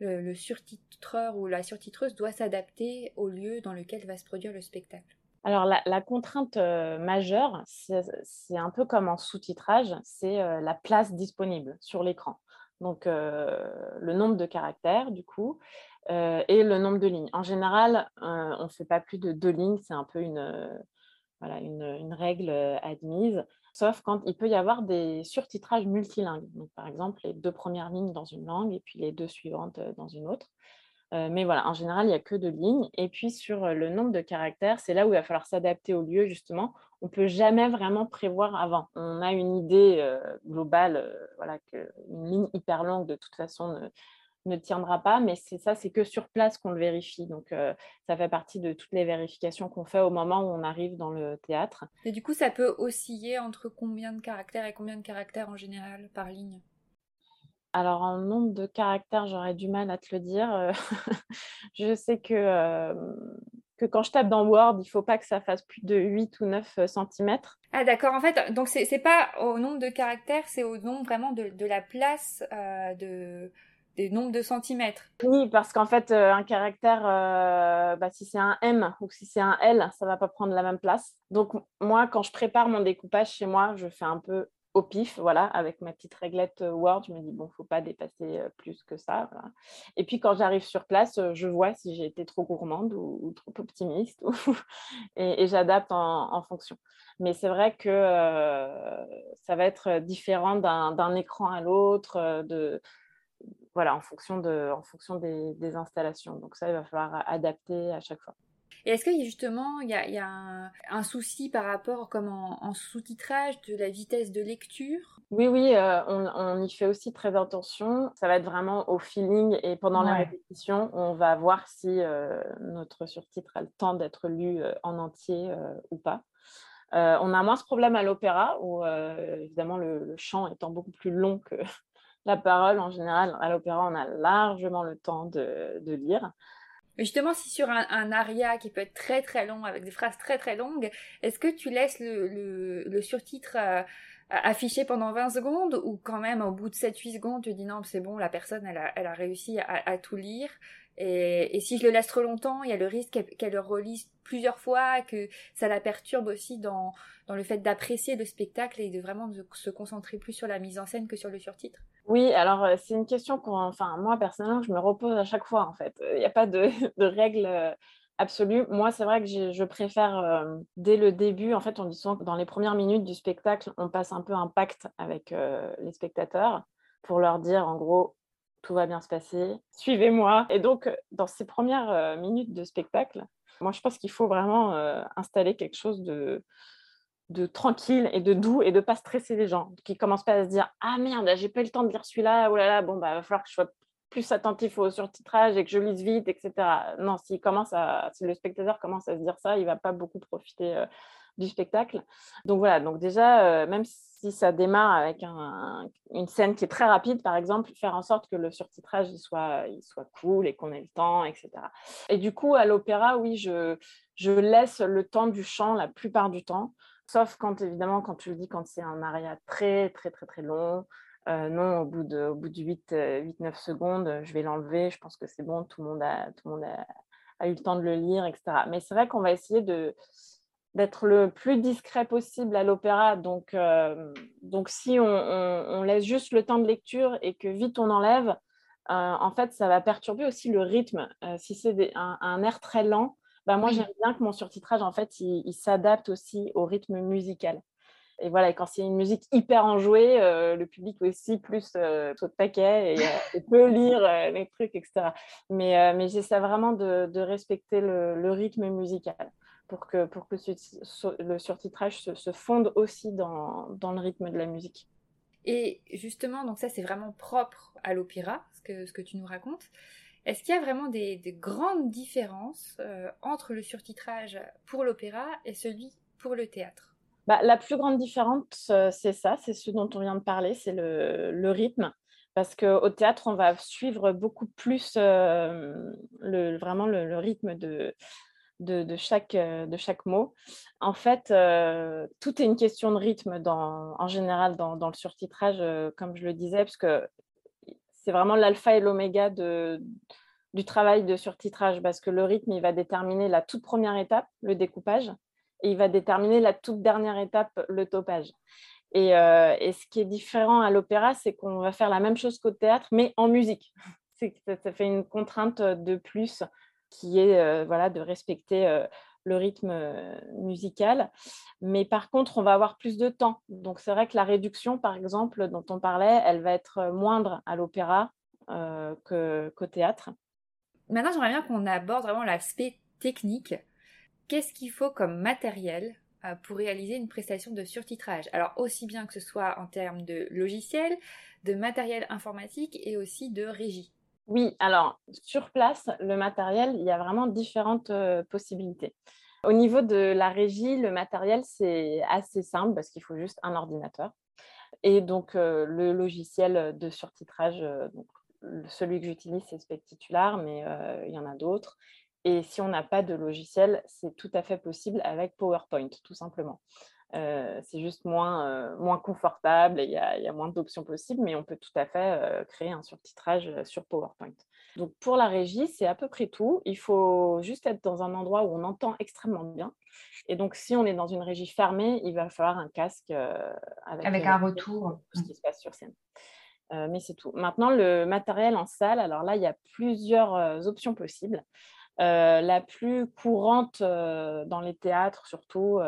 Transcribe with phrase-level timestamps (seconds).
[0.00, 4.60] le, surtitreur ou la surtitreuse doit s'adapter au lieu dans lequel va se produire le
[4.60, 5.17] spectacle?
[5.44, 12.02] Alors, la, contrainte majeure, c'est un peu comme en sous-titrage, c'est la place disponible sur
[12.02, 12.38] l'écran.
[12.80, 15.58] Donc, le nombre de caractères, du coup,
[16.08, 17.30] et le nombre de lignes.
[17.32, 20.82] En général, on ne fait pas plus de deux lignes, c'est un peu une,
[21.40, 22.50] règle
[22.82, 26.48] admise, sauf quand il peut y avoir des surtitrages multilingues.
[26.54, 29.78] Donc, par exemple, les deux premières lignes dans une langue et puis les deux suivantes
[29.96, 30.48] dans une autre
[31.12, 32.88] mais voilà, en général, il n'y a que deux lignes.
[32.96, 36.02] Et puis sur le nombre de caractères, c'est là où il va falloir s'adapter au
[36.02, 36.74] lieu, justement.
[37.00, 38.88] On ne peut jamais vraiment prévoir avant.
[38.96, 40.04] On a une idée
[40.46, 43.90] globale, voilà, qu'une ligne hyper longue, de toute façon,
[44.46, 47.26] ne, tiendra pas, mais c'est ça, c'est que sur place qu'on le vérifie.
[47.26, 47.54] Donc,
[48.06, 51.10] ça fait partie de toutes les vérifications qu'on fait au moment où on arrive dans
[51.10, 51.84] le théâtre.
[52.04, 55.56] Et du coup, ça peut osciller entre combien de caractères et combien de caractères en
[55.56, 56.60] général par ligne?
[57.78, 60.72] Alors, en nombre de caractères, j'aurais du mal à te le dire.
[61.74, 62.94] Je sais que,
[63.78, 65.96] que quand je tape dans Word, il ne faut pas que ça fasse plus de
[65.96, 67.38] 8 ou 9 cm.
[67.72, 71.04] Ah d'accord, en fait, donc c'est n'est pas au nombre de caractères, c'est au nombre
[71.04, 73.52] vraiment de, la place euh, de,
[73.96, 75.04] des nombres de centimètres.
[75.22, 79.40] Oui, parce qu'en fait, euh, un caractère, bah, si c'est un M ou si c'est
[79.40, 81.14] un L, ça ne va pas prendre la même place.
[81.30, 84.48] Donc moi, quand je prépare mon découpage chez moi, je fais un peu
[84.78, 87.80] au pif, voilà, avec ma petite réglette euh, Word, je me dis, bon, faut pas
[87.80, 89.28] dépasser euh, plus que ça.
[89.96, 93.32] Et puis quand j'arrive sur place, euh, je vois si j'ai été trop gourmande ou,
[93.34, 94.22] trop optimiste,
[95.16, 96.76] et, j'adapte en, fonction.
[97.18, 97.90] Mais c'est vrai que
[99.42, 102.80] ça va être différent d'un écran à l'autre, de,
[103.74, 106.36] voilà, en fonction, de, en fonction des, des installations.
[106.36, 108.36] Donc ça, il va falloir adapter à chaque fois.
[108.88, 113.76] Et est-ce qu'il justement il y a, un, souci par rapport comme en, sous-titrage de
[113.76, 115.20] la vitesse de lecture?
[115.30, 118.10] Oui, oui, euh, on, y fait aussi très attention.
[118.14, 122.42] Ça va être vraiment au feeling et pendant la répétition, on va voir si euh,
[122.62, 125.52] notre surtitre a le temps d'être lu euh, en entier
[125.90, 126.22] ou pas.
[126.92, 131.40] on a moins ce problème à l'opéra où évidemment le, chant étant beaucoup plus long
[131.40, 131.56] que,
[132.24, 136.32] la parole, en général, à l'opéra, on a largement le temps de, lire.
[136.98, 140.36] Justement, si sur un, aria qui peut être très très long, avec des phrases très
[140.36, 140.90] très longues,
[141.22, 143.82] est-ce que tu laisses le, surtitre euh,
[144.30, 147.84] affiché pendant 20 secondes ou quand même au bout de 7-8 secondes, tu dis non,
[147.84, 150.50] c'est bon, la personne, elle a, réussi à, tout lire
[150.96, 154.10] et, si je le laisse trop longtemps, il y a le risque qu'elle le relise
[154.24, 156.92] plusieurs fois, que ça la perturbe aussi dans,
[157.28, 160.80] dans le fait d'apprécier le spectacle et de vraiment se concentrer plus sur la mise
[160.80, 161.78] en scène que sur le surtitre?
[162.08, 165.66] Oui, alors c'est une question qu'on, enfin moi personnellement, je me repose à chaque fois
[165.66, 165.94] en fait.
[166.14, 167.76] Il n'y a pas de, règle
[168.16, 168.66] absolue.
[168.70, 170.46] Moi, c'est vrai que je préfère
[170.76, 173.90] dès le début, en fait, on dit que dans les premières minutes du spectacle, on
[173.90, 175.34] passe un peu un pacte avec
[175.78, 176.62] les spectateurs
[177.02, 178.16] pour leur dire en gros
[178.62, 180.46] tout va bien se passer, suivez-moi.
[180.48, 183.24] Et donc, dans ces premières minutes de spectacle,
[183.60, 184.72] moi, je pense qu'il faut vraiment
[185.16, 186.42] installer quelque chose de,
[187.30, 190.44] de tranquille et de doux et de pas stresser les gens, qui commencent pas à
[190.44, 192.82] se dire ah merde, j'ai pas eu le temps de lire celui-là, oh là là,
[192.82, 193.70] bon bah va falloir que je sois
[194.10, 196.52] plus attentif au surtitrage et que je lise vite, etc.
[196.98, 200.18] Non, commence à, si le spectateur commence à se dire ça, il va pas beaucoup
[200.18, 200.84] profiter
[201.36, 202.02] du spectacle.
[202.44, 205.22] Donc voilà, donc déjà, même si ça démarre avec
[206.12, 209.66] une scène qui est très rapide, par exemple, faire en sorte que le surtitrage soit,
[209.68, 211.50] il soit cool et qu'on ait le temps, etc.
[212.08, 213.76] Et du coup, à l'opéra, oui, je,
[214.16, 216.74] je laisse le temps du chant la plupart du temps.
[217.10, 220.42] Sauf quand, évidemment, quand tu le dis, quand c'est un aria très, très, très, très
[220.42, 220.84] long.
[221.26, 224.90] Euh, non, au bout de, au bout de 8-9 euh, secondes, je vais l'enlever.
[224.90, 226.64] Je pense que c'est bon, tout le monde, a, tout le monde
[227.40, 228.66] a, eu le temps de le lire, etc.
[228.68, 229.96] Mais c'est vrai qu'on va essayer de,
[230.74, 233.16] d'être le plus discret possible à l'opéra.
[233.16, 237.88] Donc, euh, donc si on, laisse juste le temps de lecture et que vite on
[237.88, 238.36] enlève,
[238.90, 241.08] en fait, ça va perturber aussi le rythme.
[241.36, 243.16] si c'est un, air très lent,
[243.48, 247.62] bah, moi, j'aime bien que mon surtitrage, en fait, il, s'adapte aussi au rythme musical.
[248.18, 252.26] Et voilà, quand c'est une musique hyper enjouée, euh, le public aussi plus euh, de
[252.26, 255.12] paquet et, euh, peut lire euh, les trucs, etc.
[255.48, 259.32] Mais, mais j'essaie vraiment de, respecter le, rythme musical
[259.66, 260.36] pour que, pour que
[261.18, 264.90] le surtitrage se, fonde aussi dans, dans, le rythme de la musique.
[265.46, 269.24] Et justement, donc ça, c'est vraiment propre à l'opéra, ce que, ce que tu nous
[269.24, 269.70] racontes.
[270.28, 275.54] Est-ce qu'il y a vraiment des, grandes différences euh, entre le surtitrage pour l'opéra et
[275.54, 276.94] celui pour le théâtre?
[277.26, 280.52] Bah, La plus grande différence, euh, c'est ça, c'est ce dont on vient de parler,
[280.52, 281.94] c'est le, rythme.
[282.34, 285.72] Parce qu'au théâtre, on va suivre beaucoup plus euh,
[286.20, 287.94] vraiment le, rythme de,
[288.98, 289.34] chaque,
[290.04, 290.34] mot.
[290.80, 291.32] En fait,
[292.20, 295.62] tout est une question de rythme en général dans le surtitrage,
[295.96, 297.08] comme je le disais, parce que
[298.08, 302.72] c'est vraiment l'alpha et l'oméga du travail de surtitrage parce que le rythme, il va
[302.72, 305.12] déterminer la toute première étape, le découpage,
[305.62, 308.32] et il va déterminer la toute dernière étape, le topage.
[308.92, 312.38] Et, euh, ce qui est différent à l'opéra, c'est qu'on va faire la même chose
[312.38, 313.74] qu'au théâtre, mais en musique.
[314.46, 316.42] Ça, fait une contrainte de plus
[316.88, 318.86] qui est euh, voilà, de respecter euh,
[319.28, 319.72] le rythme
[320.34, 321.12] musical.
[321.60, 323.42] Mais par contre, on va avoir plus de temps.
[323.48, 327.42] Donc, c'est vrai que la réduction, par exemple, dont on parlait, elle va être moindre
[327.46, 328.12] à l'opéra
[328.48, 330.10] qu'au théâtre.
[330.88, 333.54] Maintenant, j'aimerais bien qu'on aborde vraiment l'aspect technique.
[334.26, 335.94] Qu'est-ce qu'il faut comme matériel
[336.42, 338.24] pour réaliser une prestation de surtitrage?
[338.32, 340.96] Alors, aussi bien que ce soit en termes de logiciel,
[341.44, 343.92] de matériel informatique et aussi de régie.
[344.28, 348.94] Oui, alors sur place, le matériel, il y a vraiment différentes euh, possibilités.
[349.42, 353.56] Au niveau de la régie, le matériel, c'est assez simple parce qu'il faut juste un
[353.56, 354.10] ordinateur.
[354.82, 357.88] Et donc, euh, le logiciel de surtitrage, euh,
[358.68, 360.62] celui que j'utilise, c'est Spectitular, mais
[361.06, 361.78] il y en a d'autres.
[362.24, 366.14] Et si on n'a pas de logiciel, c'est tout à fait possible avec PowerPoint, tout
[366.14, 366.60] simplement.
[367.14, 371.34] Euh, c'est juste moins, euh, moins confortable et il y, a moins d'options possibles, mais
[371.34, 374.34] on peut tout à fait euh, créer un surtitrage sur PowerPoint.
[374.76, 376.60] Donc pour la régie, c'est à peu près tout.
[376.66, 379.72] Il faut juste être dans un endroit où on entend extrêmement bien.
[380.28, 383.10] Et donc si on est dans une régie fermée, il va falloir un casque
[383.86, 385.00] avec, un retour.
[385.14, 385.94] ce qui se passe sur scène.
[386.70, 387.32] mais c'est tout.
[387.32, 391.42] Maintenant, le matériel en salle, alors là, il y a plusieurs options possibles.
[391.98, 395.80] la plus courante dans les théâtres, surtout,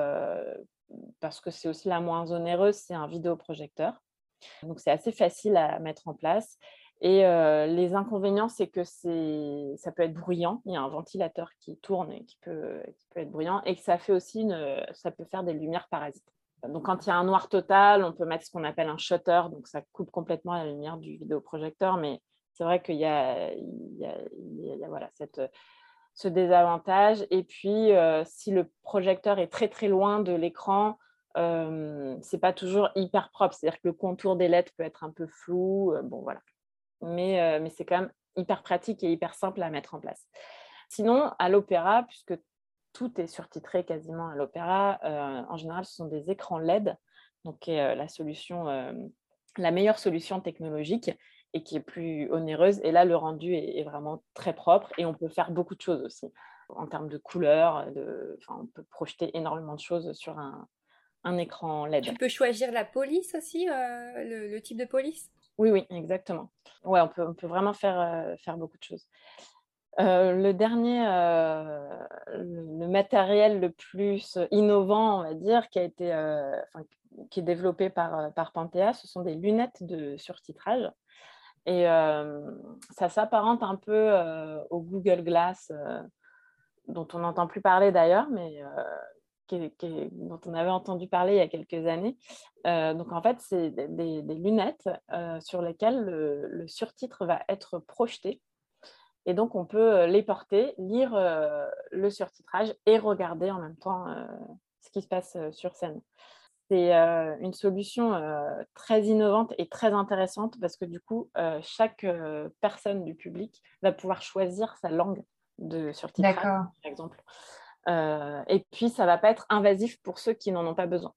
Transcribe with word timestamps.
parce 1.20 1.40
que 1.40 1.50
c'est 1.50 1.68
aussi 1.68 1.88
la 1.88 2.00
moins 2.00 2.30
onéreuse, 2.30 2.76
c'est 2.76 2.94
un 2.94 3.06
vidéoprojecteur. 3.06 4.00
Donc 4.62 4.80
c'est 4.80 4.90
assez 4.90 5.12
facile 5.12 5.56
à 5.56 5.78
mettre 5.78 6.08
en 6.08 6.14
place. 6.14 6.58
Et 7.02 7.24
euh, 7.24 7.66
les 7.66 7.94
inconvénients, 7.94 8.48
c'est 8.48 8.68
que 8.68 8.84
ça 8.84 9.92
peut 9.92 10.02
être 10.02 10.14
bruyant. 10.14 10.60
Il 10.66 10.72
y 10.72 10.76
a 10.76 10.82
un 10.82 10.88
ventilateur 10.88 11.50
qui 11.58 11.78
tourne 11.78 12.12
et 12.12 12.24
qui 12.24 12.36
peut, 12.42 12.82
être 13.16 13.30
bruyant. 13.30 13.62
Et 13.64 13.74
que 13.74 13.82
ça 13.82 13.96
fait 13.98 14.12
aussi 14.12 14.46
ça 14.92 15.10
peut 15.10 15.24
faire 15.24 15.42
des 15.42 15.54
lumières 15.54 15.88
parasites. 15.88 16.28
Donc 16.68 16.84
quand 16.84 17.06
il 17.06 17.08
y 17.08 17.12
a 17.12 17.16
un 17.16 17.24
noir 17.24 17.48
total, 17.48 18.04
on 18.04 18.12
peut 18.12 18.26
mettre 18.26 18.44
ce 18.44 18.50
qu'on 18.50 18.64
appelle 18.64 18.88
un 18.88 18.98
shutter. 18.98 19.42
Donc 19.50 19.66
ça 19.66 19.80
coupe 19.92 20.10
complètement 20.10 20.54
la 20.54 20.66
lumière 20.66 20.98
du 20.98 21.16
vidéoprojecteur. 21.16 21.96
Mais 21.96 22.20
c'est 22.52 22.64
vrai 22.64 22.82
qu'il 22.82 22.96
y 22.96 23.06
a, 23.06 23.50
voilà, 24.88 25.08
cette, 25.14 25.40
ce 26.14 26.28
désavantage. 26.28 27.26
Et 27.30 27.42
puis, 27.42 27.92
euh, 27.92 28.24
si 28.24 28.50
le 28.50 28.70
projecteur 28.82 29.38
est 29.38 29.48
très 29.48 29.68
très 29.68 29.88
loin 29.88 30.20
de 30.20 30.32
l'écran, 30.32 30.98
euh, 31.36 32.16
c'est 32.22 32.38
pas 32.38 32.52
toujours 32.52 32.90
hyper 32.94 33.30
propre. 33.30 33.54
C'est-à-dire 33.54 33.80
que 33.80 33.88
le 33.88 33.92
contour 33.92 34.36
des 34.36 34.48
lettres 34.48 34.72
peut 34.76 34.84
être 34.84 35.04
un 35.04 35.10
peu 35.10 35.26
flou. 35.26 35.94
bon, 36.04 36.22
voilà. 36.22 36.40
Mais, 37.02 37.58
mais 37.60 37.70
c'est 37.70 37.84
quand 37.86 38.00
même 38.00 38.12
hyper 38.36 38.62
pratique 38.62 39.02
et 39.02 39.10
hyper 39.10 39.34
simple 39.34 39.62
à 39.62 39.70
mettre 39.70 39.94
en 39.94 40.00
place. 40.00 40.26
Sinon, 40.88 41.30
à 41.38 41.48
l'opéra, 41.48 42.02
puisque 42.02 42.34
tout 42.92 43.18
est 43.20 43.26
surtitré 43.26 43.84
quasiment 43.84 44.28
à 44.28 44.34
l'opéra, 44.34 44.98
en 45.48 45.56
général, 45.56 45.86
ce 45.86 45.94
sont 45.94 46.06
des 46.06 46.30
écrans 46.30 46.58
LED, 46.58 46.94
donc 47.46 47.68
la 47.68 48.06
solution, 48.08 48.66
la 49.56 49.70
meilleure 49.70 49.98
solution 49.98 50.40
technologique 50.40 51.10
et 51.52 51.62
qui 51.62 51.76
est 51.76 51.80
plus 51.80 52.30
onéreuse. 52.30 52.80
Et 52.84 52.92
là, 52.92 53.04
le 53.04 53.16
rendu 53.16 53.54
est, 53.54 53.82
vraiment 53.82 54.22
très 54.34 54.52
propre 54.52 54.92
et 54.98 55.04
on 55.04 55.14
peut 55.14 55.28
faire 55.28 55.50
beaucoup 55.50 55.74
de 55.74 55.80
choses 55.80 56.02
aussi. 56.02 56.32
En 56.68 56.86
termes 56.86 57.08
de 57.08 57.18
couleurs, 57.18 57.90
de... 57.92 58.38
on 58.48 58.66
peut 58.66 58.84
projeter 58.90 59.36
énormément 59.36 59.74
de 59.74 59.80
choses 59.80 60.12
sur 60.12 60.38
un, 60.38 60.68
un 61.24 61.36
écran 61.38 61.86
LED. 61.86 62.04
Tu 62.04 62.14
peux 62.14 62.28
choisir 62.28 62.72
la 62.72 62.84
police 62.84 63.34
aussi, 63.34 63.68
euh, 63.68 64.50
le, 64.50 64.60
type 64.60 64.78
de 64.78 64.84
police? 64.84 65.30
Oui, 65.58 65.70
oui, 65.70 65.86
exactement. 65.90 66.50
Ouais, 66.84 67.00
on 67.00 67.08
peut, 67.08 67.26
on 67.26 67.34
peut 67.34 67.46
vraiment 67.46 67.72
faire, 67.72 68.00
euh, 68.00 68.36
faire 68.38 68.56
beaucoup 68.56 68.78
de 68.78 68.82
choses. 68.82 69.06
Euh, 69.98 70.32
le 70.32 70.54
dernier, 70.54 71.00
le, 72.28 72.86
matériel 72.86 73.60
le 73.60 73.70
plus 73.70 74.38
innovant, 74.50 75.20
on 75.20 75.22
va 75.24 75.34
dire, 75.34 75.68
qui 75.68 75.78
a 75.80 75.82
été, 75.82 76.16
qui 77.30 77.40
est 77.40 77.42
développé 77.42 77.90
par, 77.90 78.32
par 78.32 78.52
Panthea, 78.52 78.92
ce 78.94 79.08
sont 79.08 79.22
des 79.22 79.34
lunettes 79.34 79.82
de 79.82 80.16
surtitrage. 80.16 80.90
Et 81.66 81.84
ça 81.84 83.08
s'apparente 83.08 83.62
un 83.62 83.76
peu 83.76 84.12
au 84.70 84.80
Google 84.80 85.22
Glass, 85.22 85.70
dont 86.88 87.06
on 87.12 87.18
n'entend 87.18 87.46
plus 87.46 87.60
parler 87.60 87.92
d'ailleurs, 87.92 88.28
mais 88.30 88.62
dont 89.50 90.40
on 90.46 90.54
avait 90.54 90.70
entendu 90.70 91.08
parler 91.08 91.34
il 91.34 91.38
y 91.38 91.40
a 91.40 91.48
quelques 91.48 91.86
années. 91.86 92.16
donc 92.64 93.12
en 93.12 93.22
fait, 93.22 93.36
c'est 93.40 93.70
des, 93.70 94.22
lunettes 94.22 94.88
sur 95.40 95.62
lesquelles 95.62 96.00
le, 96.02 96.66
surtitre 96.66 97.26
va 97.26 97.42
être 97.48 97.78
projeté. 97.78 98.40
Et 99.26 99.34
donc 99.34 99.54
on 99.54 99.66
peut 99.66 100.06
les 100.06 100.22
porter, 100.22 100.74
lire 100.78 101.10
le 101.90 102.10
surtitrage 102.10 102.74
et 102.86 102.98
regarder 102.98 103.50
en 103.50 103.60
même 103.60 103.76
temps 103.76 104.06
ce 104.80 104.90
qui 104.90 105.02
se 105.02 105.08
passe 105.08 105.36
sur 105.52 105.74
scène 105.74 106.00
c'est 106.70 106.92
une 107.40 107.52
solution 107.52 108.14
très 108.74 109.02
innovante 109.02 109.52
et 109.58 109.68
très 109.68 109.92
intéressante 109.92 110.54
parce 110.60 110.76
que 110.76 110.84
du 110.84 111.00
coup, 111.00 111.28
chaque 111.62 112.06
personne 112.60 113.04
du 113.04 113.16
public 113.16 113.60
va 113.82 113.90
pouvoir 113.92 114.22
choisir 114.22 114.76
sa 114.76 114.88
langue 114.88 115.22
de 115.58 115.90
surtitrage, 115.92 116.36
par 116.36 116.70
exemple. 116.84 117.22
et 117.88 118.64
puis, 118.70 118.88
ça 118.88 119.02
ne 119.02 119.08
va 119.08 119.18
pas 119.18 119.30
être 119.30 119.46
invasif 119.48 120.00
pour 120.02 120.20
ceux 120.20 120.32
qui 120.32 120.52
n'en 120.52 120.64
ont 120.64 120.76
pas 120.76 120.86
besoin. 120.86 121.12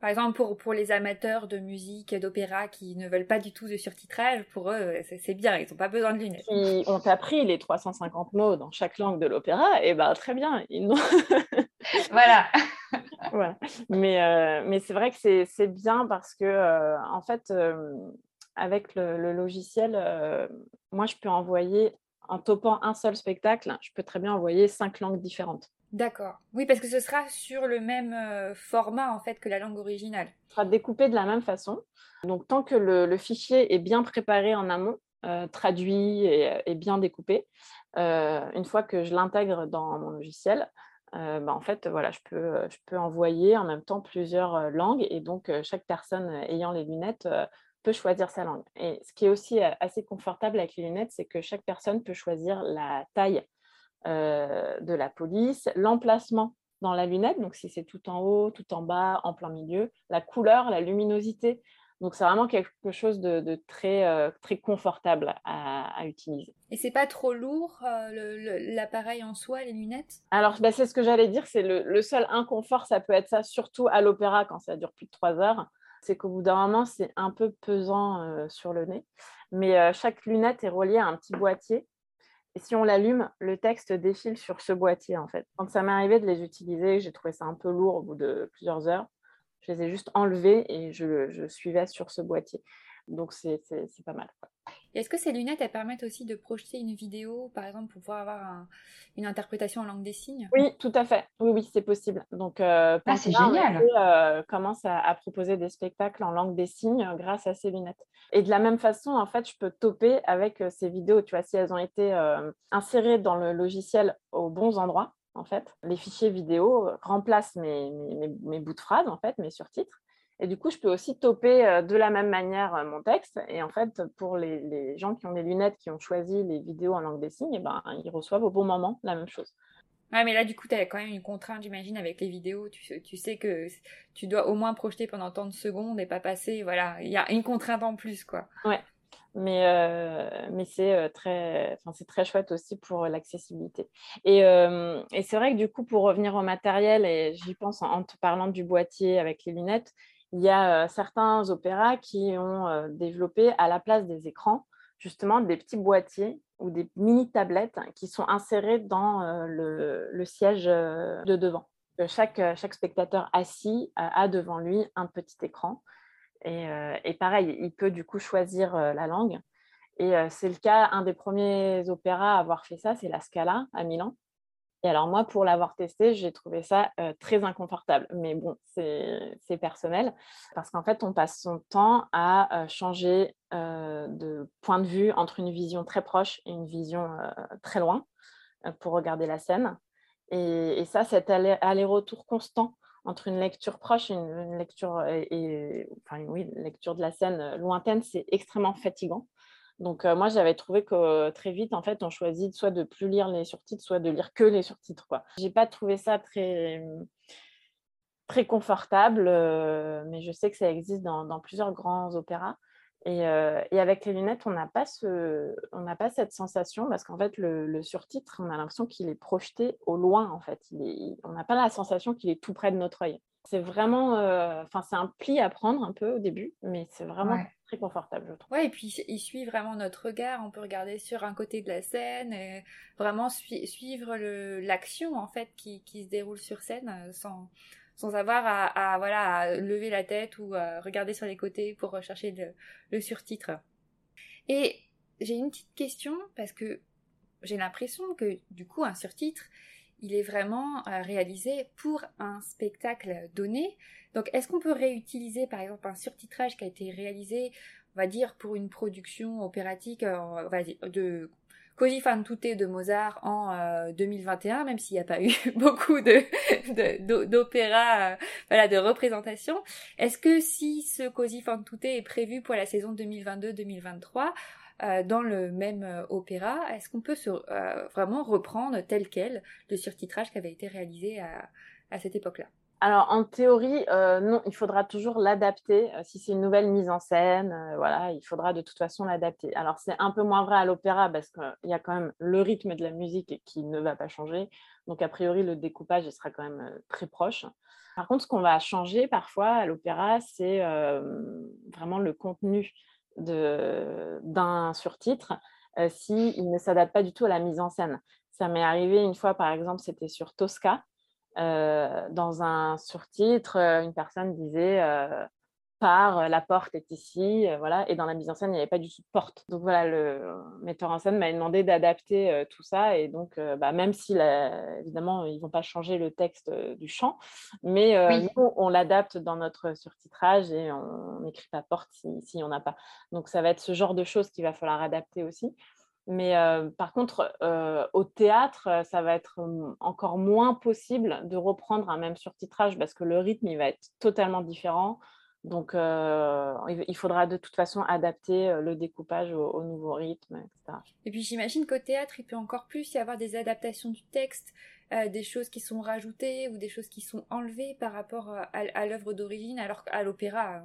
Par 0.00 0.08
exemple, 0.08 0.34
pour, 0.34 0.56
pour 0.56 0.72
les 0.72 0.92
amateurs 0.92 1.46
de 1.46 1.58
musique, 1.58 2.14
d'opéra 2.14 2.68
qui 2.68 2.96
ne 2.96 3.08
veulent 3.08 3.26
pas 3.26 3.38
du 3.38 3.52
tout 3.52 3.68
de 3.68 3.76
surtitrage, 3.76 4.44
pour 4.52 4.70
eux, 4.70 4.94
c'est 5.22 5.34
bien, 5.34 5.58
ils 5.58 5.68
n'ont 5.70 5.76
pas 5.76 5.88
besoin 5.88 6.14
de 6.14 6.18
lunettes. 6.18 6.44
Si 6.48 6.84
on 6.86 7.00
t'a 7.00 7.16
pris 7.16 7.44
les 7.44 7.58
350 7.58 8.32
mots 8.32 8.56
dans 8.56 8.70
chaque 8.70 8.98
langue 8.98 9.20
de 9.20 9.26
l'opéra, 9.26 9.82
et 9.82 9.90
eh 9.90 9.94
ben 9.94 10.14
très 10.14 10.34
bien, 10.34 10.64
ils 10.70 10.88
voilà. 13.32 13.56
Mais, 13.88 14.22
euh, 14.22 14.64
mais 14.66 14.80
c'est 14.80 14.94
vrai 14.94 15.10
que 15.10 15.44
c'est 15.44 15.66
bien 15.66 16.06
parce 16.06 16.34
que, 16.34 16.44
euh, 16.44 16.96
en 17.10 17.22
fait, 17.22 17.50
euh, 17.50 17.92
avec 18.56 18.94
le, 18.94 19.32
logiciel, 19.32 19.92
moi, 20.92 21.06
je 21.06 21.16
peux 21.20 21.28
envoyer, 21.28 21.94
en 22.28 22.38
topant 22.38 22.82
un 22.82 22.94
seul 22.94 23.16
spectacle, 23.16 23.76
je 23.80 23.90
peux 23.94 24.02
très 24.02 24.18
bien 24.18 24.32
envoyer 24.32 24.68
cinq 24.68 25.00
langues 25.00 25.20
différentes. 25.20 25.70
D'accord. 25.92 26.38
Oui, 26.52 26.66
parce 26.66 26.80
que 26.80 26.88
ce 26.88 27.00
sera 27.00 27.28
sur 27.28 27.66
le 27.66 27.80
même 27.80 28.14
format, 28.54 29.12
en 29.12 29.20
fait, 29.20 29.40
que 29.40 29.48
la 29.48 29.58
langue 29.58 29.76
originale. 29.76 30.28
Ce 30.48 30.54
sera 30.54 30.64
découpé 30.64 31.08
de 31.08 31.14
la 31.14 31.24
même 31.24 31.42
façon. 31.42 31.82
Donc, 32.22 32.46
tant 32.46 32.62
que 32.62 32.76
le, 32.76 33.16
fichier 33.16 33.74
est 33.74 33.78
bien 33.80 34.02
préparé 34.02 34.54
en 34.54 34.70
amont, 34.70 34.98
traduit 35.50 36.24
et, 36.26 36.62
et, 36.64 36.74
bien 36.76 36.98
découpé, 36.98 37.46
une 37.96 38.64
fois 38.64 38.84
que 38.84 39.02
je 39.02 39.14
l'intègre 39.14 39.66
dans 39.66 39.98
mon 39.98 40.10
logiciel, 40.10 40.68
euh, 41.14 41.40
bah, 41.40 41.54
en 41.54 41.60
fait, 41.60 41.88
voilà, 41.88 42.10
je 42.10 42.20
peux, 42.24 42.36
euh, 42.36 42.68
je 42.68 42.78
peux 42.86 42.98
envoyer 42.98 43.56
en 43.56 43.64
même 43.64 43.82
temps 43.82 44.00
plusieurs 44.00 44.54
euh, 44.54 44.70
langues 44.70 45.06
et 45.10 45.20
donc 45.20 45.50
chaque 45.62 45.84
personne 45.84 46.30
ayant 46.48 46.72
les 46.72 46.84
lunettes 46.84 47.28
peut 47.82 47.92
choisir 47.92 48.30
sa 48.30 48.44
langue. 48.44 48.62
Et 48.76 49.00
ce 49.02 49.12
qui 49.14 49.26
est 49.26 49.28
aussi 49.28 49.60
assez 49.80 50.04
confortable 50.04 50.58
avec 50.58 50.76
les 50.76 50.84
lunettes, 50.84 51.12
c'est 51.12 51.24
que 51.24 51.40
chaque 51.40 51.62
personne 51.62 52.02
peut 52.02 52.12
choisir 52.12 52.62
la 52.62 53.06
taille 53.14 53.42
de 54.04 54.94
la 54.94 55.08
police, 55.10 55.68
l'emplacement 55.76 56.54
dans 56.80 56.94
la 56.94 57.06
lunette, 57.06 57.40
donc 57.40 57.54
si 57.54 57.68
c'est 57.68 57.84
tout 57.84 58.08
en 58.08 58.20
haut, 58.20 58.50
tout 58.50 58.72
en 58.72 58.82
bas, 58.82 59.20
en 59.24 59.34
plein 59.34 59.50
milieu, 59.50 59.92
la 60.08 60.20
couleur, 60.20 60.70
la 60.70 60.80
luminosité. 60.80 61.62
Donc 62.00 62.14
c'est 62.14 62.24
vraiment 62.24 62.46
quelque 62.46 62.92
chose 62.92 63.20
de, 63.20 63.62
très, 63.66 64.06
euh, 64.06 64.30
très 64.40 64.56
confortable 64.56 65.34
à, 65.44 66.06
utiliser. 66.06 66.54
Et 66.70 66.78
c'est 66.78 66.90
pas 66.90 67.06
trop 67.06 67.34
lourd 67.34 67.78
euh, 67.86 68.72
l'appareil 68.74 69.22
en 69.22 69.34
soi, 69.34 69.62
les 69.64 69.72
lunettes? 69.72 70.20
Alors 70.30 70.58
bah, 70.60 70.72
c'est 70.72 70.86
ce 70.86 70.94
que 70.94 71.02
j'allais 71.02 71.28
dire, 71.28 71.46
c'est 71.46 71.62
le, 71.62 72.00
seul 72.00 72.26
inconfort, 72.30 72.86
ça 72.86 73.00
peut 73.00 73.12
être 73.12 73.28
ça, 73.28 73.42
surtout 73.42 73.86
à 73.88 74.00
l'opéra 74.00 74.46
quand 74.46 74.60
ça 74.60 74.76
dure 74.76 74.92
plus 74.92 75.06
de 75.06 75.10
trois 75.10 75.38
heures. 75.40 75.66
C'est 76.00 76.16
qu'au 76.16 76.30
bout 76.30 76.42
d'un 76.42 76.66
moment, 76.66 76.86
c'est 76.86 77.12
un 77.16 77.30
peu 77.30 77.52
pesant 77.60 78.22
euh, 78.22 78.48
sur 78.48 78.72
le 78.72 78.86
nez. 78.86 79.04
Mais 79.52 79.92
chaque 79.92 80.24
lunette 80.26 80.62
est 80.62 80.68
reliée 80.68 80.98
à 80.98 81.06
un 81.06 81.16
petit 81.16 81.32
boîtier. 81.32 81.84
Si 82.60 82.76
on 82.76 82.84
l'allume, 82.84 83.30
le 83.38 83.56
texte 83.56 83.92
défile 83.92 84.36
sur 84.36 84.60
ce 84.60 84.72
boîtier 84.72 85.16
en 85.16 85.28
fait. 85.28 85.46
Quand 85.56 85.70
ça 85.70 85.82
m'est 85.82 85.92
arrivé 85.92 86.20
de 86.20 86.26
les 86.26 86.42
utiliser, 86.42 87.00
j'ai 87.00 87.12
trouvé 87.12 87.32
ça 87.32 87.44
un 87.44 87.54
peu 87.54 87.70
lourd 87.70 87.96
au 87.96 88.02
bout 88.02 88.14
de 88.14 88.50
plusieurs 88.52 88.86
heures 88.88 89.06
je 89.60 89.72
les 89.72 89.82
ai 89.82 89.90
juste 89.90 90.10
enlevés 90.14 90.64
et 90.68 90.92
je, 90.92 91.46
suivais 91.48 91.86
sur 91.86 92.10
ce 92.10 92.22
boîtier. 92.22 92.62
Donc 93.08 93.32
c'est 93.32 93.62
pas 94.04 94.12
mal. 94.12 94.28
Est-ce 94.94 95.08
que 95.08 95.16
ces 95.16 95.32
lunettes, 95.32 95.60
elles 95.60 95.70
permettent 95.70 96.02
aussi 96.02 96.24
de 96.24 96.34
projeter 96.34 96.78
une 96.78 96.94
vidéo, 96.94 97.50
par 97.54 97.64
exemple, 97.64 97.92
pour 97.92 98.02
pouvoir 98.02 98.20
avoir 98.20 98.66
une 99.16 99.26
interprétation 99.26 99.82
en 99.82 99.84
langue 99.84 100.02
des 100.02 100.12
signes? 100.12 100.48
Oui, 100.52 100.76
tout 100.78 100.92
à 100.94 101.04
fait. 101.04 101.26
Oui, 101.40 101.50
oui, 101.50 101.70
c'est 101.72 101.82
possible. 101.82 102.26
Donc, 102.32 102.60
euh, 102.60 102.98
ah, 103.06 103.16
c'est 103.16 103.30
génial. 103.30 103.82
Euh, 103.96 104.42
commence 104.48 104.84
à, 104.84 105.14
proposer 105.14 105.56
des 105.56 105.68
spectacles 105.68 106.22
en 106.24 106.32
langue 106.32 106.56
des 106.56 106.66
signes 106.66 107.08
grâce 107.16 107.46
à 107.46 107.54
ces 107.54 107.70
lunettes. 107.70 108.04
Et 108.32 108.42
de 108.42 108.50
la 108.50 108.58
même 108.58 108.78
façon, 108.78 109.10
en 109.10 109.26
fait, 109.26 109.48
je 109.48 109.56
peux 109.58 109.70
toper 109.70 110.20
avec 110.24 110.60
euh, 110.60 110.70
ces 110.70 110.88
vidéos. 110.88 111.22
Tu 111.22 111.34
vois, 111.36 111.42
si 111.42 111.56
elles 111.56 111.72
ont 111.72 111.78
été 111.78 112.12
insérées 112.70 113.18
dans 113.18 113.36
le 113.36 113.52
logiciel 113.52 114.16
aux 114.32 114.50
bons 114.50 114.78
endroits, 114.78 115.14
en 115.34 115.44
fait. 115.44 115.74
Les 115.82 115.96
fichiers 115.96 116.30
vidéo 116.30 116.88
euh, 116.88 116.96
remplacent 117.02 117.56
mes, 117.56 117.90
mes, 118.42 118.60
bouts 118.60 118.74
de 118.74 118.80
phrases, 118.80 119.08
en 119.08 119.18
fait, 119.18 119.36
mes 119.38 119.50
surtitres. 119.50 120.00
Et 120.40 120.46
du 120.46 120.56
coup, 120.56 120.70
je 120.70 120.78
peux 120.78 120.90
aussi 120.90 121.18
toper 121.18 121.66
euh, 121.66 121.82
de 121.82 121.94
la 121.96 122.10
même 122.10 122.28
manière 122.28 122.74
euh, 122.74 122.84
mon 122.84 123.02
texte. 123.02 123.38
Et 123.48 123.62
en 123.62 123.68
fait, 123.68 124.02
pour 124.16 124.38
les, 124.38 124.96
gens 124.98 125.14
qui 125.14 125.26
ont 125.26 125.32
des 125.32 125.42
lunettes, 125.42 125.76
qui 125.78 125.90
ont 125.90 125.98
choisi 125.98 126.42
les 126.44 126.60
vidéos 126.60 126.94
en 126.94 127.00
langue 127.00 127.20
des 127.20 127.30
signes, 127.30 127.54
eh 127.54 127.58
ben, 127.58 127.82
ils 128.04 128.10
reçoivent 128.10 128.42
au 128.42 128.50
bon 128.50 128.64
moment 128.64 128.98
la 129.02 129.14
même 129.14 129.28
chose. 129.28 129.54
Ouais, 130.12 130.24
mais 130.24 130.34
là, 130.34 130.44
du 130.44 130.56
coup, 130.56 130.66
tu 130.66 130.74
as 130.74 130.86
quand 130.86 130.98
même 130.98 131.08
une 131.08 131.22
contrainte, 131.22 131.62
j'imagine, 131.62 131.96
avec 131.96 132.20
les 132.20 132.28
vidéos. 132.28 132.68
Tu, 132.68 133.00
tu, 133.02 133.16
sais 133.16 133.36
que 133.36 133.68
tu 134.14 134.26
dois 134.26 134.48
au 134.48 134.54
moins 134.54 134.74
projeter 134.74 135.06
pendant 135.06 135.30
tant 135.30 135.46
de 135.46 135.52
secondes 135.52 136.00
et 136.00 136.06
pas 136.06 136.18
passer. 136.18 136.62
Voilà, 136.64 136.96
il 137.00 137.10
y 137.10 137.16
a 137.16 137.30
une 137.30 137.44
contrainte 137.44 137.82
en 137.84 137.94
plus, 137.94 138.24
quoi. 138.24 138.48
Ouais, 138.64 138.80
mais, 139.34 139.66
euh, 139.66 140.48
mais 140.50 140.64
c'est 140.64 141.10
très, 141.10 141.78
c'est 141.92 142.06
très 142.06 142.24
chouette 142.24 142.50
aussi 142.50 142.76
pour 142.76 143.06
l'accessibilité. 143.06 143.88
Et, 144.24 144.44
euh, 144.44 145.02
et 145.12 145.22
c'est 145.22 145.36
vrai 145.36 145.52
que 145.52 145.56
du 145.56 145.68
coup, 145.68 145.84
pour 145.84 146.02
revenir 146.02 146.34
au 146.34 146.42
matériel, 146.42 147.04
et 147.04 147.34
j'y 147.34 147.54
pense 147.54 147.82
en, 147.82 148.02
te 148.02 148.16
parlant 148.16 148.48
du 148.48 148.64
boîtier 148.64 149.20
avec 149.20 149.44
les 149.44 149.52
lunettes, 149.52 149.94
il 150.32 150.40
y 150.40 150.48
a 150.48 150.88
certains 150.88 151.50
opéras 151.50 151.96
qui 151.96 152.34
ont 152.38 152.88
développé 152.90 153.52
à 153.58 153.68
la 153.68 153.80
place 153.80 154.06
des 154.06 154.28
écrans 154.28 154.66
justement 154.98 155.40
des 155.40 155.56
petits 155.56 155.76
boîtiers 155.76 156.40
ou 156.58 156.70
des 156.70 156.90
mini 156.96 157.30
tablettes 157.30 157.78
qui 157.94 158.06
sont 158.06 158.24
insérées 158.28 158.78
dans 158.78 159.22
le, 159.46 160.24
siège 160.24 160.66
de 160.66 161.36
devant. 161.36 161.68
Chaque, 162.06 162.40
spectateur 162.74 163.28
assis 163.32 163.92
a 163.96 164.28
devant 164.28 164.58
lui 164.58 164.84
un 164.94 165.06
petit 165.06 165.36
écran 165.42 165.82
euh, 166.46 166.96
et, 167.04 167.14
pareil, 167.14 167.56
il 167.60 167.72
peut 167.72 167.90
du 167.90 168.04
coup 168.04 168.18
choisir 168.18 168.74
la 168.74 169.06
langue. 169.06 169.38
Et 169.98 170.12
c'est 170.30 170.48
le 170.48 170.54
cas, 170.54 170.88
un 170.92 171.02
des 171.02 171.12
premiers 171.12 171.88
opéras 171.90 172.36
à 172.36 172.40
avoir 172.40 172.64
fait 172.64 172.78
ça, 172.78 172.94
c'est 172.96 173.08
la 173.08 173.20
Scala 173.20 173.66
à 173.74 173.84
Milan. 173.84 174.16
Et 174.82 174.88
alors 174.88 175.06
moi, 175.06 175.24
pour 175.24 175.44
l'avoir 175.44 175.74
testé, 175.74 176.14
j'ai 176.14 176.32
trouvé 176.32 176.62
ça 176.62 176.90
très 177.18 177.44
inconfortable. 177.44 178.06
Mais 178.14 178.34
bon, 178.34 178.56
c'est 178.64 179.58
personnel, 179.60 180.14
parce 180.54 180.70
qu'en 180.70 180.82
fait, 180.82 181.04
on 181.04 181.12
passe 181.12 181.40
son 181.40 181.58
temps 181.68 182.06
à 182.12 182.66
changer 182.68 183.34
de 183.52 184.48
point 184.62 184.78
de 184.78 184.86
vue 184.86 185.12
entre 185.12 185.38
une 185.38 185.50
vision 185.50 185.84
très 185.84 186.02
proche 186.02 186.40
et 186.46 186.50
une 186.50 186.66
vision 186.66 187.08
très 187.62 187.80
loin 187.80 188.06
pour 188.78 188.92
regarder 188.92 189.26
la 189.26 189.38
scène. 189.38 189.76
Et, 190.30 190.84
ça, 190.86 191.04
cet 191.04 191.30
aller-retour 191.30 192.24
constant 192.24 192.74
entre 193.04 193.28
une 193.28 193.40
lecture 193.40 193.78
proche 193.78 194.10
et 194.10 194.14
une, 194.14 194.58
lecture, 194.58 195.02
enfin, 196.06 196.22
oui, 196.28 196.46
lecture 196.54 196.94
de 196.94 197.00
la 197.00 197.10
scène 197.10 197.56
lointaine, 197.56 198.02
c'est 198.02 198.24
extrêmement 198.28 198.74
fatigant. 198.74 199.26
Donc 199.80 200.04
moi, 200.04 200.28
j'avais 200.28 200.54
trouvé 200.54 200.84
que 200.84 201.30
très 201.30 201.52
vite, 201.52 201.72
en 201.72 201.82
fait, 201.82 202.02
on 202.02 202.10
choisit 202.10 202.54
soit 202.54 202.70
de 202.70 202.82
plus 202.82 203.08
lire 203.08 203.28
les 203.28 203.44
surtitres, 203.44 203.82
soit 203.82 203.98
de 203.98 204.10
lire 204.10 204.34
que 204.34 204.44
les 204.44 204.62
surtitres. 204.62 205.08
Je 205.38 205.44
n'ai 205.44 205.50
pas 205.50 205.66
trouvé 205.66 205.96
ça 205.96 206.18
très, 206.18 206.86
très 208.28 208.46
confortable, 208.46 209.24
mais 210.10 210.20
je 210.20 210.32
sais 210.32 210.50
que 210.50 210.58
ça 210.58 210.70
existe 210.70 211.02
dans, 211.02 211.40
plusieurs 211.40 211.72
grands 211.72 212.14
opéras. 212.14 212.56
Et, 213.06 213.24
avec 213.26 214.04
les 214.04 214.12
lunettes, 214.12 214.42
on 214.44 214.50
n'a 214.50 214.66
pas, 214.66 214.84
ce, 214.84 215.56
pas 215.98 216.10
cette 216.10 216.32
sensation 216.32 216.86
parce 216.90 217.02
qu'en 217.02 217.16
fait, 217.16 217.38
le, 217.38 217.82
surtitre, 217.82 218.36
on 218.38 218.50
a 218.50 218.58
l'impression 218.58 218.86
qu'il 218.86 219.08
est 219.08 219.14
projeté 219.14 219.78
au 219.86 219.96
loin. 219.96 220.30
En 220.30 220.40
fait, 220.40 220.60
on 221.24 221.32
n'a 221.32 221.44
pas 221.44 221.54
la 221.54 221.70
sensation 221.70 222.14
qu'il 222.14 222.28
est 222.28 222.42
tout 222.42 222.52
près 222.52 222.70
de 222.70 222.76
notre 222.76 223.00
œil. 223.02 223.18
C'est 223.44 223.60
vraiment, 223.60 224.12
enfin, 224.62 224.82
c'est 224.82 224.96
un 224.96 225.10
pli 225.16 225.40
à 225.40 225.48
prendre 225.48 225.82
un 225.82 225.92
peu 225.92 226.16
au 226.16 226.18
début, 226.18 226.52
mais 226.62 226.86
c'est 226.90 227.06
vraiment 227.06 227.38
très 227.70 227.78
confortable, 227.78 228.26
je 228.28 228.34
trouve. 228.34 228.50
Ouais, 228.50 228.66
et 228.66 228.68
puis 228.68 228.88
il 229.06 229.18
suit 229.20 229.44
vraiment 229.44 229.76
notre 229.76 230.06
regard. 230.06 230.44
On 230.44 230.50
peut 230.50 230.60
regarder 230.60 230.98
sur 230.98 231.22
un 231.22 231.34
côté 231.34 231.62
de 231.62 231.68
la 231.68 231.82
scène 231.82 232.32
et 232.32 232.64
vraiment 232.98 233.28
suivre 233.28 234.16
l'action 234.60 235.14
en 235.16 235.28
fait 235.28 235.50
qui, 235.56 235.80
se 235.86 236.08
déroule 236.08 236.38
sur 236.38 236.62
scène 236.62 237.12
sans 237.12 237.48
sans 237.94 238.14
avoir 238.14 238.44
à, 238.46 238.96
voilà, 238.96 239.56
lever 239.56 239.90
la 239.90 240.02
tête 240.02 240.38
ou 240.38 240.54
à 240.54 240.80
regarder 240.80 241.12
sur 241.12 241.26
les 241.26 241.36
côtés 241.36 241.74
pour 241.74 241.90
rechercher 241.90 242.34
le, 242.90 243.00
surtitre. 243.00 243.50
Et 244.48 244.76
j'ai 245.20 245.34
une 245.34 245.50
petite 245.50 245.74
question 245.74 246.16
parce 246.34 246.52
que 246.52 246.80
j'ai 247.42 247.58
l'impression 247.58 248.14
que 248.14 248.38
du 248.50 248.66
coup 248.66 248.84
un 248.84 248.94
surtitre, 248.94 249.42
il 250.02 250.14
est 250.14 250.22
vraiment 250.22 250.86
euh, 250.86 251.02
réalisé 251.02 251.66
pour 251.76 252.02
un 252.18 252.40
spectacle 252.42 253.28
donné. 253.34 253.76
Donc 254.14 254.30
est-ce 254.32 254.48
qu'on 254.48 254.60
peut 254.60 254.72
réutiliser 254.72 255.46
par 255.46 255.60
exemple 255.60 255.86
un 255.88 255.94
surtitrage 255.94 256.56
qui 256.56 256.64
a 256.64 256.66
été 256.66 256.90
réalisé, 256.90 257.52
on 257.94 258.00
va 258.00 258.06
dire, 258.06 258.34
pour 258.36 258.56
une 258.56 258.68
production 258.68 259.42
opératique 259.42 260.02
euh, 260.02 260.48
de 260.88 261.30
Così 261.80 262.02
fan 262.02 262.22
tutte 262.24 262.58
de 262.58 262.66
Mozart 262.66 263.18
en 263.22 263.90
2021, 263.92 264.60
euh, 264.60 264.64
même 264.64 264.78
s'il 264.78 264.96
n'y 264.96 265.00
a 265.00 265.04
pas 265.04 265.22
eu 265.22 265.32
beaucoup 265.56 266.02
de, 266.02 267.24
d'opéras, 267.24 268.12
euh, 268.12 268.16
voilà, 268.50 268.68
de 268.68 268.76
représentations. 268.76 269.56
Est-ce 269.96 270.18
que 270.18 270.40
si 270.40 270.82
ce 270.82 271.08
Così 271.08 271.40
fan 271.40 271.64
tutte 271.64 271.86
est 271.86 272.02
prévu 272.02 272.42
pour 272.42 272.54
la 272.54 272.66
saison 272.66 272.92
2022-2023, 272.92 274.30
euh, 274.82 275.02
dans 275.02 275.22
le 275.22 275.52
même 275.52 276.06
opéra, 276.08 276.58
est-ce 276.74 276.88
qu'on 276.88 277.00
peut 277.00 277.16
vraiment 277.94 278.22
reprendre 278.22 278.80
tel 278.80 279.08
quel 279.08 279.42
le 279.68 279.76
surtitrage 279.76 280.30
qui 280.30 280.38
avait 280.38 280.52
été 280.52 280.68
réalisé 280.68 281.20
à 281.20 281.98
cette 281.98 282.16
époque-là? 282.16 282.46
Alors, 282.82 283.08
en 283.10 283.24
théorie, 283.24 283.84
euh, 283.90 284.20
non, 284.20 284.40
il 284.46 284.54
faudra 284.54 284.84
toujours 284.84 285.18
l'adapter. 285.18 285.94
Euh, 285.94 286.00
si 286.02 286.18
c'est 286.18 286.32
une 286.32 286.40
nouvelle 286.40 286.66
mise 286.70 286.88
en 286.88 286.98
scène, 286.98 287.52
euh, 287.52 287.76
voilà, 287.76 288.10
il 288.12 288.22
faudra 288.22 288.54
de 288.54 288.62
toute 288.62 288.78
façon 288.78 289.04
l'adapter. 289.04 289.54
Alors, 289.54 289.78
c'est 289.78 289.94
un 289.98 290.10
peu 290.12 290.22
moins 290.22 290.44
vrai 290.44 290.56
à 290.56 290.64
l'opéra 290.64 291.10
parce 291.10 291.28
qu'il 291.28 291.70
y 291.70 291.74
a 291.74 291.78
quand 291.78 291.92
même 291.92 292.12
le 292.18 292.40
rythme 292.40 292.74
de 292.74 292.82
la 292.82 292.90
musique 292.90 293.42
qui 293.44 293.64
ne 293.64 293.78
va 293.80 293.96
pas 293.96 294.08
changer. 294.08 294.48
Donc, 294.86 295.02
a 295.02 295.10
priori, 295.10 295.42
le 295.42 295.56
découpage 295.56 296.08
sera 296.08 296.30
quand 296.30 296.42
même 296.42 296.80
très 296.88 297.06
proche. 297.06 297.44
Par 297.96 298.08
contre, 298.08 298.22
ce 298.22 298.26
qu'on 298.26 298.40
va 298.40 298.58
changer 298.60 299.08
parfois 299.08 299.48
à 299.48 299.66
l'opéra, 299.66 300.20
c'est 300.20 300.60
vraiment 301.74 301.98
le 301.98 302.14
contenu 302.14 302.72
d'un 303.20 304.72
surtitre 304.74 305.34
s'il 305.88 306.50
ne 306.50 306.58
s'adapte 306.58 306.92
pas 306.92 307.02
du 307.02 307.12
tout 307.12 307.24
à 307.24 307.28
la 307.28 307.38
mise 307.38 307.60
en 307.60 307.70
scène. 307.70 308.00
Ça 308.32 308.48
m'est 308.48 308.62
arrivé 308.62 309.02
une 309.02 309.14
fois, 309.14 309.34
par 309.34 309.52
exemple, 309.52 309.80
c'était 309.80 310.08
sur 310.08 310.34
Tosca. 310.34 310.82
Euh, 311.38 312.08
dans 312.10 312.42
un 312.42 312.76
surtitre, 312.78 313.56
euh, 313.56 313.82
une 313.82 313.94
personne 313.94 314.34
disait 314.34 314.82
euh, 314.82 315.24
par 315.80 316.28
la 316.28 316.40
porte 316.40 316.74
est 316.74 316.90
ici, 316.90 317.48
voilà, 317.58 317.88
et 317.90 317.96
dans 317.96 318.04
la 318.04 318.14
mise 318.14 318.30
en 318.30 318.34
scène, 318.34 318.50
il 318.50 318.52
n'y 318.52 318.58
avait 318.58 318.68
pas 318.68 318.78
du 318.78 318.88
tout 318.88 319.00
de 319.02 319.06
porte. 319.12 319.44
Donc 319.48 319.62
voilà, 319.62 319.86
le 319.86 320.20
metteur 320.62 320.90
en 320.90 320.98
scène 320.98 321.18
m'a 321.18 321.32
demandé 321.32 321.64
d'adapter 321.64 322.44
tout 322.50 322.62
ça, 322.62 322.96
et 322.96 323.08
donc 323.08 323.40
bah, 323.58 323.72
même 323.72 323.92
si 323.92 324.16
évidemment 324.78 325.24
ils 325.24 325.40
vont 325.40 325.48
pas 325.48 325.62
changer 325.62 325.98
le 325.98 326.10
texte 326.10 326.50
du 326.78 326.86
chant, 326.86 327.18
mais 327.62 328.20
nous 328.20 328.52
on 328.56 328.68
l'adapte 328.68 329.16
dans 329.16 329.36
notre 329.36 329.74
surtitrage 329.74 330.52
et 330.52 330.70
on 330.70 331.20
n'écrit 331.20 331.48
pas 331.50 331.62
porte 331.62 331.88
si, 331.90 332.08
si 332.22 332.44
on 332.44 332.48
n'a 332.48 332.60
pas. 332.60 332.76
Donc 333.10 333.28
ça 333.28 333.42
va 333.42 333.48
être 333.48 333.60
ce 333.60 333.72
genre 333.72 333.94
de 333.94 334.04
choses 334.04 334.30
qu'il 334.30 334.44
va 334.44 334.52
falloir 334.52 334.82
adapter 334.82 335.24
aussi. 335.24 335.56
Mais 336.06 336.34
par 336.76 336.92
contre, 336.92 337.32
au 337.92 338.04
théâtre, 338.04 338.82
ça 338.84 339.00
va 339.00 339.14
être 339.14 339.40
encore 339.80 340.18
moins 340.18 340.54
possible 340.54 341.20
de 341.24 341.36
reprendre 341.36 341.88
un 341.88 341.98
même 341.98 342.16
surtitrage 342.16 342.76
parce 342.78 342.94
que 342.94 343.04
le 343.04 343.18
rythme, 343.18 343.46
il 343.46 343.56
va 343.56 343.68
être 343.68 343.88
totalement 343.98 344.40
différent. 344.40 344.98
Donc, 345.44 345.72
il 345.74 346.96
faudra 346.96 347.26
de 347.26 347.36
toute 347.38 347.56
façon 347.56 347.82
adapter 347.82 348.54
le 348.60 348.76
découpage 348.76 349.32
au, 349.32 349.62
nouveau 349.62 349.94
rythme, 349.94 350.36
etc. 350.36 350.78
Et 351.06 351.10
puis, 351.10 351.22
j'imagine 351.22 351.66
qu'au 351.66 351.78
théâtre, 351.78 352.20
il 352.20 352.24
peut 352.24 352.36
encore 352.36 352.66
plus 352.66 352.92
y 352.92 352.98
avoir 352.98 353.16
des 353.16 353.36
adaptations 353.36 353.90
du 353.90 354.02
texte, 354.02 354.52
des 354.90 355.22
choses 355.22 355.48
qui 355.48 355.60
sont 355.60 355.80
rajoutées 355.80 356.48
ou 356.50 356.58
des 356.58 356.68
choses 356.68 356.88
qui 356.88 357.00
sont 357.00 357.24
enlevées 357.30 357.74
par 357.80 357.92
rapport 357.92 358.28
à, 358.28 358.50
à 358.52 358.86
l'œuvre 358.86 359.14
d'origine, 359.14 359.58
alors 359.58 359.84
qu'à 359.84 360.02
l'opéra, 360.02 360.62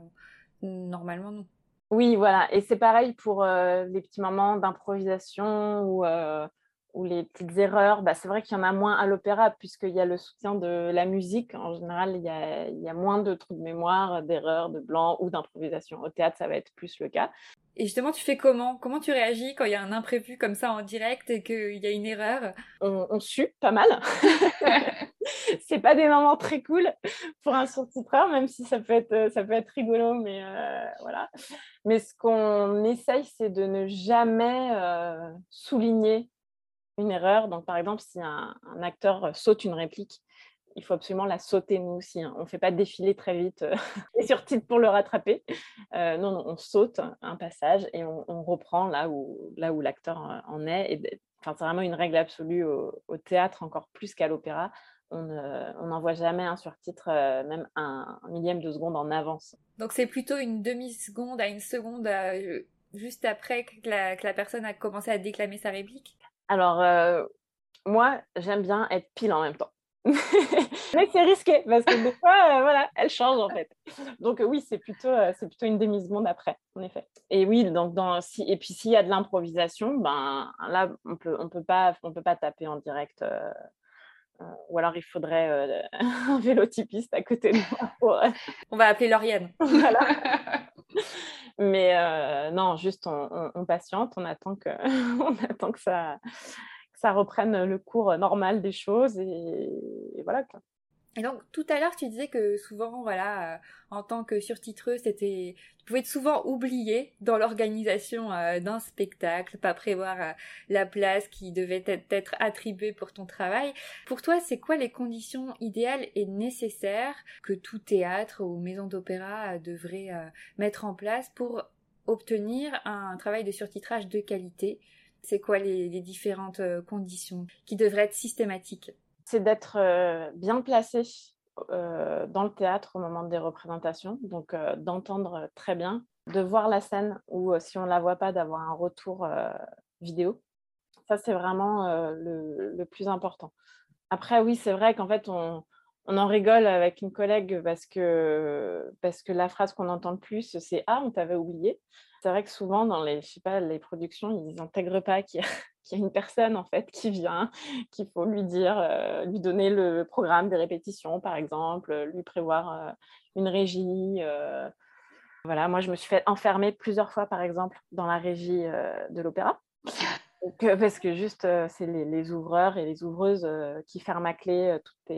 normalement, 0.62 1.32
non. 1.32 1.46
Oui, 1.92 2.16
voilà. 2.16 2.54
Et 2.54 2.62
c'est 2.62 2.78
pareil 2.78 3.14
pour 3.14 3.44
euh, 3.44 3.86
les 3.86 4.02
petits 4.02 4.22
moments 4.22 4.58
d'improvisation 4.58 5.84
ou, 5.84 6.06
euh, 6.06 6.48
ou, 6.96 7.04
les 7.04 7.24
petites 7.24 7.58
erreurs. 7.58 8.02
Bah, 8.02 8.14
c'est 8.14 8.28
vrai 8.28 8.42
qu'il 8.42 8.58
y 8.58 8.60
en 8.60 8.64
a 8.64 8.72
moins 8.72 8.96
à 8.96 9.06
l'opéra 9.06 9.52
puisqu'il 9.52 9.90
y 9.90 10.00
a 10.00 10.06
le 10.06 10.18
soutien 10.18 10.56
de 10.56 10.92
la 10.92 11.06
musique. 11.06 11.54
En 11.54 11.74
général, 11.74 12.16
il 12.16 12.24
y 12.24 12.30
a, 12.30 12.68
il 12.68 12.82
y 12.82 12.90
a 12.90 12.94
moins 12.94 13.22
de 13.22 13.34
trous 13.34 13.56
de 13.56 13.62
mémoire, 13.62 14.24
d'erreurs, 14.24 14.70
de 14.70 14.80
blancs 14.80 15.18
ou 15.20 15.30
d'improvisation. 15.30 16.02
Au 16.02 16.10
théâtre, 16.10 16.38
ça 16.38 16.48
va 16.48 16.56
être 16.56 16.72
plus 16.76 17.00
le 17.00 17.10
cas. 17.10 17.32
Et 17.78 17.84
justement, 17.84 18.12
tu 18.12 18.24
fais 18.24 18.38
comment? 18.38 18.78
Comment 18.78 19.00
tu 19.00 19.12
réagis 19.12 19.54
quand 19.56 19.66
il 19.66 19.72
y 19.72 19.76
a 19.76 19.82
un 19.82 19.92
imprévu 19.92 20.38
comme 20.38 20.56
ça 20.56 20.72
en 20.72 20.82
direct 20.82 21.30
et 21.30 21.44
qu'il 21.44 21.78
y 21.78 21.86
a 21.86 21.92
une 21.92 22.06
erreur? 22.06 22.54
On, 22.80 23.06
on 23.10 23.20
sue 23.20 23.54
pas 23.60 23.72
mal. 23.72 23.88
c'est 25.68 25.80
pas 25.80 25.96
des 25.96 26.08
moments 26.08 26.38
très 26.38 26.62
cool 26.62 26.94
pour 27.44 27.54
un 27.54 27.66
surtitreur, 27.66 28.30
même 28.30 28.48
si 28.48 28.64
ça 28.64 28.80
peut 28.80 28.94
être, 28.94 29.32
ça 29.32 29.44
peut 29.44 29.54
être 29.54 29.70
rigolo, 29.70 30.14
mais 30.14 30.42
euh, 30.44 30.86
voilà. 31.02 31.30
Mais 31.84 32.00
ce 32.00 32.14
qu'on 32.18 32.84
essaye, 32.84 33.26
c'est 33.38 33.50
de 33.50 33.66
ne 33.66 33.88
jamais 33.88 34.72
euh, 34.74 35.32
souligner 35.50 36.30
une 36.98 37.12
erreur. 37.12 37.48
Donc, 37.48 37.66
par 37.66 37.78
exemple, 37.78 38.02
si 38.02 38.22
un, 38.22 38.56
acteur 38.82 39.36
saute 39.36 39.64
une 39.64 39.74
réplique, 39.74 40.22
il 40.76 40.84
faut 40.84 40.94
absolument 40.94 41.26
la 41.26 41.40
sauter 41.40 41.80
nous 41.80 41.92
aussi. 41.92 42.22
Hein. 42.22 42.34
On 42.38 42.42
ne 42.42 42.46
fait 42.46 42.58
pas 42.58 42.72
défiler 42.72 43.16
très 43.16 43.38
vite 43.38 43.62
euh, 43.62 43.76
les 44.20 44.28
surtitres 44.28 44.68
pour 44.68 44.80
le 44.80 44.90
rattraper. 44.90 45.44
non, 45.94 46.32
non, 46.32 46.44
on 46.46 46.58
saute 46.58 47.00
un 47.22 47.36
passage 47.38 47.88
et 47.94 48.04
on, 48.04 48.44
reprend 48.44 48.88
là 48.88 49.10
où, 49.10 49.54
là 49.58 49.72
où 49.72 49.82
l'acteur 49.82 50.44
en 50.48 50.68
est. 50.68 51.20
C'est 51.44 51.60
vraiment 51.60 51.82
une 51.82 51.94
règle 51.94 52.18
absolue 52.18 52.66
au, 52.66 53.18
théâtre, 53.24 53.62
encore 53.62 53.88
plus 53.94 54.16
qu'à 54.16 54.28
l'opéra 54.28 54.72
on 55.12 55.88
n'envoie 55.88 56.14
jamais 56.14 56.44
un 56.44 56.56
surtitre, 56.56 57.10
euh, 57.10 57.44
même 57.44 57.68
un, 57.76 58.20
millième 58.30 58.60
de 58.60 58.72
seconde 58.72 58.96
en 58.96 59.12
avance. 59.12 59.56
Donc 59.78 59.94
c'est 59.94 60.08
plutôt 60.08 60.38
une 60.38 60.62
demi-seconde 60.62 61.40
à 61.42 61.48
une 61.48 61.60
seconde 61.60 62.08
euh, 62.08 62.62
juste 62.94 63.26
après 63.26 63.66
que 63.66 63.90
la, 63.90 64.34
personne 64.34 64.66
a 64.66 64.74
commencé 64.74 65.12
à 65.12 65.18
déclamer 65.18 65.58
sa 65.58 65.70
réplique? 65.70 66.18
Alors, 66.48 66.82
euh, 66.82 67.24
moi, 67.86 68.22
j'aime 68.38 68.62
bien 68.62 68.88
être 68.90 69.10
pile 69.16 69.34
en 69.34 69.42
même 69.42 69.56
temps. 69.56 69.72
Mais 70.06 71.10
c'est 71.12 71.24
risqué 71.24 71.64
parce 71.68 71.84
que 71.84 72.04
des 72.04 72.12
fois, 72.12 72.62
voilà, 72.62 72.88
elle 72.96 73.10
change 73.10 73.40
en 73.40 73.50
fait. 73.50 73.70
Donc 74.20 74.40
oui, 74.46 74.62
c'est 74.62 74.78
plutôt, 74.78 75.10
c'est 75.34 75.48
plutôt 75.48 75.66
une 75.66 75.80
demi-seconde 75.80 76.28
après, 76.28 76.58
en 76.76 76.82
effet. 76.82 77.08
Et 77.32 77.46
oui, 77.46 77.64
donc 77.72 77.96
dans, 77.96 78.22
si, 78.22 78.44
et 78.48 78.56
puis 78.58 78.74
s'il 78.76 78.92
y 78.92 78.96
a 78.96 79.02
de 79.02 79.10
l'improvisation, 79.10 79.98
ben 79.98 80.54
là, 80.70 80.92
on 81.06 81.16
peut, 81.16 81.36
on 81.40 81.50
peut 81.50 81.64
pas, 81.64 81.96
on 82.04 82.14
peut 82.14 82.22
pas 82.22 82.36
taper 82.36 82.68
en 82.68 82.76
direct 82.76 83.24
euh, 84.42 84.46
ou 84.70 84.78
alors 84.78 84.96
il 84.98 85.02
faudrait 85.02 85.50
euh, 85.50 85.82
un 86.00 86.40
vélotypiste 86.40 87.14
à 87.14 87.22
côté 87.22 87.52
de 87.52 87.58
moi. 88.02 88.24
Euh, 88.26 88.32
on 88.72 88.78
va 88.78 88.88
appeler 88.88 89.10
Lauriane. 89.10 89.52
Mais 91.58 92.52
non, 92.52 92.76
juste 92.76 93.08
on, 93.08 93.66
patiente, 93.66 94.14
on 94.18 94.26
attend 94.26 94.56
que, 94.56 94.70
on 95.22 95.36
attend 95.44 95.72
que 95.72 95.80
ça, 95.80 96.20
reprenne 97.04 97.66
le 97.66 97.78
cours 97.78 98.18
normal 98.18 98.62
des 98.62 98.72
choses 98.72 99.18
et, 99.20 99.70
voilà. 100.24 100.44
Et 101.18 101.22
donc 101.22 101.42
tout 101.54 101.66
à 101.70 101.80
l'heure 101.80 101.96
tu 101.96 102.10
disais 102.10 102.28
que 102.28 102.58
souvent 102.58 103.02
voilà 103.02 103.56
euh, 103.56 103.58
en 103.90 104.04
tant 104.04 104.26
que 104.26 104.42
surtitreuse 104.42 105.02
c'était 105.04 105.56
tu 105.78 105.86
pouvais 105.86 106.00
être 106.00 106.08
souvent 106.08 106.44
oublié 106.46 107.14
dans 107.22 107.38
l'organisation 107.38 108.34
euh, 108.34 108.60
d'un 108.60 108.80
spectacle, 108.80 109.58
pas 109.58 109.74
prévoir 109.74 110.22
euh, 110.22 110.32
la 110.68 110.86
place 110.86 111.28
qui 111.30 111.54
devait 111.54 111.84
être, 112.10 112.36
attribuée 112.40 112.92
pour 112.92 113.14
ton 113.14 113.26
travail. 113.26 113.74
Pour 114.08 114.22
toi, 114.22 114.40
c'est 114.42 114.60
quoi 114.60 114.78
les 114.78 114.90
conditions 114.90 115.54
idéales 115.62 116.08
et 116.16 116.26
nécessaires 116.26 117.16
que 117.44 117.54
tout 117.54 117.78
théâtre 117.78 118.44
ou 118.44 118.60
maison 118.60 118.88
d'opéra 118.88 119.60
devrait 119.60 120.10
mettre 120.58 120.86
en 120.86 120.96
place 120.96 121.30
pour 121.36 121.64
obtenir 122.08 122.82
un 122.86 123.16
travail 123.18 123.44
de 123.44 123.52
surtitrage 123.52 124.08
de 124.08 124.20
qualité? 124.20 124.80
C'est 125.22 125.40
quoi 125.40 125.60
les 125.60 126.02
différentes 126.02 126.62
conditions 126.88 127.46
qui 127.66 127.76
devraient 127.76 128.06
être 128.06 128.14
systématiques? 128.14 128.92
C'est 129.26 129.44
d'être 129.44 129.78
euh, 129.78 130.32
bien 130.36 130.62
placé 130.62 131.02
euh, 131.72 132.28
dans 132.28 132.44
le 132.44 132.54
théâtre 132.54 132.96
au 132.96 133.00
moment 133.00 133.24
des 133.24 133.40
représentations, 133.40 134.20
donc 134.22 134.54
euh, 134.54 134.76
d'entendre 134.78 135.50
très 135.56 135.76
bien, 135.76 136.06
de 136.28 136.42
voir 136.42 136.70
la 136.70 136.80
scène 136.80 137.20
ou 137.28 137.58
si 137.60 137.78
on 137.78 137.84
ne 137.84 137.90
la 137.90 138.00
voit 138.00 138.16
pas, 138.16 138.32
d'avoir 138.32 138.62
un 138.62 138.74
retour 138.74 139.28
vidéo. 140.02 140.42
Ça, 141.08 141.18
c'est 141.18 141.34
vraiment 141.34 141.88
le, 142.10 142.84
plus 142.86 143.08
important. 143.08 143.54
Après, 144.10 144.42
oui, 144.42 144.56
c'est 144.56 144.74
vrai 144.74 144.96
qu'en 144.96 145.08
fait, 145.08 145.30
on, 145.30 145.64
en 146.08 146.28
rigole 146.28 146.66
avec 146.66 147.04
une 147.04 147.12
collègue 147.12 147.62
parce 147.64 147.86
que, 147.86 148.92
parce 149.02 149.22
que 149.22 149.32
la 149.34 149.50
phrase 149.50 149.74
qu'on 149.74 149.88
entend 149.88 150.12
le 150.12 150.18
plus, 150.18 150.58
c'est 150.58 150.84
Ah, 150.88 151.04
on 151.06 151.12
t'avait 151.12 151.36
oublié. 151.36 151.80
C'est 152.26 152.32
vrai 152.32 152.44
que 152.44 152.50
souvent, 152.50 152.88
dans 152.88 153.04
les, 153.04 153.22
productions, 153.78 154.32
ils 154.32 154.56
n'intègrent 154.56 155.00
pas 155.00 155.22
qu'il 155.22 155.42
y, 155.42 155.94
a 155.94 155.96
une 155.96 156.12
personne 156.12 156.58
en 156.58 156.64
fait 156.64 156.90
qui 156.90 157.12
vient, 157.12 157.52
qu'il 157.92 158.08
faut 158.10 158.26
lui 158.26 158.42
dire, 158.42 158.80
euh, 158.80 159.26
lui 159.26 159.40
donner 159.40 159.70
le 159.70 160.06
programme 160.06 160.50
des 160.50 160.56
répétitions, 160.56 161.20
par 161.20 161.36
exemple, 161.36 161.94
lui 162.16 162.24
prévoir 162.24 162.72
euh, 162.72 162.92
une 163.36 163.48
régie. 163.48 164.16
Euh. 164.22 164.68
Voilà, 165.44 165.68
moi, 165.68 165.82
je 165.82 165.92
me 165.92 165.96
suis 165.96 166.08
fait 166.08 166.24
enfermer 166.26 166.72
plusieurs 166.72 167.12
fois, 167.12 167.28
par 167.28 167.42
exemple, 167.42 167.80
dans 167.92 168.08
la 168.08 168.18
régie 168.18 168.64
de 169.12 169.22
l'opéra 169.22 169.62
parce 170.60 171.00
que 171.00 171.14
juste, 171.14 171.48
c'est 171.68 171.86
les, 171.86 172.32
ouvreurs 172.32 172.80
et 172.80 172.86
les 172.86 173.04
ouvreuses 173.04 173.48
qui 173.86 174.00
ferment 174.00 174.30
à 174.30 174.34
clé 174.34 174.80
toutes 174.84 175.18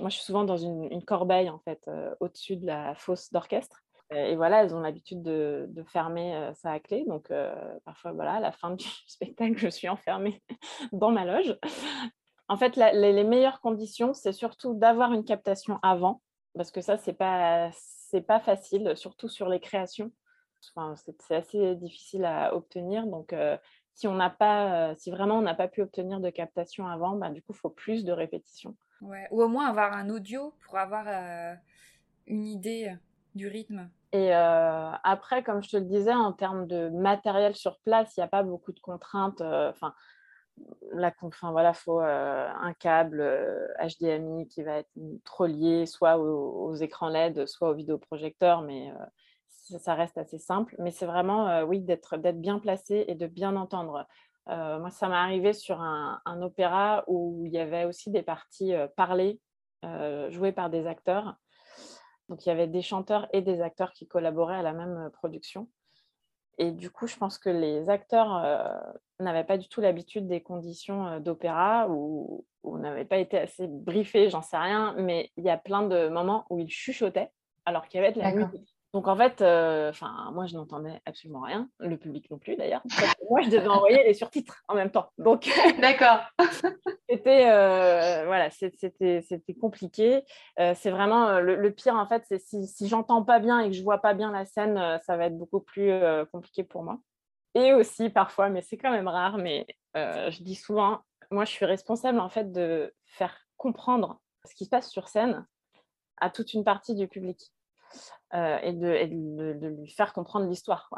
Moi, 0.00 0.08
je 0.08 0.14
suis 0.14 0.24
souvent 0.24 0.44
dans 0.44 0.56
une, 0.56 1.04
corbeille, 1.04 1.50
en 1.50 1.58
fait, 1.58 1.86
au-dessus 2.20 2.56
de 2.56 2.64
la 2.64 2.94
fosse 2.94 3.30
d'orchestre. 3.30 3.82
Et 4.12 4.34
voilà, 4.36 4.62
elles 4.62 4.74
ont 4.74 4.80
l'habitude 4.80 5.22
de, 5.22 5.84
fermer 5.86 6.50
ça 6.54 6.72
à 6.72 6.80
clé. 6.80 7.04
Donc, 7.06 7.32
parfois, 7.84 8.12
voilà, 8.12 8.34
à 8.34 8.40
la 8.40 8.52
fin 8.52 8.70
du 8.70 8.84
spectacle, 9.06 9.56
je 9.56 9.68
suis 9.68 9.88
enfermée 9.88 10.42
dans 10.92 11.10
ma 11.10 11.24
loge. 11.24 11.56
En 12.48 12.56
fait, 12.56 12.76
les, 12.76 13.24
meilleures 13.24 13.60
conditions, 13.60 14.12
c'est 14.12 14.32
surtout 14.32 14.74
d'avoir 14.74 15.12
une 15.12 15.24
captation 15.24 15.78
avant, 15.82 16.20
parce 16.56 16.72
que 16.72 16.80
ça, 16.80 16.96
c'est 16.96 17.12
pas, 17.12 17.70
pas 18.26 18.40
facile, 18.40 18.96
surtout 18.96 19.28
sur 19.28 19.48
les 19.48 19.60
créations. 19.60 20.10
Enfin, 20.74 20.94
c'est 20.96 21.34
assez 21.34 21.76
difficile 21.76 22.24
à 22.24 22.54
obtenir. 22.54 23.06
Donc, 23.06 23.32
si 23.94 24.08
on 24.08 24.18
pas, 24.30 24.94
si 24.96 25.10
vraiment 25.10 25.38
on 25.38 25.42
n'a 25.42 25.54
pas 25.54 25.68
pu 25.68 25.82
obtenir 25.82 26.20
de 26.20 26.30
captation 26.30 26.88
avant, 26.88 27.16
bah, 27.16 27.30
du 27.30 27.42
coup, 27.42 27.52
il 27.52 27.58
faut 27.58 27.70
plus 27.70 28.04
de 28.04 28.12
répétitions. 28.12 28.74
Ou 29.02 29.42
au 29.42 29.48
moins 29.48 29.68
avoir 29.68 29.92
un 29.92 30.10
audio 30.10 30.52
pour 30.64 30.76
avoir 30.76 31.06
une 32.26 32.46
idée 32.46 32.94
du 33.34 33.46
rythme. 33.46 33.88
Et 34.12 34.32
après, 34.32 35.44
comme 35.44 35.62
je 35.62 35.70
te 35.70 35.76
le 35.76 35.84
disais, 35.84 36.12
en 36.12 36.32
termes 36.32 36.66
de 36.66 36.88
matériel 36.88 37.54
sur 37.54 37.78
place, 37.80 38.16
il 38.16 38.20
n'y 38.20 38.24
a 38.24 38.28
pas 38.28 38.42
beaucoup 38.42 38.72
de 38.72 38.80
contraintes. 38.80 39.40
La, 40.92 41.14
enfin 41.22 41.52
voilà, 41.52 41.72
faut 41.72 42.00
un 42.00 42.72
câble 42.78 43.22
HDMI 43.80 44.48
qui 44.48 44.62
va 44.62 44.78
être 44.78 44.90
relié 45.38 45.86
soit 45.86 46.18
aux, 46.18 46.70
aux, 46.70 46.74
écrans 46.74 47.08
LED, 47.08 47.46
soit 47.46 47.70
au 47.70 47.74
vidéoprojecteur, 47.74 48.62
mais 48.62 48.92
ça 49.78 49.94
reste 49.94 50.18
assez 50.18 50.38
simple, 50.38 50.74
mais 50.78 50.90
c'est 50.90 51.06
vraiment, 51.06 51.48
euh, 51.48 51.64
oui, 51.64 51.80
d'être 51.80 52.16
bien 52.16 52.58
placé 52.58 53.04
et 53.08 53.14
de 53.14 53.26
bien 53.26 53.56
entendre. 53.56 54.06
Euh, 54.48 54.78
moi, 54.78 54.90
ça 54.90 55.08
m'est 55.08 55.14
arrivé 55.14 55.52
sur 55.52 55.80
un, 55.80 56.20
opéra 56.42 57.04
où 57.06 57.44
il 57.46 57.52
y 57.52 57.58
avait 57.58 57.84
aussi 57.84 58.10
des 58.10 58.22
parties 58.22 58.74
euh, 58.74 58.88
parlées, 58.96 59.40
jouées 60.28 60.52
par 60.52 60.68
des 60.68 60.86
acteurs. 60.86 61.36
Donc, 62.30 62.46
il 62.46 62.48
y 62.48 62.52
avait 62.52 62.68
des 62.68 62.80
chanteurs 62.80 63.28
et 63.34 63.42
des 63.42 63.60
acteurs 63.60 63.92
qui 63.92 64.06
collaboraient 64.06 64.56
à 64.56 64.62
la 64.62 64.72
même 64.72 65.10
production. 65.12 65.68
Et 66.58 66.70
du 66.70 66.90
coup, 66.90 67.06
je 67.06 67.16
pense 67.16 67.38
que 67.38 67.50
les 67.50 67.90
acteurs 67.90 68.42
n'avaient 69.18 69.44
pas 69.44 69.58
du 69.58 69.68
tout 69.68 69.80
l'habitude 69.80 70.28
des 70.28 70.40
conditions 70.40 71.18
d'opéra 71.18 71.88
ou, 71.88 72.46
n'avaient 72.64 73.04
pas 73.04 73.18
été 73.18 73.38
assez 73.38 73.66
briefés, 73.66 74.30
j'en 74.30 74.42
sais 74.42 74.58
rien, 74.58 74.94
mais 74.98 75.32
il 75.36 75.44
y 75.44 75.50
a 75.50 75.58
plein 75.58 75.82
de 75.82 76.08
moments 76.08 76.44
où 76.50 76.58
ils 76.58 76.70
chuchotaient 76.70 77.32
alors 77.64 77.88
qu'il 77.88 78.00
y 78.00 78.04
avait 78.04 78.12
de 78.12 78.20
la 78.20 78.32
musique. 78.32 78.74
Donc 78.92 79.06
en 79.06 79.16
fait, 79.16 79.40
euh, 79.40 79.92
moi 80.32 80.46
je 80.46 80.54
n'entendais 80.54 81.00
absolument 81.06 81.42
rien, 81.42 81.68
le 81.78 81.96
public 81.96 82.28
non 82.30 82.38
plus 82.38 82.56
d'ailleurs. 82.56 82.82
moi 83.30 83.40
je 83.40 83.48
devais 83.48 83.68
envoyer 83.68 84.02
les 84.02 84.14
surtitres 84.14 84.64
en 84.66 84.74
même 84.74 84.90
temps. 84.90 85.12
Donc 85.16 85.48
d'accord. 85.80 86.20
c'était 87.08 87.48
euh, 87.50 88.24
voilà, 88.26 88.50
c'était 88.50 89.22
c'était 89.22 89.54
compliqué. 89.54 90.24
Euh, 90.58 90.74
c'est 90.76 90.90
vraiment 90.90 91.38
le, 91.38 91.70
pire 91.70 91.94
en 91.94 92.06
fait, 92.06 92.24
c'est 92.26 92.40
si, 92.40 92.66
si 92.66 92.88
j'entends 92.88 93.22
pas 93.22 93.38
bien 93.38 93.60
et 93.60 93.70
que 93.70 93.76
je 93.76 93.82
vois 93.82 93.98
pas 93.98 94.12
bien 94.12 94.32
la 94.32 94.44
scène, 94.44 94.98
ça 95.06 95.16
va 95.16 95.26
être 95.26 95.38
beaucoup 95.38 95.60
plus 95.60 95.92
compliqué 96.32 96.64
pour 96.64 96.82
moi. 96.82 96.98
Et 97.54 97.72
aussi 97.72 98.10
parfois, 98.10 98.48
mais 98.48 98.62
c'est 98.62 98.76
quand 98.76 98.90
même 98.90 99.08
rare, 99.08 99.38
mais 99.38 99.66
je 99.94 100.42
dis 100.42 100.56
souvent, 100.56 101.00
moi 101.30 101.44
je 101.44 101.52
suis 101.52 101.64
responsable 101.64 102.18
en 102.18 102.28
fait 102.28 102.50
de 102.50 102.92
faire 103.04 103.38
comprendre 103.56 104.20
ce 104.46 104.54
qui 104.56 104.64
se 104.64 104.70
passe 104.70 104.90
sur 104.90 105.06
scène 105.06 105.46
à 106.16 106.28
toute 106.28 106.54
une 106.54 106.64
partie 106.64 106.96
du 106.96 107.06
public. 107.06 107.52
Euh, 108.34 108.58
et, 108.62 108.72
de, 108.72 109.68
lui 109.80 109.90
faire 109.90 110.12
comprendre 110.12 110.46
l'histoire. 110.46 110.88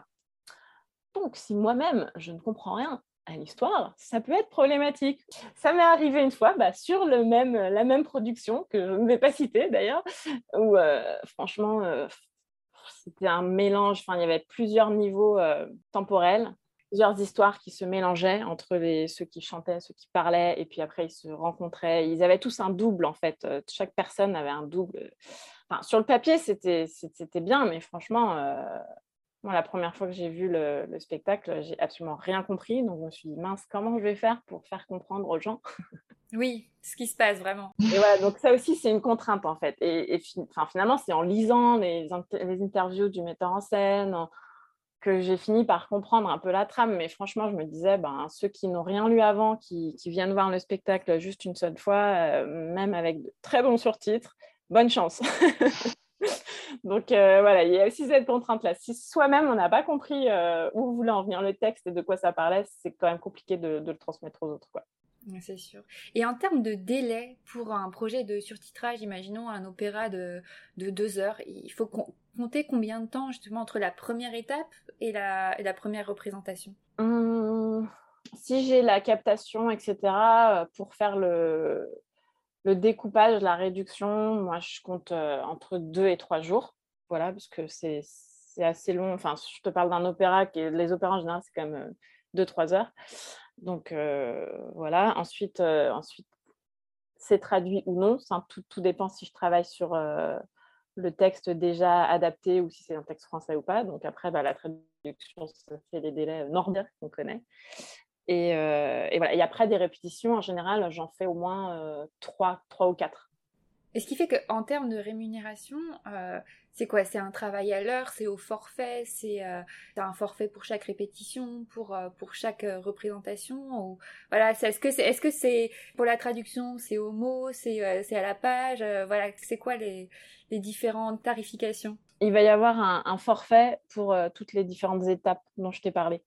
Donc, 1.15 1.37
si 1.37 1.55
moi-même, 1.55 2.11
je 2.17 2.33
ne 2.33 2.39
comprends 2.39 2.75
rien 2.75 3.03
à 3.25 3.37
l'histoire, 3.37 3.95
ça 3.97 4.21
peut 4.21 4.33
être 4.33 4.51
problématique. 4.51 5.25
Ça 5.55 5.73
m'est 5.73 5.83
arrivé 5.83 6.23
une 6.23 6.31
fois 6.31 6.55
bah, 6.59 6.75
sur 6.75 7.07
le 7.07 7.25
même, 7.25 7.55
la 7.55 7.85
même 7.85 8.05
production, 8.05 8.67
que 8.69 8.87
je 8.87 8.93
ne 8.93 9.07
vais 9.07 9.19
pas 9.19 9.33
citer 9.33 9.71
d'ailleurs, 9.71 10.05
où 10.55 10.77
euh, 10.77 11.03
franchement, 11.25 11.83
euh, 11.85 12.07
c'était 13.03 13.29
un 13.29 13.43
mélange, 13.43 14.01
enfin, 14.01 14.19
il 14.19 14.21
y 14.21 14.25
avait 14.25 14.45
plusieurs 14.49 14.91
niveaux 14.91 15.39
temporels, 15.93 16.55
plusieurs 16.91 17.19
histoires 17.19 17.61
qui 17.61 17.71
se 17.71 17.87
mélangeaient 17.87 18.43
entre 18.43 18.77
les, 18.77 19.09
ceux 19.09 19.25
qui 19.25 19.41
chantaient, 19.41 19.81
ceux 19.81 19.95
qui 19.95 20.09
parlaient, 20.13 20.61
et 20.61 20.67
puis 20.67 20.83
après 20.83 21.07
ils 21.07 21.11
se 21.11 21.29
rencontraient. 21.29 22.11
Ils 22.11 22.23
avaient 22.23 22.41
tous 22.41 22.61
un 22.61 22.71
double 22.71 23.07
en 23.07 23.15
fait. 23.15 23.47
Chaque 23.71 23.95
personne 23.95 24.37
avait 24.37 24.51
un 24.51 24.65
double 24.65 25.13
sur 25.83 25.99
le 25.99 26.05
papier, 26.05 26.39
c'était 26.39 27.41
bien, 27.41 27.65
mais 27.67 27.81
franchement, 27.81 28.37
euh, 28.37 28.79
moi, 29.43 29.55
la 29.55 29.63
première 29.63 29.97
fois 29.97 30.07
que 30.07 30.13
j'ai 30.13 30.29
vu 30.29 30.49
le, 30.49 30.87
spectacle, 30.99 31.63
j'ai 31.63 31.79
absolument 31.81 32.17
rien 32.17 32.43
compris. 32.43 32.83
Donc, 32.83 33.01
je 33.01 33.05
me 33.07 33.11
suis 33.11 33.29
dit, 33.29 33.37
mince, 33.37 33.65
comment 33.71 33.99
je 33.99 34.05
vais 34.05 34.15
faire 34.15 34.43
pour 34.47 34.67
faire 34.67 34.87
comprendre 34.87 35.29
aux 35.29 35.41
gens? 35.41 35.61
Oui, 36.35 36.71
ce 36.81 36.97
qui 36.97 37.07
se 37.07 37.15
passe 37.15 37.39
vraiment. 37.39 37.73
Et 37.79 37.99
voilà, 37.99 38.17
donc 38.19 38.39
ça 38.39 38.55
aussi, 38.55 38.75
c'est 38.75 38.91
une 38.91 39.03
contrainte 39.03 39.45
en 39.45 39.57
fait. 39.57 39.77
Et, 39.83 40.19
finalement, 40.71 40.97
c'est 40.97 41.13
en 41.13 41.21
lisant 41.21 41.77
les, 41.77 42.09
interviews 42.11 43.11
du 43.11 43.21
metteur 43.21 43.53
en 43.53 43.61
scène 43.61 44.17
que 45.03 45.21
j'ai 45.21 45.37
fini 45.37 45.65
par 45.65 45.89
comprendre 45.89 46.31
un 46.31 46.39
peu 46.39 46.51
la 46.51 46.65
trame. 46.65 46.97
Mais 46.97 47.09
franchement, 47.09 47.51
je 47.51 47.57
me 47.57 47.65
disais, 47.65 47.99
ben, 47.99 48.29
ceux 48.31 48.49
qui 48.49 48.69
n'ont 48.69 48.83
rien 48.83 49.09
lu 49.09 49.21
avant, 49.21 49.57
qui, 49.57 49.95
viennent 50.07 50.33
voir 50.33 50.49
le 50.49 50.59
spectacle 50.59 51.19
juste 51.19 51.45
une 51.45 51.55
seule 51.55 51.77
fois, 51.77 51.97
euh, 51.97 52.47
même 52.47 52.95
avec 52.95 53.23
de 53.23 53.31
très 53.43 53.63
bons 53.63 53.77
surtitres, 53.77 54.35
bonne 54.73 54.91
chance. 54.91 55.21
Donc 56.85 57.13
euh, 57.13 57.41
voilà, 57.41 57.65
il 57.65 57.73
y 57.73 57.79
a 57.79 57.87
aussi 57.87 58.07
cette 58.07 58.27
contrainte-là. 58.27 58.75
Si 58.75 58.95
soi-même, 58.95 59.49
on 59.49 59.55
n'a 59.55 59.69
pas 59.69 59.83
compris 59.83 60.29
euh, 60.29 60.71
où 60.75 60.95
voulait 60.95 61.11
en 61.11 61.23
venir 61.23 61.43
le 61.43 61.55
texte 61.55 61.87
et 61.87 61.91
de 61.93 62.01
quoi 62.01 62.17
ça 62.17 62.33
parlait, 62.33 62.65
c'est 62.81 62.93
quand 62.93 63.09
même 63.09 63.19
compliqué 63.19 63.57
de, 63.57 63.83
le 63.85 63.97
transmettre 63.97 64.43
aux 64.43 64.49
autres. 64.49 64.69
Quoi. 64.73 64.85
C'est 65.41 65.59
sûr. 65.59 65.83
Et 66.15 66.25
en 66.25 66.35
termes 66.35 66.63
de 66.63 66.75
délai 66.75 67.39
pour 67.45 67.73
un 67.73 67.91
projet 67.91 68.25
de 68.25 68.41
surtitrage, 68.41 69.03
imaginons 69.03 69.49
un 69.49 69.65
opéra 69.65 70.09
de, 70.09 70.43
deux 70.77 71.19
heures, 71.19 71.41
il 71.47 71.71
faut 71.71 71.87
compter 71.87 72.65
combien 72.65 73.01
de 73.01 73.07
temps 73.07 73.31
justement 73.31 73.61
entre 73.61 73.79
la 73.79 73.93
première 73.93 74.35
étape 74.35 74.75
et 75.01 75.13
la, 75.13 75.75
première 75.77 76.07
représentation? 76.07 76.75
Hum, 76.99 77.89
Si 78.35 78.67
j'ai 78.67 78.83
la 78.83 79.01
captation, 79.01 79.71
etc., 79.71 79.97
euh, 80.03 80.65
pour 80.77 80.95
faire 80.95 81.17
le, 81.17 81.89
le 82.65 82.77
découpage, 82.77 83.43
la 83.43 83.57
réduction, 83.57 84.35
moi, 84.37 84.61
je 84.61 84.81
compte 84.83 85.13
euh, 85.13 85.43
entre 85.43 85.79
deux 85.79 86.07
et 86.07 86.17
trois 86.17 86.41
jours. 86.41 86.75
Voilà, 87.09 87.33
parce 87.33 87.49
que 87.49 87.67
c'est 87.67 88.05
assez 88.59 88.93
long. 88.93 89.13
Enfin, 89.13 89.35
je 89.37 89.61
te 89.63 89.69
parle 89.69 89.91
d'un 89.91 90.05
opéra, 90.05 90.47
qui 90.47 90.61
les 90.71 90.93
opéras 90.93 91.17
en 91.17 91.21
général, 91.21 91.41
c'est 91.45 91.53
quand 91.55 91.69
même 91.69 91.89
euh, 91.91 91.93
deux, 92.35 92.47
trois 92.47 92.73
heures. 92.73 92.91
Donc, 93.59 93.93
euh, 93.93 94.47
voilà. 94.75 95.17
Ensuite, 95.19 95.61
ensuite 95.61 96.27
c'est 97.17 97.39
traduit 97.39 97.83
ou 97.87 98.01
non. 98.01 98.19
tout, 98.49 98.63
tout, 98.69 98.81
dépend 98.81 99.09
si 99.09 99.27
je 99.27 99.33
travaille 99.33 99.65
sur 99.65 99.95
le 100.97 101.11
texte 101.11 101.51
déjà 101.51 102.05
adapté 102.05 102.61
ou 102.61 102.69
si 102.71 102.83
c'est 102.83 102.97
un 102.97 103.03
texte 103.03 103.27
français 103.27 103.55
ou 103.55 103.63
pas. 103.63 103.85
Donc, 103.85 104.05
après, 104.05 104.31
bah, 104.31 104.43
la 104.43 104.55
traduction, 104.55 105.47
c'est 105.47 106.01
les 106.01 106.13
délais 106.13 106.49
normaux 106.49 106.83
qu'on 107.01 107.09
connaît. 107.09 107.43
Euh, 108.31 109.09
et, 109.11 109.19
voilà. 109.19 109.35
Et 109.35 109.43
après 109.43 109.67
des 109.67 109.77
répétitions, 109.77 110.35
en 110.35 110.41
général, 110.41 110.91
j'en 110.91 111.09
fais 111.09 111.27
au 111.27 111.35
moins 111.35 111.77
euh, 111.77 112.07
trois, 112.21 112.63
trois 112.69 112.89
ou 112.89 112.95
quatre. 112.95 113.31
Et 113.95 114.01
ce 114.01 114.07
qui 114.07 114.17
fait 114.17 114.29
qu'en 114.29 114.63
termes 114.63 114.89
de 114.89 114.97
rémunération, 114.97 115.77
euh, 116.07 116.41
c'est 116.73 116.87
quoi? 116.87 117.05
C'est 117.05 117.19
un 117.19 117.31
travail 117.31 117.75
à 117.75 117.83
l'heure, 117.83 118.09
c'est 118.09 118.27
au 118.27 118.39
forfait, 118.39 119.03
c'est 119.05 119.43
un 119.43 120.13
forfait 120.15 120.49
pour 120.49 120.65
chaque 120.65 120.85
répétition, 120.85 121.67
pour, 121.69 121.95
pour 122.17 122.33
chaque 122.33 122.65
représentation? 122.85 123.57
Ou... 123.57 123.99
Voilà, 124.31 124.53
est-ce 124.53 124.81
que 124.81 124.91
c'est 124.91 125.03
est 125.03 125.23
-ce 125.23 125.31
c'est 125.31 125.71
pour 125.97 126.07
la 126.07 126.17
traduction, 126.17 126.79
c'est 126.79 126.97
au 126.97 127.13
mot, 127.13 127.53
c'est 127.53 127.83
à 127.83 128.23
la 128.23 128.35
page? 128.35 128.83
Voilà, 129.09 129.31
c'est 129.37 129.59
quoi 129.59 129.77
les, 129.77 130.09
les 130.51 130.61
différentes 130.61 131.23
tarifications? 131.23 131.99
Il 132.23 132.33
va 132.33 132.41
y 132.41 132.49
avoir 132.49 132.79
un, 132.81 133.03
un 133.05 133.19
forfait 133.19 133.81
pour 133.93 134.17
toutes 134.35 134.55
les 134.55 134.65
différentes 134.65 135.07
étapes 135.09 135.43
dont 135.59 135.73
je 135.73 135.83
t'ai 135.83 135.91
parlé. 135.91 136.23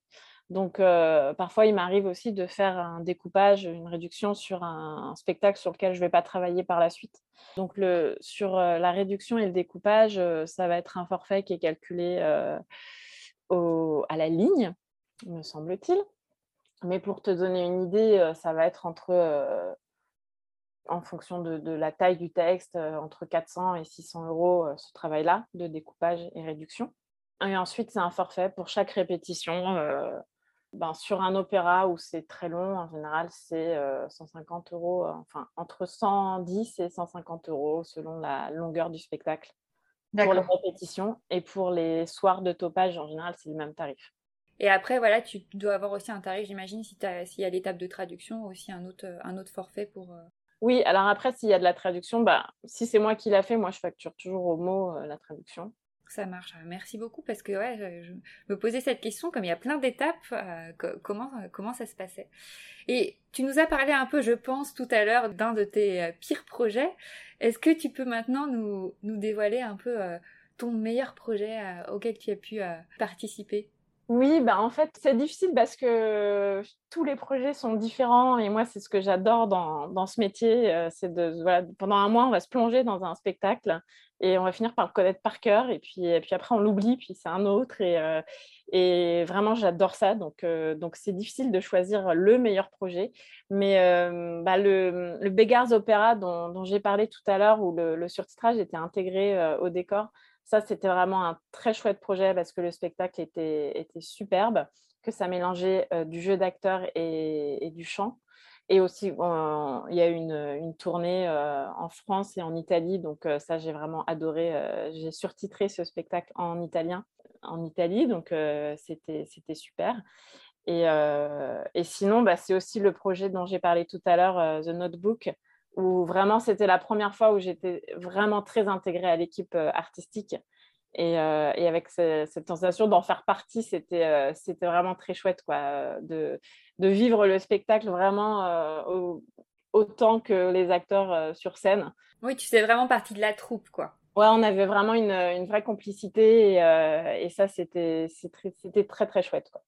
Donc, 0.51 0.79
euh, 0.79 1.33
parfois, 1.33 1.65
il 1.65 1.73
m'arrive 1.73 2.05
aussi 2.05 2.31
de 2.31 2.45
faire 2.45 2.77
un 2.77 2.99
découpage, 2.99 3.63
une 3.63 3.87
réduction 3.87 4.35
sur 4.35 4.63
un, 4.63 5.15
spectacle 5.15 5.57
sur 5.57 5.71
lequel 5.71 5.93
je 5.93 5.99
ne 5.99 6.05
vais 6.05 6.09
pas 6.09 6.21
travailler 6.21 6.63
par 6.63 6.79
la 6.79 6.91
suite. 6.91 7.23
Donc, 7.57 7.79
sur 8.19 8.57
euh, 8.57 8.77
la 8.77 8.91
réduction 8.91 9.39
et 9.39 9.47
le 9.47 9.51
découpage, 9.51 10.19
euh, 10.19 10.45
ça 10.45 10.67
va 10.67 10.77
être 10.77 10.97
un 10.99 11.07
forfait 11.07 11.41
qui 11.43 11.53
est 11.53 11.59
calculé 11.59 12.19
à 12.19 14.17
la 14.17 14.29
ligne, 14.29 14.73
me 15.25 15.41
semble-t-il. 15.41 15.99
Mais 16.83 16.99
pour 16.99 17.23
te 17.23 17.31
donner 17.31 17.63
une 17.63 17.81
idée, 17.81 18.31
ça 18.35 18.53
va 18.53 18.67
être 18.67 18.85
entre 18.85 19.75
en 20.87 21.01
fonction 21.01 21.41
de, 21.41 21.71
la 21.71 21.91
taille 21.91 22.17
du 22.17 22.31
texte, 22.31 22.75
entre 22.75 23.25
400 23.25 23.75
et 23.75 23.83
600 23.83 24.27
euros, 24.27 24.67
ce 24.77 24.93
travail-là 24.93 25.47
de 25.55 25.65
découpage 25.65 26.19
et 26.35 26.43
réduction. 26.43 26.93
Et 27.41 27.57
ensuite, 27.57 27.89
c'est 27.91 27.99
un 27.99 28.11
forfait 28.11 28.49
pour 28.49 28.67
chaque 28.67 28.91
répétition. 28.91 29.79
Ben, 30.76 30.93
sur 30.93 31.21
un 31.21 31.36
opéra 31.36 31.88
où 31.88 31.97
c'est 31.97 32.28
très 32.28 32.49
long, 32.49 32.78
en 32.78 32.89
général, 32.89 33.28
c'est 33.32 33.78
150 34.09 34.73
euros, 34.73 35.05
enfin 35.05 35.47
entre 35.55 35.86
110 35.86 36.80
et 36.80 36.89
150 36.89 37.49
euros 37.49 37.84
selon 37.84 38.19
la 38.19 38.51
longueur 38.51 38.89
du 38.89 38.99
spectacle 38.99 39.53
pour 40.23 40.34
les 40.34 40.41
répétitions. 40.41 41.19
Et 41.30 41.41
pour 41.41 41.71
les 41.71 42.05
soirs 42.05 42.41
de 42.41 42.51
topage, 42.51 42.97
en 42.97 43.07
général, 43.07 43.36
c'est 43.38 43.49
le 43.49 43.55
même 43.55 43.73
tarif. 43.73 44.13
Et 44.59 44.69
après, 44.69 44.99
voilà, 44.99 45.21
tu 45.21 45.39
dois 45.53 45.73
avoir 45.73 45.91
aussi 45.91 46.11
un 46.11 46.21
tarif, 46.21 46.47
j'imagine, 46.47 46.84
s'il 46.84 47.41
y 47.41 47.45
a 47.45 47.49
l'étape 47.49 47.78
de 47.78 47.88
traduction, 47.88 48.45
aussi 48.45 48.71
un 48.71 48.86
autre, 48.86 49.05
un 49.23 49.38
autre 49.38 49.51
forfait 49.51 49.86
pour. 49.86 50.13
Euh, 50.13 50.21
oui, 50.61 50.82
alors 50.84 51.07
après, 51.07 51.34
s'il 51.34 51.49
y 51.49 51.53
a 51.53 51.59
de 51.59 51.63
la 51.63 51.73
traduction, 51.73 52.21
bah, 52.21 52.47
si 52.63 52.88
c'est 52.88 52.99
moi 52.99 53.15
qui 53.15 53.30
l'a 53.30 53.43
fait, 53.43 53.57
moi, 53.57 53.71
je 53.71 53.80
facture 53.80 54.13
toujours 54.17 54.45
au 54.45 54.57
mot 54.57 54.95
euh, 54.95 55.05
la 55.05 55.17
traduction. 55.17 55.73
Ça 56.08 56.26
marche. 56.26 56.53
Merci 56.66 56.97
beaucoup 56.97 57.22
parce 57.22 57.41
que 57.41 57.51
ouais, 57.51 58.03
je, 58.03 58.14
me 58.49 58.58
posais 58.58 58.82
cette 58.82 59.01
question 59.01 59.32
comme 59.32 59.43
il 59.43 59.47
y 59.47 59.51
a 59.51 59.56
plein 59.56 59.78
d'étapes, 59.78 60.16
euh, 60.32 60.72
comment 61.01 61.32
comment 61.51 61.74
ça 61.74 61.86
se 61.86 61.95
passait. 61.95 62.28
Et 62.88 63.18
tu 63.32 63.43
nous 63.43 63.60
as 63.60 63.66
parlé 63.66 63.91
un 63.91 64.06
peu, 64.06 64.22
je 64.22 64.32
pense, 64.32 64.74
tout 64.74 64.88
à 64.91 65.03
l'heure 65.03 65.30
d'un 65.30 65.53
de 65.53 65.64
tes 65.64 66.12
pires 66.20 66.45
projets. 66.45 66.91
Est-ce 67.39 67.58
que 67.58 67.72
tu 67.72 67.89
peux 67.89 68.06
maintenant 68.06 68.47
nous, 68.47 68.93
nous 69.03 69.18
dévoiler 69.18 69.62
un 69.62 69.76
peu 69.76 69.97
ton 70.58 70.72
meilleur 70.72 71.16
projet 71.16 71.60
auquel 71.89 72.18
tu 72.18 72.32
as 72.32 72.36
pu 72.36 72.60
participer? 72.99 73.70
Oui, 74.08 74.39
bah 74.39 74.60
en 74.60 74.70
fait, 74.70 74.91
c'est 75.01 75.18
difficile 75.18 75.51
parce 75.56 75.76
que 75.76 76.62
tous 76.91 77.03
les 77.03 77.16
projets 77.16 77.53
sont 77.53 77.74
différents 77.74 78.38
et 78.38 78.49
moi, 78.49 78.64
c'est 78.66 78.80
ce 78.80 78.88
que 78.88 79.01
j'adore 79.01 79.47
dans, 79.47 80.06
ce 80.06 80.20
métier. 80.20 80.88
C'est 80.91 81.12
de, 81.12 81.43
pendant 81.74 81.95
un 81.95 82.08
mois, 82.08 82.28
on 82.28 82.30
va 82.30 82.39
se 82.39 82.47
plonger 82.47 82.84
dans 82.84 83.03
un 83.03 83.16
spectacle 83.16 83.82
et 84.22 84.38
on 84.38 84.43
va 84.43 84.51
finir 84.51 84.76
par 84.76 84.86
le 84.86 84.91
connaître 84.91 85.22
par 85.22 85.39
cœur 85.39 85.72
et 85.72 85.80
puis, 85.80 86.14
après, 86.32 86.53
on 86.53 86.60
l'oublie, 86.60 86.97
puis 86.97 87.16
c'est 87.16 87.30
un 87.30 87.45
autre. 87.47 87.82
Et, 88.72 89.24
vraiment, 89.26 89.56
j'adore 89.56 89.95
ça. 89.95 90.14
Donc, 90.14 90.45
donc, 90.78 90.97
c'est 90.97 91.14
difficile 91.14 91.51
de 91.51 91.60
choisir 91.60 92.14
le 92.14 92.38
meilleur 92.38 92.70
projet. 92.70 93.12
Mais 93.49 93.76
bah, 94.43 94.58
le, 94.58 95.18
le 95.20 95.30
Beggars 95.32 95.72
Opera 95.72 96.14
dont, 96.14 96.49
dont 96.49 96.64
j'ai 96.64 96.80
parlé 96.80 97.08
tout 97.08 97.24
à 97.26 97.39
l'heure, 97.39 97.60
où 97.60 97.76
le, 97.76 97.95
le 97.95 98.08
surtitrage 98.08 98.58
était 98.58 98.78
intégré 98.78 99.56
au 99.60 99.70
décor, 99.70 100.12
ça, 100.45 100.61
c'était 100.61 100.87
vraiment 100.87 101.25
un 101.25 101.39
très 101.51 101.73
chouette 101.73 101.99
projet 101.99 102.33
parce 102.35 102.51
que 102.51 102.61
le 102.61 102.71
spectacle 102.71 103.19
était, 103.19 103.79
était 103.79 103.99
superbe, 103.99 104.67
que 105.01 105.11
ça 105.11 105.27
mélangeait 105.27 105.87
euh, 105.91 106.05
du 106.05 106.21
jeu 106.21 106.37
d'acteur 106.37 106.87
et, 106.93 107.71
du 107.73 107.83
chant. 107.83 108.19
Et 108.69 108.79
aussi, 108.79 109.07
il 109.07 109.95
y 109.95 110.01
a 110.01 110.07
eu 110.07 110.13
une, 110.13 110.75
tournée 110.77 111.27
euh, 111.27 111.67
en 111.73 111.89
France 111.89 112.37
et 112.37 112.43
en 112.43 112.55
Italie. 112.55 112.99
Donc, 112.99 113.25
euh, 113.25 113.39
ça, 113.39 113.57
j'ai 113.57 113.71
vraiment 113.71 114.03
adoré. 114.05 114.53
j'ai 114.93 115.11
surtitré 115.11 115.67
ce 115.67 115.83
spectacle 115.83 116.31
en 116.35 116.61
italien 116.61 117.05
en 117.41 117.63
Italie. 117.63 118.07
Donc, 118.07 118.27
c'était 118.77 119.55
super. 119.55 119.99
Et, 120.67 120.83
et 121.75 121.83
sinon, 121.83 122.21
bah, 122.21 122.37
c'est 122.37 122.55
aussi 122.55 122.79
le 122.79 122.91
projet 122.91 123.29
dont 123.29 123.45
j'ai 123.45 123.59
parlé 123.59 123.85
tout 123.85 124.01
à 124.05 124.15
l'heure, 124.15 124.63
The 124.63 124.69
Notebook, 124.69 125.31
où 125.76 126.05
vraiment 126.05 126.39
c'était 126.39 126.67
la 126.67 126.78
première 126.78 127.15
fois 127.15 127.34
où 127.34 127.39
j'étais 127.39 127.84
vraiment 127.95 128.41
très 128.41 128.67
intégrée 128.67 129.09
à 129.09 129.15
l'équipe 129.15 129.53
euh, 129.55 129.71
artistique. 129.73 130.36
Et, 130.97 131.19
euh, 131.19 131.51
et, 131.55 131.67
avec 131.67 131.89
cette 131.89 132.47
sensation 132.47 132.88
d'en 132.88 133.01
faire 133.01 133.23
partie, 133.26 133.63
c'était 133.63 134.05
euh, 134.05 134.32
c'était 134.34 134.65
vraiment 134.65 134.95
très 134.95 135.13
chouette 135.13 135.41
quoi, 135.45 135.99
de, 135.99 136.39
de 136.80 136.88
vivre 136.88 137.28
le 137.28 137.38
spectacle 137.38 137.89
vraiment 137.89 138.86
autant 139.73 140.21
que 140.21 140.51
les 140.51 140.71
acteurs 140.71 141.36
sur 141.36 141.57
scène. 141.57 141.91
Oui, 142.21 142.38
tu 142.38 142.47
fais 142.47 142.61
vraiment 142.61 142.88
partie 142.88 143.13
de 143.13 143.19
la 143.19 143.34
troupe. 143.34 143.69
quoi. 143.71 143.95
Ouais, 144.15 144.28
on 144.30 144.41
avait 144.41 144.65
vraiment 144.65 144.93
une, 144.93 145.11
une 145.11 145.45
vraie 145.47 145.63
complicité 145.63 146.53
et, 146.53 147.21
et 147.26 147.30
ça, 147.30 147.49
c'était 147.49 148.07
très, 148.32 148.53
très, 148.86 149.05
très 149.05 149.21
chouette. 149.21 149.49
Quoi. 149.51 149.61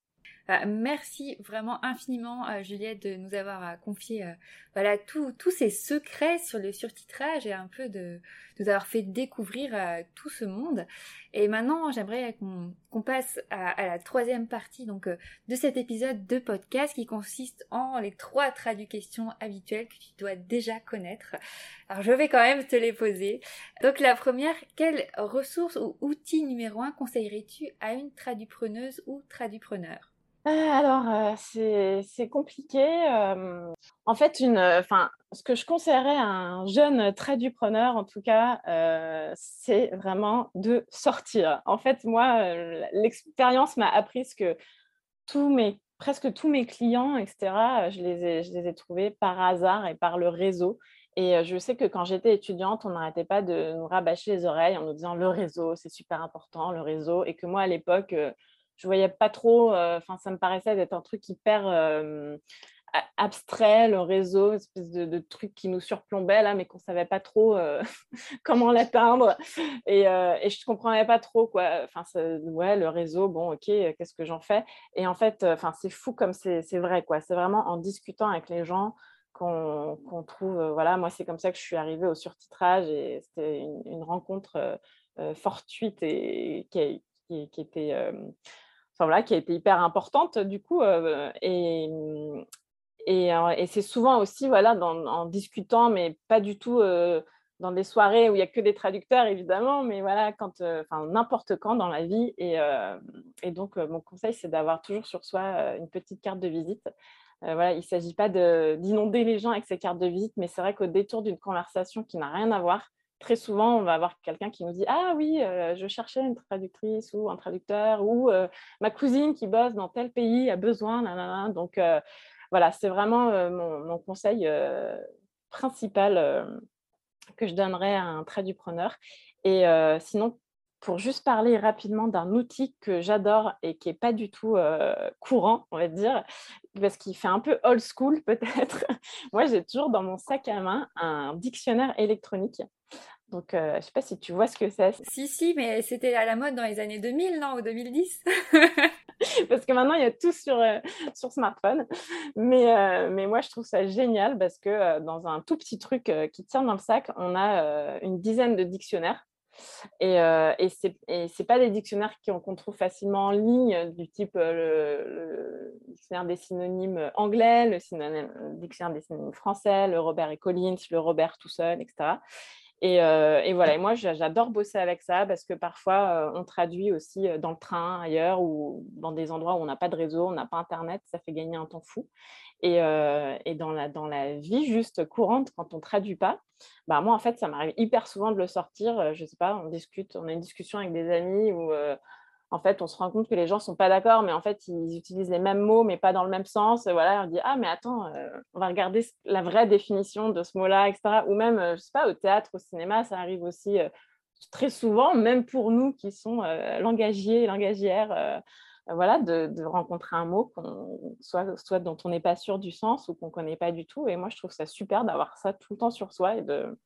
Bah, 0.48 0.66
merci 0.66 1.36
vraiment 1.42 1.84
infiniment 1.84 2.48
euh, 2.48 2.64
Juliette 2.64 3.04
de 3.04 3.16
nous 3.16 3.34
avoir 3.34 3.68
euh, 3.68 3.76
confié 3.84 4.24
euh, 4.24 4.32
voilà 4.76 4.98
tous 4.98 5.52
ces 5.52 5.70
secrets 5.70 6.38
sur 6.38 6.58
le 6.58 6.72
surtitrage 6.72 7.46
et 7.46 7.52
un 7.52 7.68
peu 7.68 7.90
de, 7.90 8.22
nous 8.58 8.70
avoir 8.70 8.88
fait 8.88 9.02
découvrir 9.02 9.76
tout 10.16 10.30
ce 10.30 10.46
monde. 10.46 10.86
Et 11.34 11.48
maintenant 11.48 11.92
j'aimerais 11.92 12.38
qu'on 12.40 13.02
passe 13.02 13.40
à, 13.50 13.88
la 13.88 14.00
troisième 14.00 14.48
partie 14.48 14.86
donc 14.86 15.08
de 15.08 15.56
cet 15.56 15.78
épisode 15.78 16.26
de 16.28 16.38
podcast 16.40 16.94
qui 16.94 17.06
consiste 17.08 17.66
en 17.72 18.00
les 18.00 18.12
trois 18.12 18.52
traductions 18.52 19.32
habituelles 19.40 19.88
que 19.88 19.96
tu 20.00 20.12
dois 20.20 20.36
déjà 20.36 20.80
connaître. 20.80 21.36
Alors 21.90 22.04
je 22.04 22.12
vais 22.12 22.30
quand 22.30 22.42
même 22.42 22.66
te 22.66 22.76
les 22.76 22.94
poser. 22.94 23.42
Donc 23.82 24.00
la 24.00 24.16
première, 24.16 24.56
quelle 24.76 25.08
ressource 25.18 25.76
ou 25.76 25.98
outil 26.02 26.44
numéro 26.44 26.82
un 26.84 26.92
conseillerais-tu 26.92 27.70
à 27.80 27.94
une 27.94 28.14
tradupreneuse 28.14 29.02
ou 29.08 29.24
tradupreneur? 29.28 30.12
Alors, 30.50 31.08
euh, 31.10 32.02
c'est 32.04 32.30
compliqué. 32.30 32.84
en 34.06 34.16
fait, 34.16 34.40
une, 34.40 34.58
ce 35.34 35.44
que 35.44 35.56
je 35.56 35.66
conseillerais 35.66 36.16
à 36.16 36.26
un 36.26 36.66
jeune 36.68 37.14
tradupreneur, 37.14 37.96
en 37.96 38.04
tout 38.04 38.22
cas, 38.22 38.62
euh, 38.68 39.32
c'est 39.36 39.88
vraiment 39.96 40.50
de 40.56 40.86
sortir. 40.90 41.62
En 41.66 41.78
fait, 41.78 42.04
moi, 42.04 42.54
l'expérience 42.94 43.78
m'a 43.78 43.90
appris 43.90 44.24
que 44.38 44.58
tous 45.28 45.50
mes, 45.50 45.80
presque 45.98 46.34
tous 46.34 46.48
mes 46.48 46.66
clients, 46.66 47.18
etc., 47.18 47.90
je 47.90 48.02
les, 48.02 48.24
ai, 48.24 48.44
je 48.44 48.54
les 48.54 48.68
ai 48.68 48.74
trouvés 48.74 49.12
par 49.12 49.42
hasard 49.42 49.88
et 49.88 49.96
par 49.96 50.18
le 50.18 50.30
réseau. 50.30 50.80
Et 51.16 51.44
je 51.44 51.58
sais 51.58 51.76
que 51.76 51.86
quand 51.86 52.06
j'étais 52.06 52.34
étudiante, 52.36 52.86
on 52.86 52.90
n'arrêtait 52.90 53.26
pas 53.26 53.42
de 53.42 53.74
nous 53.74 53.88
rabâcher 53.88 54.36
les 54.36 54.46
oreilles 54.46 54.78
en 54.78 54.84
nous 54.84 54.94
disant 54.94 55.16
le 55.16 55.28
réseau, 55.28 55.76
c'est 55.76 55.90
super 55.90 56.22
important, 56.22 56.72
le 56.72 56.82
réseau. 56.82 57.26
Et 57.26 57.36
que 57.36 57.48
moi, 57.48 57.62
à 57.62 57.68
l'époque, 57.68 58.14
je 58.78 58.88
voyais 58.88 59.10
pas 59.10 59.30
trop, 59.30 59.74
euh, 59.74 59.98
enfin, 59.98 60.18
ça 60.18 60.32
me 60.32 60.38
paraissait 60.38 60.76
d'être 60.76 60.94
un 60.94 61.02
truc 61.02 61.28
hyper 61.30 61.68
abstrait, 63.18 63.88
le 63.88 64.00
réseau, 64.00 64.50
une 64.50 64.56
espèce 64.56 64.92
de, 64.92 65.20
truc 65.20 65.54
qui 65.56 65.68
nous 65.68 65.80
surplombait 65.80 66.42
là, 66.42 66.56
mais 66.56 66.66
qu'on 66.66 66.80
savait 66.80 67.06
pas 67.06 67.20
trop 67.20 67.58
euh, 67.58 67.82
comment 68.44 68.72
l'atteindre. 68.72 69.38
Et, 69.86 70.08
euh, 70.08 70.36
et, 70.42 70.50
je 70.50 70.64
comprenais 70.66 71.06
pas 71.06 71.20
trop 71.20 71.48
quoi. 71.48 71.84
Enfin, 71.84 72.04
ouais, 72.44 72.76
le 72.76 72.90
réseau, 72.90 73.28
bon, 73.28 73.54
ok, 73.54 73.66
qu'est-ce 73.66 74.14
que 74.14 74.26
j'en 74.26 74.40
fais? 74.40 74.64
Et 74.96 75.08
en 75.08 75.14
fait, 75.14 75.44
enfin, 75.44 75.74
c'est 75.80 75.90
fou 75.90 76.14
comme 76.14 76.34
c'est 76.34 76.62
vrai 76.80 77.04
quoi. 77.04 77.22
C'est 77.22 77.36
vraiment 77.36 77.68
en 77.68 77.78
discutant 77.78 78.30
avec 78.30 78.50
les 78.50 78.66
gens 78.66 78.96
qu'on 79.34 80.24
trouve. 80.26 80.72
voilà, 80.72 80.98
moi, 80.98 81.12
c'est 81.12 81.24
comme 81.24 81.38
ça 81.38 81.52
que 81.52 81.58
je 81.58 81.64
suis 81.64 81.76
arrivée 81.76 82.08
au 82.08 82.16
surtitrage 82.16 82.90
et 82.90 83.22
c'était 83.22 83.60
une, 83.60 84.04
rencontre 84.04 84.80
fortuite 85.36 86.00
et 86.02 86.68
qui 86.72 87.02
était 87.58 87.94
qui 89.26 89.34
a 89.34 89.38
été 89.38 89.54
hyper 89.54 89.82
importante 89.82 90.38
du 90.38 90.62
coup. 90.62 90.82
Euh, 90.82 91.32
et, 91.42 91.90
et, 93.06 93.34
euh, 93.34 93.50
et 93.50 93.68
c'est 93.68 93.82
souvent 93.82 94.20
aussi 94.20 94.48
voilà, 94.48 94.74
en 94.74 95.26
discutant, 95.26 95.90
mais 95.90 96.18
pas 96.28 96.42
du 96.42 96.58
tout 96.58 96.80
euh, 96.80 97.22
dans 97.60 97.72
des 97.72 97.84
soirées 97.84 98.30
où 98.30 98.34
il 98.34 98.38
n'y 98.38 98.44
a 98.44 98.48
que 98.48 98.62
des 98.62 98.74
traducteurs, 98.74 99.26
évidemment, 99.26 99.84
mais 99.84 100.02
voilà, 100.02 100.32
quand, 100.32 100.62
enfin, 100.62 101.08
n'importe 101.08 101.56
quand 101.56 101.76
dans 101.76 101.88
la 101.88 102.06
vie. 102.06 102.34
Et, 102.38 102.58
et 103.42 103.52
donc, 103.52 103.78
mon 103.78 104.00
conseil, 104.00 104.34
c'est 104.34 104.48
d'avoir 104.48 104.84
toujours 104.84 105.08
sur 105.08 105.26
soi 105.26 105.76
une 105.78 105.90
petite 105.90 106.22
carte 106.22 106.40
de 106.40 106.48
visite. 106.48 106.88
voilà, 107.42 107.74
il 107.74 107.78
ne 107.78 107.82
s'agit 107.82 108.14
pas 108.14 108.30
d'inonder 108.30 109.24
les 109.24 109.40
gens 109.40 109.50
avec 109.50 109.66
ces 109.66 109.80
cartes 109.80 109.98
de 109.98 110.06
visite, 110.06 110.34
mais 110.38 110.46
c'est 110.48 110.62
vrai 110.62 110.76
qu'au 110.76 110.86
détour 110.86 111.24
d'une 111.24 111.40
conversation 111.40 112.04
qui 112.04 112.18
n'a 112.18 112.30
rien 112.30 112.52
à 112.52 112.60
voir, 112.60 112.92
très 113.20 113.36
souvent, 113.36 113.78
on 113.78 113.82
va 113.82 113.94
avoir 113.94 114.20
quelqu'un 114.22 114.50
qui 114.50 114.64
nous 114.66 114.74
dit 114.74 114.86
Ah 114.88 115.14
oui, 115.16 115.42
euh, 115.42 115.76
je 115.76 115.88
cherchais 115.88 116.22
une 116.22 116.36
traductrice 116.36 117.12
ou 117.14 117.30
un 117.30 117.38
traducteur, 117.38 118.04
ou 118.04 118.30
euh, 118.30 118.48
ma 118.82 118.92
cousine 118.92 119.34
qui 119.34 119.48
bosse 119.48 119.74
dans 119.74 119.90
tel 119.90 120.12
pays 120.12 120.50
a 120.50 120.56
besoin. 120.56 121.50
Donc 121.50 121.78
euh, 121.78 122.00
voilà, 122.52 122.72
c'est 122.72 122.90
vraiment 122.90 123.50
mon, 123.50 123.98
conseil 124.00 124.50
principal 125.50 126.60
que 127.36 127.48
je 127.48 127.54
donnerais 127.54 127.96
à 127.96 128.04
un 128.04 128.24
traducpreneur. 128.24 128.96
Et 129.44 129.66
sinon, 130.00 130.40
pour 130.80 131.00
juste 131.00 131.24
parler 131.24 131.58
rapidement 131.58 132.08
d'un 132.08 132.32
outil 132.32 132.76
que 132.82 133.02
j'adore 133.02 133.54
et 133.64 133.78
qui 133.78 133.90
n'est 133.90 133.96
pas 133.96 134.14
du 134.14 134.30
tout 134.30 134.56
courant, 135.20 135.66
on 135.72 135.78
va 135.78 135.88
dire, 135.88 136.24
parce 136.80 136.98
qu'il 136.98 137.16
fait 137.16 137.28
un 137.28 137.40
peu 137.40 137.60
old 137.64 137.82
school 137.82 138.22
peut-être. 138.26 138.86
Moi, 139.34 139.46
j'ai 139.46 139.64
toujours 139.64 139.90
dans 139.90 140.04
mon 140.04 140.18
sac 140.18 140.48
à 140.48 140.60
main 140.60 140.88
un 140.96 141.34
dictionnaire 141.36 141.94
électronique 141.98 142.62
donc, 143.30 143.54
euh, 143.54 143.72
je 143.74 143.78
ne 143.78 143.82
sais 143.82 143.92
pas 143.92 144.02
si 144.02 144.18
tu 144.18 144.32
vois 144.32 144.48
ce 144.48 144.58
que 144.58 144.70
c'est. 144.70 144.96
Si, 145.10 145.28
si, 145.28 145.54
mais 145.56 145.82
c'était 145.82 146.14
à 146.14 146.26
la 146.26 146.36
mode 146.38 146.56
dans 146.56 146.64
les 146.64 146.80
années 146.80 147.00
2000, 147.00 147.40
non 147.40 147.56
Ou 147.56 147.62
2010 147.62 148.22
Parce 149.50 149.66
que 149.66 149.74
maintenant, 149.74 149.96
il 149.96 150.04
y 150.04 150.06
a 150.06 150.12
tout 150.12 150.32
sur, 150.32 150.58
euh, 150.58 150.80
sur 151.14 151.32
smartphone. 151.32 151.86
Mais, 152.38 152.74
euh, 152.74 153.10
mais 153.10 153.28
moi, 153.28 153.42
je 153.42 153.50
trouve 153.50 153.66
ça 153.66 153.86
génial 153.86 154.38
parce 154.38 154.58
que 154.58 155.00
dans 155.00 155.28
un 155.28 155.42
tout 155.42 155.58
petit 155.58 155.78
truc 155.78 156.12
qui 156.32 156.46
tient 156.46 156.64
dans 156.64 156.74
le 156.74 156.80
sac, 156.80 157.12
on 157.18 157.36
a 157.36 158.00
une 158.02 158.22
dizaine 158.22 158.56
de 158.56 158.64
dictionnaires. 158.64 159.26
Et, 160.00 160.20
euh, 160.20 160.54
ce 160.58 160.88
n'est 160.88 161.46
pas 161.46 161.60
des 161.60 161.70
dictionnaires 161.70 162.16
qu'on 162.26 162.56
trouve 162.56 162.76
facilement 162.76 163.28
en 163.28 163.32
ligne, 163.32 163.92
du 163.92 164.10
type 164.10 164.36
le, 164.36 165.74
dictionnaire 165.88 166.26
des 166.26 166.36
synonymes 166.36 167.12
anglais, 167.16 167.70
le, 167.70 167.78
dictionnaire 168.60 168.94
des 168.94 169.02
synonymes 169.02 169.34
français, 169.34 169.88
le 169.88 170.00
Robert 170.00 170.30
et 170.32 170.38
Collins, 170.38 170.76
le 170.92 171.00
Robert 171.00 171.38
tout 171.38 171.50
seul, 171.50 171.82
etc. 171.82 172.20
Et, 172.82 172.98
et, 172.98 173.54
voilà, 173.54 173.74
et 173.74 173.80
moi 173.80 173.96
j'adore 173.96 174.52
bosser 174.52 174.78
avec 174.78 175.02
ça 175.02 175.26
parce 175.26 175.44
que 175.44 175.56
parfois 175.56 176.32
on 176.36 176.44
traduit 176.44 176.92
aussi 176.92 177.28
dans 177.40 177.50
le 177.50 177.58
train 177.58 178.02
ailleurs 178.02 178.40
ou 178.40 178.86
dans 178.92 179.12
des 179.12 179.32
endroits 179.32 179.56
où 179.56 179.58
on 179.58 179.66
n'a 179.66 179.76
pas 179.76 179.90
de 179.90 179.96
réseau, 179.96 180.28
on 180.28 180.32
n'a 180.32 180.46
pas 180.46 180.58
internet, 180.58 181.02
ça 181.06 181.18
fait 181.18 181.34
gagner 181.34 181.58
un 181.58 181.66
temps 181.66 181.82
fou. 181.84 182.08
Et, 182.62 182.78
et 183.46 183.56
dans, 183.56 183.72
la, 183.72 184.34
vie 184.36 184.66
juste 184.66 185.06
courante, 185.06 185.52
quand 185.56 185.74
on 185.74 185.78
ne 185.78 185.82
traduit 185.82 186.16
pas, 186.16 186.40
bah 186.88 187.02
moi, 187.02 187.14
en 187.14 187.20
fait, 187.20 187.38
ça 187.38 187.48
m'arrive 187.48 187.74
hyper 187.78 188.08
souvent 188.08 188.32
de 188.32 188.38
le 188.38 188.48
sortir. 188.48 189.14
Je 189.14 189.24
ne 189.24 189.28
sais 189.28 189.38
pas, 189.38 189.62
on 189.64 189.70
discute, 189.70 190.16
on 190.16 190.28
a 190.28 190.32
une 190.32 190.40
discussion 190.40 190.80
avec 190.80 190.92
des 190.92 191.10
amis 191.12 191.52
où, 191.52 191.72
en 192.50 192.60
fait, 192.60 192.82
on 192.82 192.88
se 192.88 192.98
rend 192.98 193.12
compte 193.12 193.28
que 193.28 193.36
les 193.36 193.46
gens 193.46 193.58
ne 193.58 193.62
sont 193.62 193.76
pas 193.76 193.90
d'accord, 193.90 194.24
mais 194.24 194.32
en 194.32 194.42
fait, 194.42 194.68
ils 194.68 194.98
utilisent 194.98 195.30
les 195.30 195.40
mêmes 195.40 195.60
mots, 195.60 195.84
mais 195.84 195.98
pas 195.98 196.14
dans 196.14 196.24
le 196.24 196.30
même 196.30 196.46
sens. 196.46 196.88
Voilà, 196.88 197.24
on 197.24 197.28
dit, 197.28 197.40
ah, 197.44 197.58
mais 197.58 197.68
attends, 197.68 198.12
on 198.54 198.60
va 198.60 198.68
regarder 198.68 199.06
la 199.26 199.44
vraie 199.44 199.68
définition 199.68 200.30
de 200.30 200.42
ce 200.42 200.58
mot-là, 200.58 200.88
etc. 200.90 201.26
Ou 201.28 201.36
même, 201.36 201.60
je 201.60 201.72
ne 201.74 201.78
sais 201.78 201.92
pas, 201.94 202.10
au 202.10 202.14
théâtre, 202.14 202.50
au 202.54 202.60
cinéma, 202.60 203.04
ça 203.04 203.18
arrive 203.20 203.44
aussi 203.44 203.78
très 204.52 204.70
souvent, 204.70 205.14
même 205.14 205.46
pour 205.46 205.72
nous 205.72 205.94
qui 205.94 206.12
sont 206.12 206.42
langagiers, 206.80 207.48
langagières 207.48 208.42
voilà, 208.90 209.20
de, 209.20 209.64
rencontrer 209.64 210.16
un 210.16 210.26
mot 210.26 210.54
soit, 211.20 211.58
soit 211.58 211.80
dont 211.80 211.98
on 212.04 212.10
n'est 212.10 212.20
pas 212.20 212.36
sûr 212.36 212.60
du 212.60 212.72
sens 212.72 213.10
ou 213.10 213.14
qu'on 213.14 213.28
ne 213.28 213.32
connaît 213.32 213.56
pas 213.58 213.72
du 213.72 213.86
tout. 213.86 214.08
Et 214.08 214.16
moi, 214.16 214.30
je 214.30 214.38
trouve 214.38 214.52
ça 214.52 214.66
super 214.66 215.04
d'avoir 215.04 215.38
ça 215.38 215.54
tout 215.54 215.74
le 215.74 215.78
temps 215.78 215.92
sur 215.92 216.14
soi 216.14 216.38
et 216.38 216.42
de, 216.42 216.78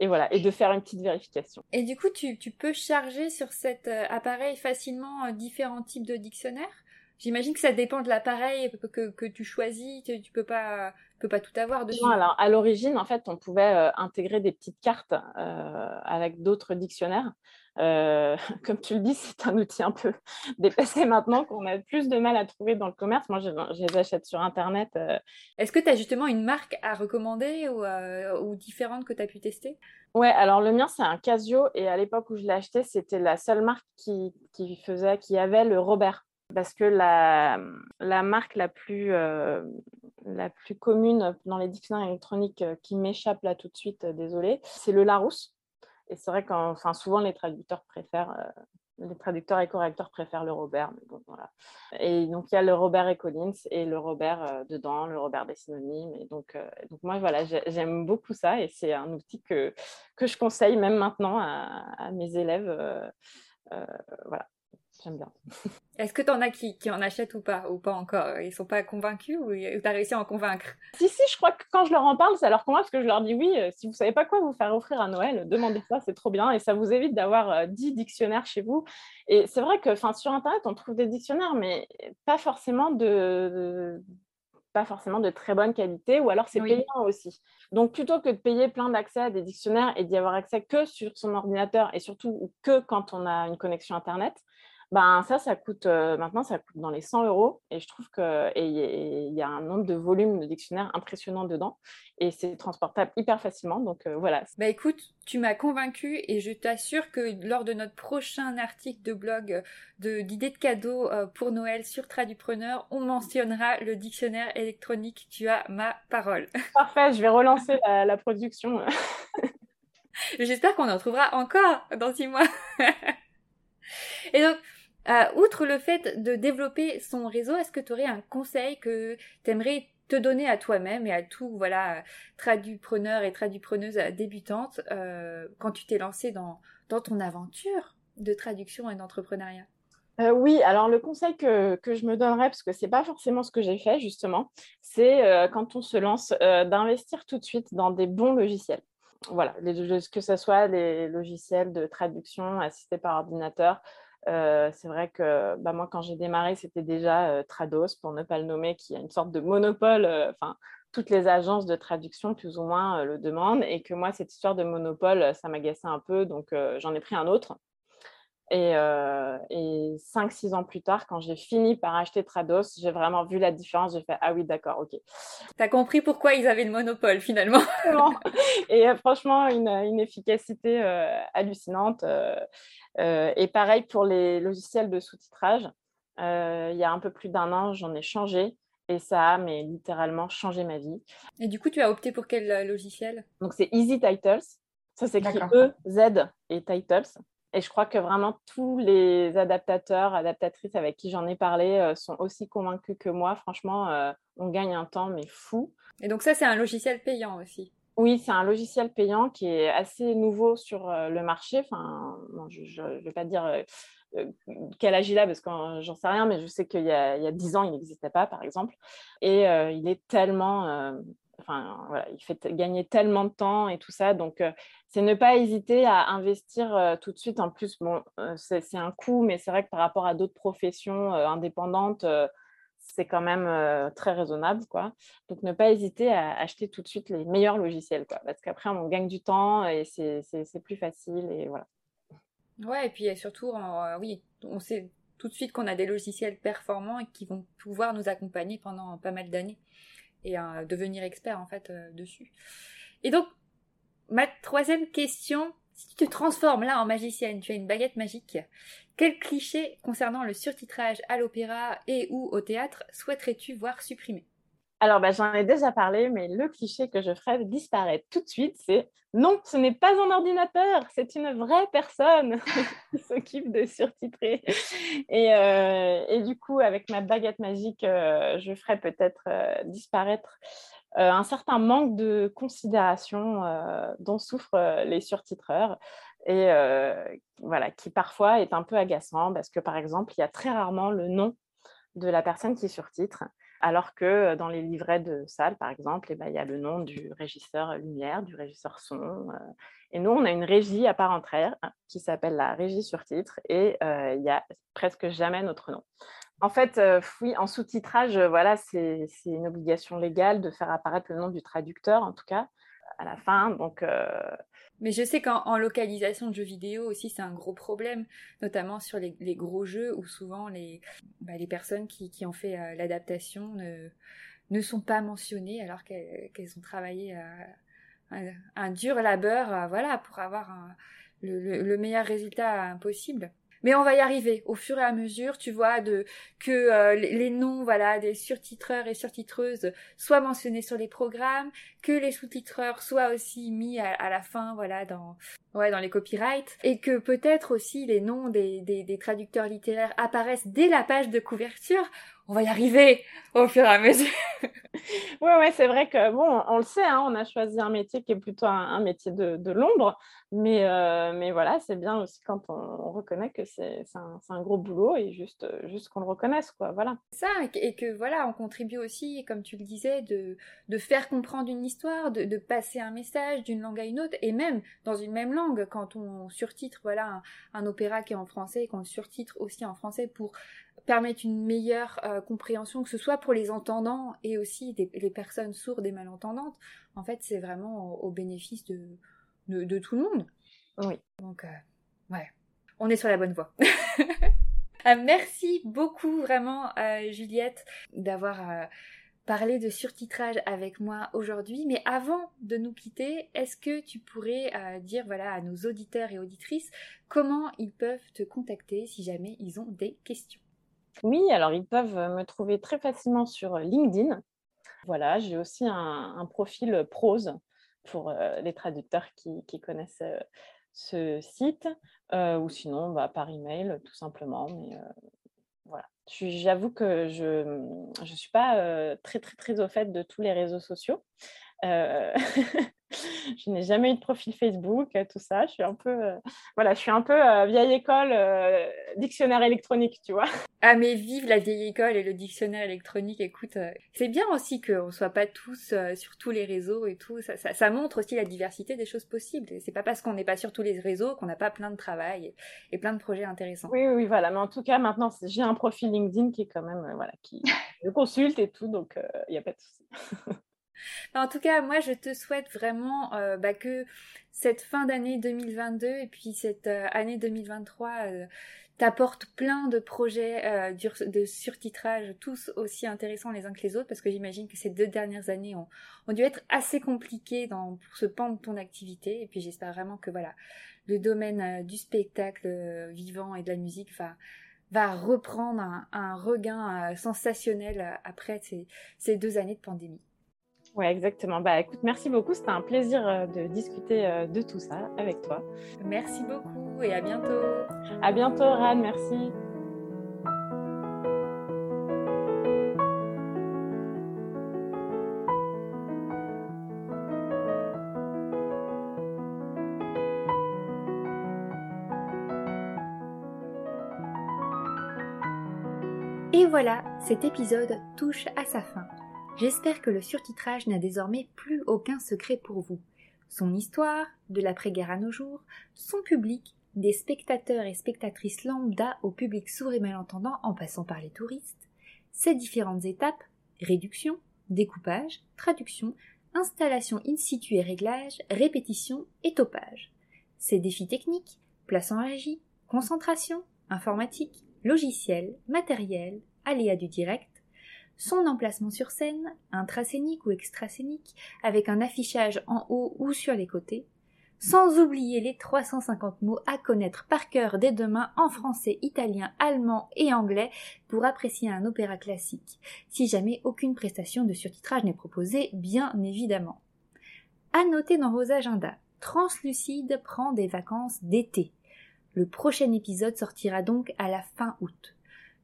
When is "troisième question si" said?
254.42-255.88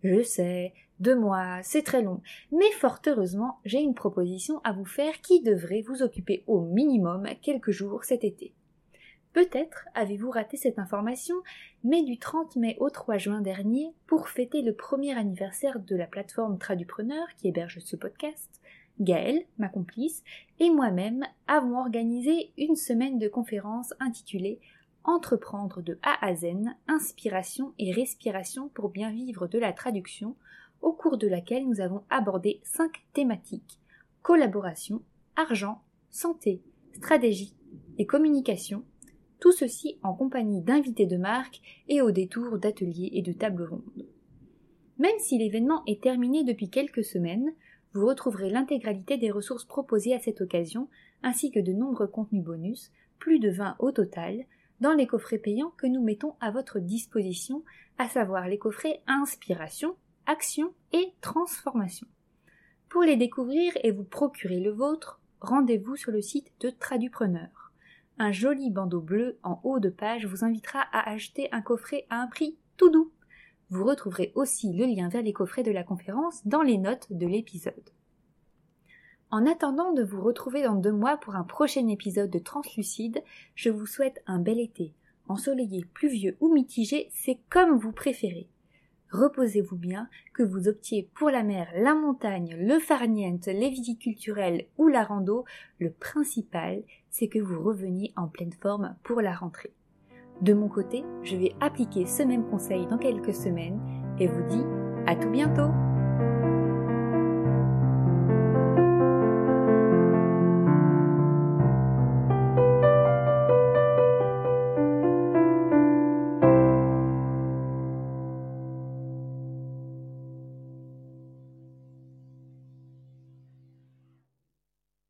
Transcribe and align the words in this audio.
Je 0.02 0.22
sais, 0.22 0.72
deux 1.00 1.16
mois, 1.16 1.62
c'est 1.62 1.82
très 1.82 2.02
long, 2.02 2.20
mais 2.52 2.70
fort 2.72 3.00
heureusement, 3.06 3.58
j'ai 3.64 3.80
une 3.80 3.94
proposition 3.94 4.60
à 4.64 4.72
vous 4.72 4.84
faire 4.84 5.20
qui 5.22 5.40
devrait 5.42 5.82
vous 5.82 6.02
occuper 6.02 6.44
au 6.46 6.60
minimum 6.60 7.26
quelques 7.40 7.70
jours 7.70 8.04
cet 8.04 8.22
été. 8.22 8.52
Peut-être 9.32 9.86
avez-vous 9.94 10.30
raté 10.30 10.56
cette 10.56 10.78
information, 10.78 11.36
mais 11.84 12.02
du 12.02 12.18
30 12.18 12.56
mai 12.56 12.76
au 12.80 12.90
3 12.90 13.16
juin 13.16 13.40
dernier, 13.40 13.94
pour 14.06 14.28
fêter 14.28 14.60
le 14.60 14.74
premier 14.74 15.16
anniversaire 15.16 15.80
de 15.80 15.96
la 15.96 16.06
plateforme 16.06 16.58
Tradupreneur 16.58 17.26
qui 17.36 17.48
héberge 17.48 17.78
ce 17.78 17.96
podcast, 17.96 18.60
Gaëlle, 18.98 19.44
ma 19.56 19.68
complice, 19.68 20.22
et 20.58 20.68
moi-même 20.68 21.24
avons 21.46 21.78
organisé 21.78 22.52
une 22.58 22.76
semaine 22.76 23.18
de 23.18 23.28
conférences 23.28 23.94
intitulée 24.00 24.60
Entreprendre 25.04 25.80
de 25.80 25.98
A 26.02 26.26
à 26.26 26.34
Z, 26.34 26.46
inspiration 26.86 27.72
et 27.78 27.90
respiration 27.90 28.68
pour 28.68 28.90
bien 28.90 29.10
vivre 29.10 29.46
de 29.46 29.58
la 29.58 29.72
traduction, 29.72 30.36
au 30.82 30.92
cours 30.92 31.18
de 31.18 31.28
laquelle 31.28 31.68
nous 31.68 31.80
avons 31.80 32.02
abordé 32.10 32.60
cinq 32.64 33.02
thématiques 33.12 33.78
collaboration, 34.22 35.02
argent, 35.36 35.82
santé, 36.10 36.62
stratégie 36.92 37.54
et 37.98 38.06
communication, 38.06 38.84
tout 39.38 39.52
ceci 39.52 39.98
en 40.02 40.14
compagnie 40.14 40.60
d'invités 40.60 41.06
de 41.06 41.16
marque 41.16 41.60
et 41.88 42.02
au 42.02 42.10
détour 42.10 42.58
d'ateliers 42.58 43.10
et 43.14 43.22
de 43.22 43.32
tables 43.32 43.64
rondes. 43.64 44.06
Même 44.98 45.18
si 45.18 45.38
l'événement 45.38 45.82
est 45.86 46.02
terminé 46.02 46.44
depuis 46.44 46.68
quelques 46.68 47.04
semaines, 47.04 47.50
vous 47.94 48.06
retrouverez 48.06 48.50
l'intégralité 48.50 49.16
des 49.16 49.30
ressources 49.30 49.64
proposées 49.64 50.14
à 50.14 50.20
cette 50.20 50.42
occasion, 50.42 50.88
ainsi 51.22 51.50
que 51.50 51.58
de 51.58 51.72
nombreux 51.72 52.06
contenus 52.06 52.44
bonus, 52.44 52.92
plus 53.18 53.38
de 53.38 53.50
20 53.50 53.76
au 53.78 53.92
total, 53.92 54.44
dans 54.80 54.92
les 54.92 55.06
coffrets 55.06 55.38
payants 55.38 55.72
que 55.76 55.86
nous 55.86 56.02
mettons 56.02 56.34
à 56.40 56.50
votre 56.50 56.78
disposition, 56.78 57.64
à 57.98 58.08
savoir 58.08 58.48
les 58.48 58.58
coffrets 58.58 59.02
Inspiration, 59.06 59.96
Action 60.26 60.72
et 60.92 61.12
Transformation. 61.20 62.06
Pour 62.88 63.02
les 63.02 63.16
découvrir 63.16 63.72
et 63.82 63.90
vous 63.90 64.04
procurer 64.04 64.60
le 64.60 64.70
vôtre, 64.70 65.20
rendez-vous 65.40 65.96
sur 65.96 66.12
le 66.12 66.22
site 66.22 66.52
de 66.60 66.70
Tradupreneur 66.70 67.60
un 68.20 68.32
joli 68.32 68.68
bandeau 68.68 69.00
bleu 69.00 69.38
en 69.42 69.60
haut 69.64 69.80
de 69.80 69.88
page 69.88 70.26
vous 70.26 70.44
invitera 70.44 70.80
à 70.92 71.08
acheter 71.08 71.48
un 71.52 71.62
coffret 71.62 72.06
à 72.10 72.20
un 72.20 72.26
prix 72.26 72.58
tout 72.76 72.90
doux. 72.90 73.10
Vous 73.70 73.82
retrouverez 73.82 74.30
aussi 74.34 74.74
le 74.74 74.84
lien 74.84 75.08
vers 75.08 75.22
les 75.22 75.32
coffrets 75.32 75.62
de 75.62 75.70
la 75.70 75.84
conférence 75.84 76.46
dans 76.46 76.60
les 76.60 76.76
notes 76.76 77.10
de 77.10 77.26
l'épisode. 77.26 77.90
En 79.30 79.46
attendant 79.46 79.92
de 79.92 80.02
vous 80.02 80.20
retrouver 80.20 80.62
dans 80.62 80.74
deux 80.74 80.92
mois 80.92 81.16
pour 81.16 81.34
un 81.34 81.44
prochain 81.44 81.88
épisode 81.88 82.28
de 82.28 82.38
Translucide, 82.38 83.22
je 83.54 83.70
vous 83.70 83.86
souhaite 83.86 84.22
un 84.26 84.38
bel 84.38 84.60
été. 84.60 84.92
Ensoleillé, 85.28 85.86
pluvieux 85.94 86.36
ou 86.40 86.52
mitigé, 86.52 87.08
c'est 87.14 87.38
comme 87.48 87.78
vous 87.78 87.92
préférez. 87.92 88.50
Reposez-vous 89.12 89.76
bien, 89.76 90.08
que 90.34 90.42
vous 90.42 90.68
optiez 90.68 91.08
pour 91.14 91.30
la 91.30 91.42
mer, 91.42 91.68
la 91.76 91.94
montagne, 91.94 92.56
le 92.58 92.78
farniente, 92.78 93.46
les 93.46 93.74
culturelles 93.98 94.66
ou 94.78 94.88
la 94.88 95.02
rando, 95.02 95.44
le 95.78 95.90
principal, 95.90 96.82
c'est 97.10 97.28
que 97.28 97.40
vous 97.40 97.62
reveniez 97.62 98.12
en 98.16 98.28
pleine 98.28 98.52
forme 98.52 98.94
pour 99.02 99.20
la 99.20 99.34
rentrée. 99.34 99.72
De 100.40 100.54
mon 100.54 100.68
côté, 100.68 101.04
je 101.22 101.36
vais 101.36 101.52
appliquer 101.60 102.06
ce 102.06 102.22
même 102.22 102.48
conseil 102.48 102.86
dans 102.86 102.98
quelques 102.98 103.34
semaines 103.34 103.80
et 104.18 104.26
vous 104.26 104.42
dis 104.48 104.64
à 105.06 105.16
tout 105.16 105.30
bientôt 105.30 105.70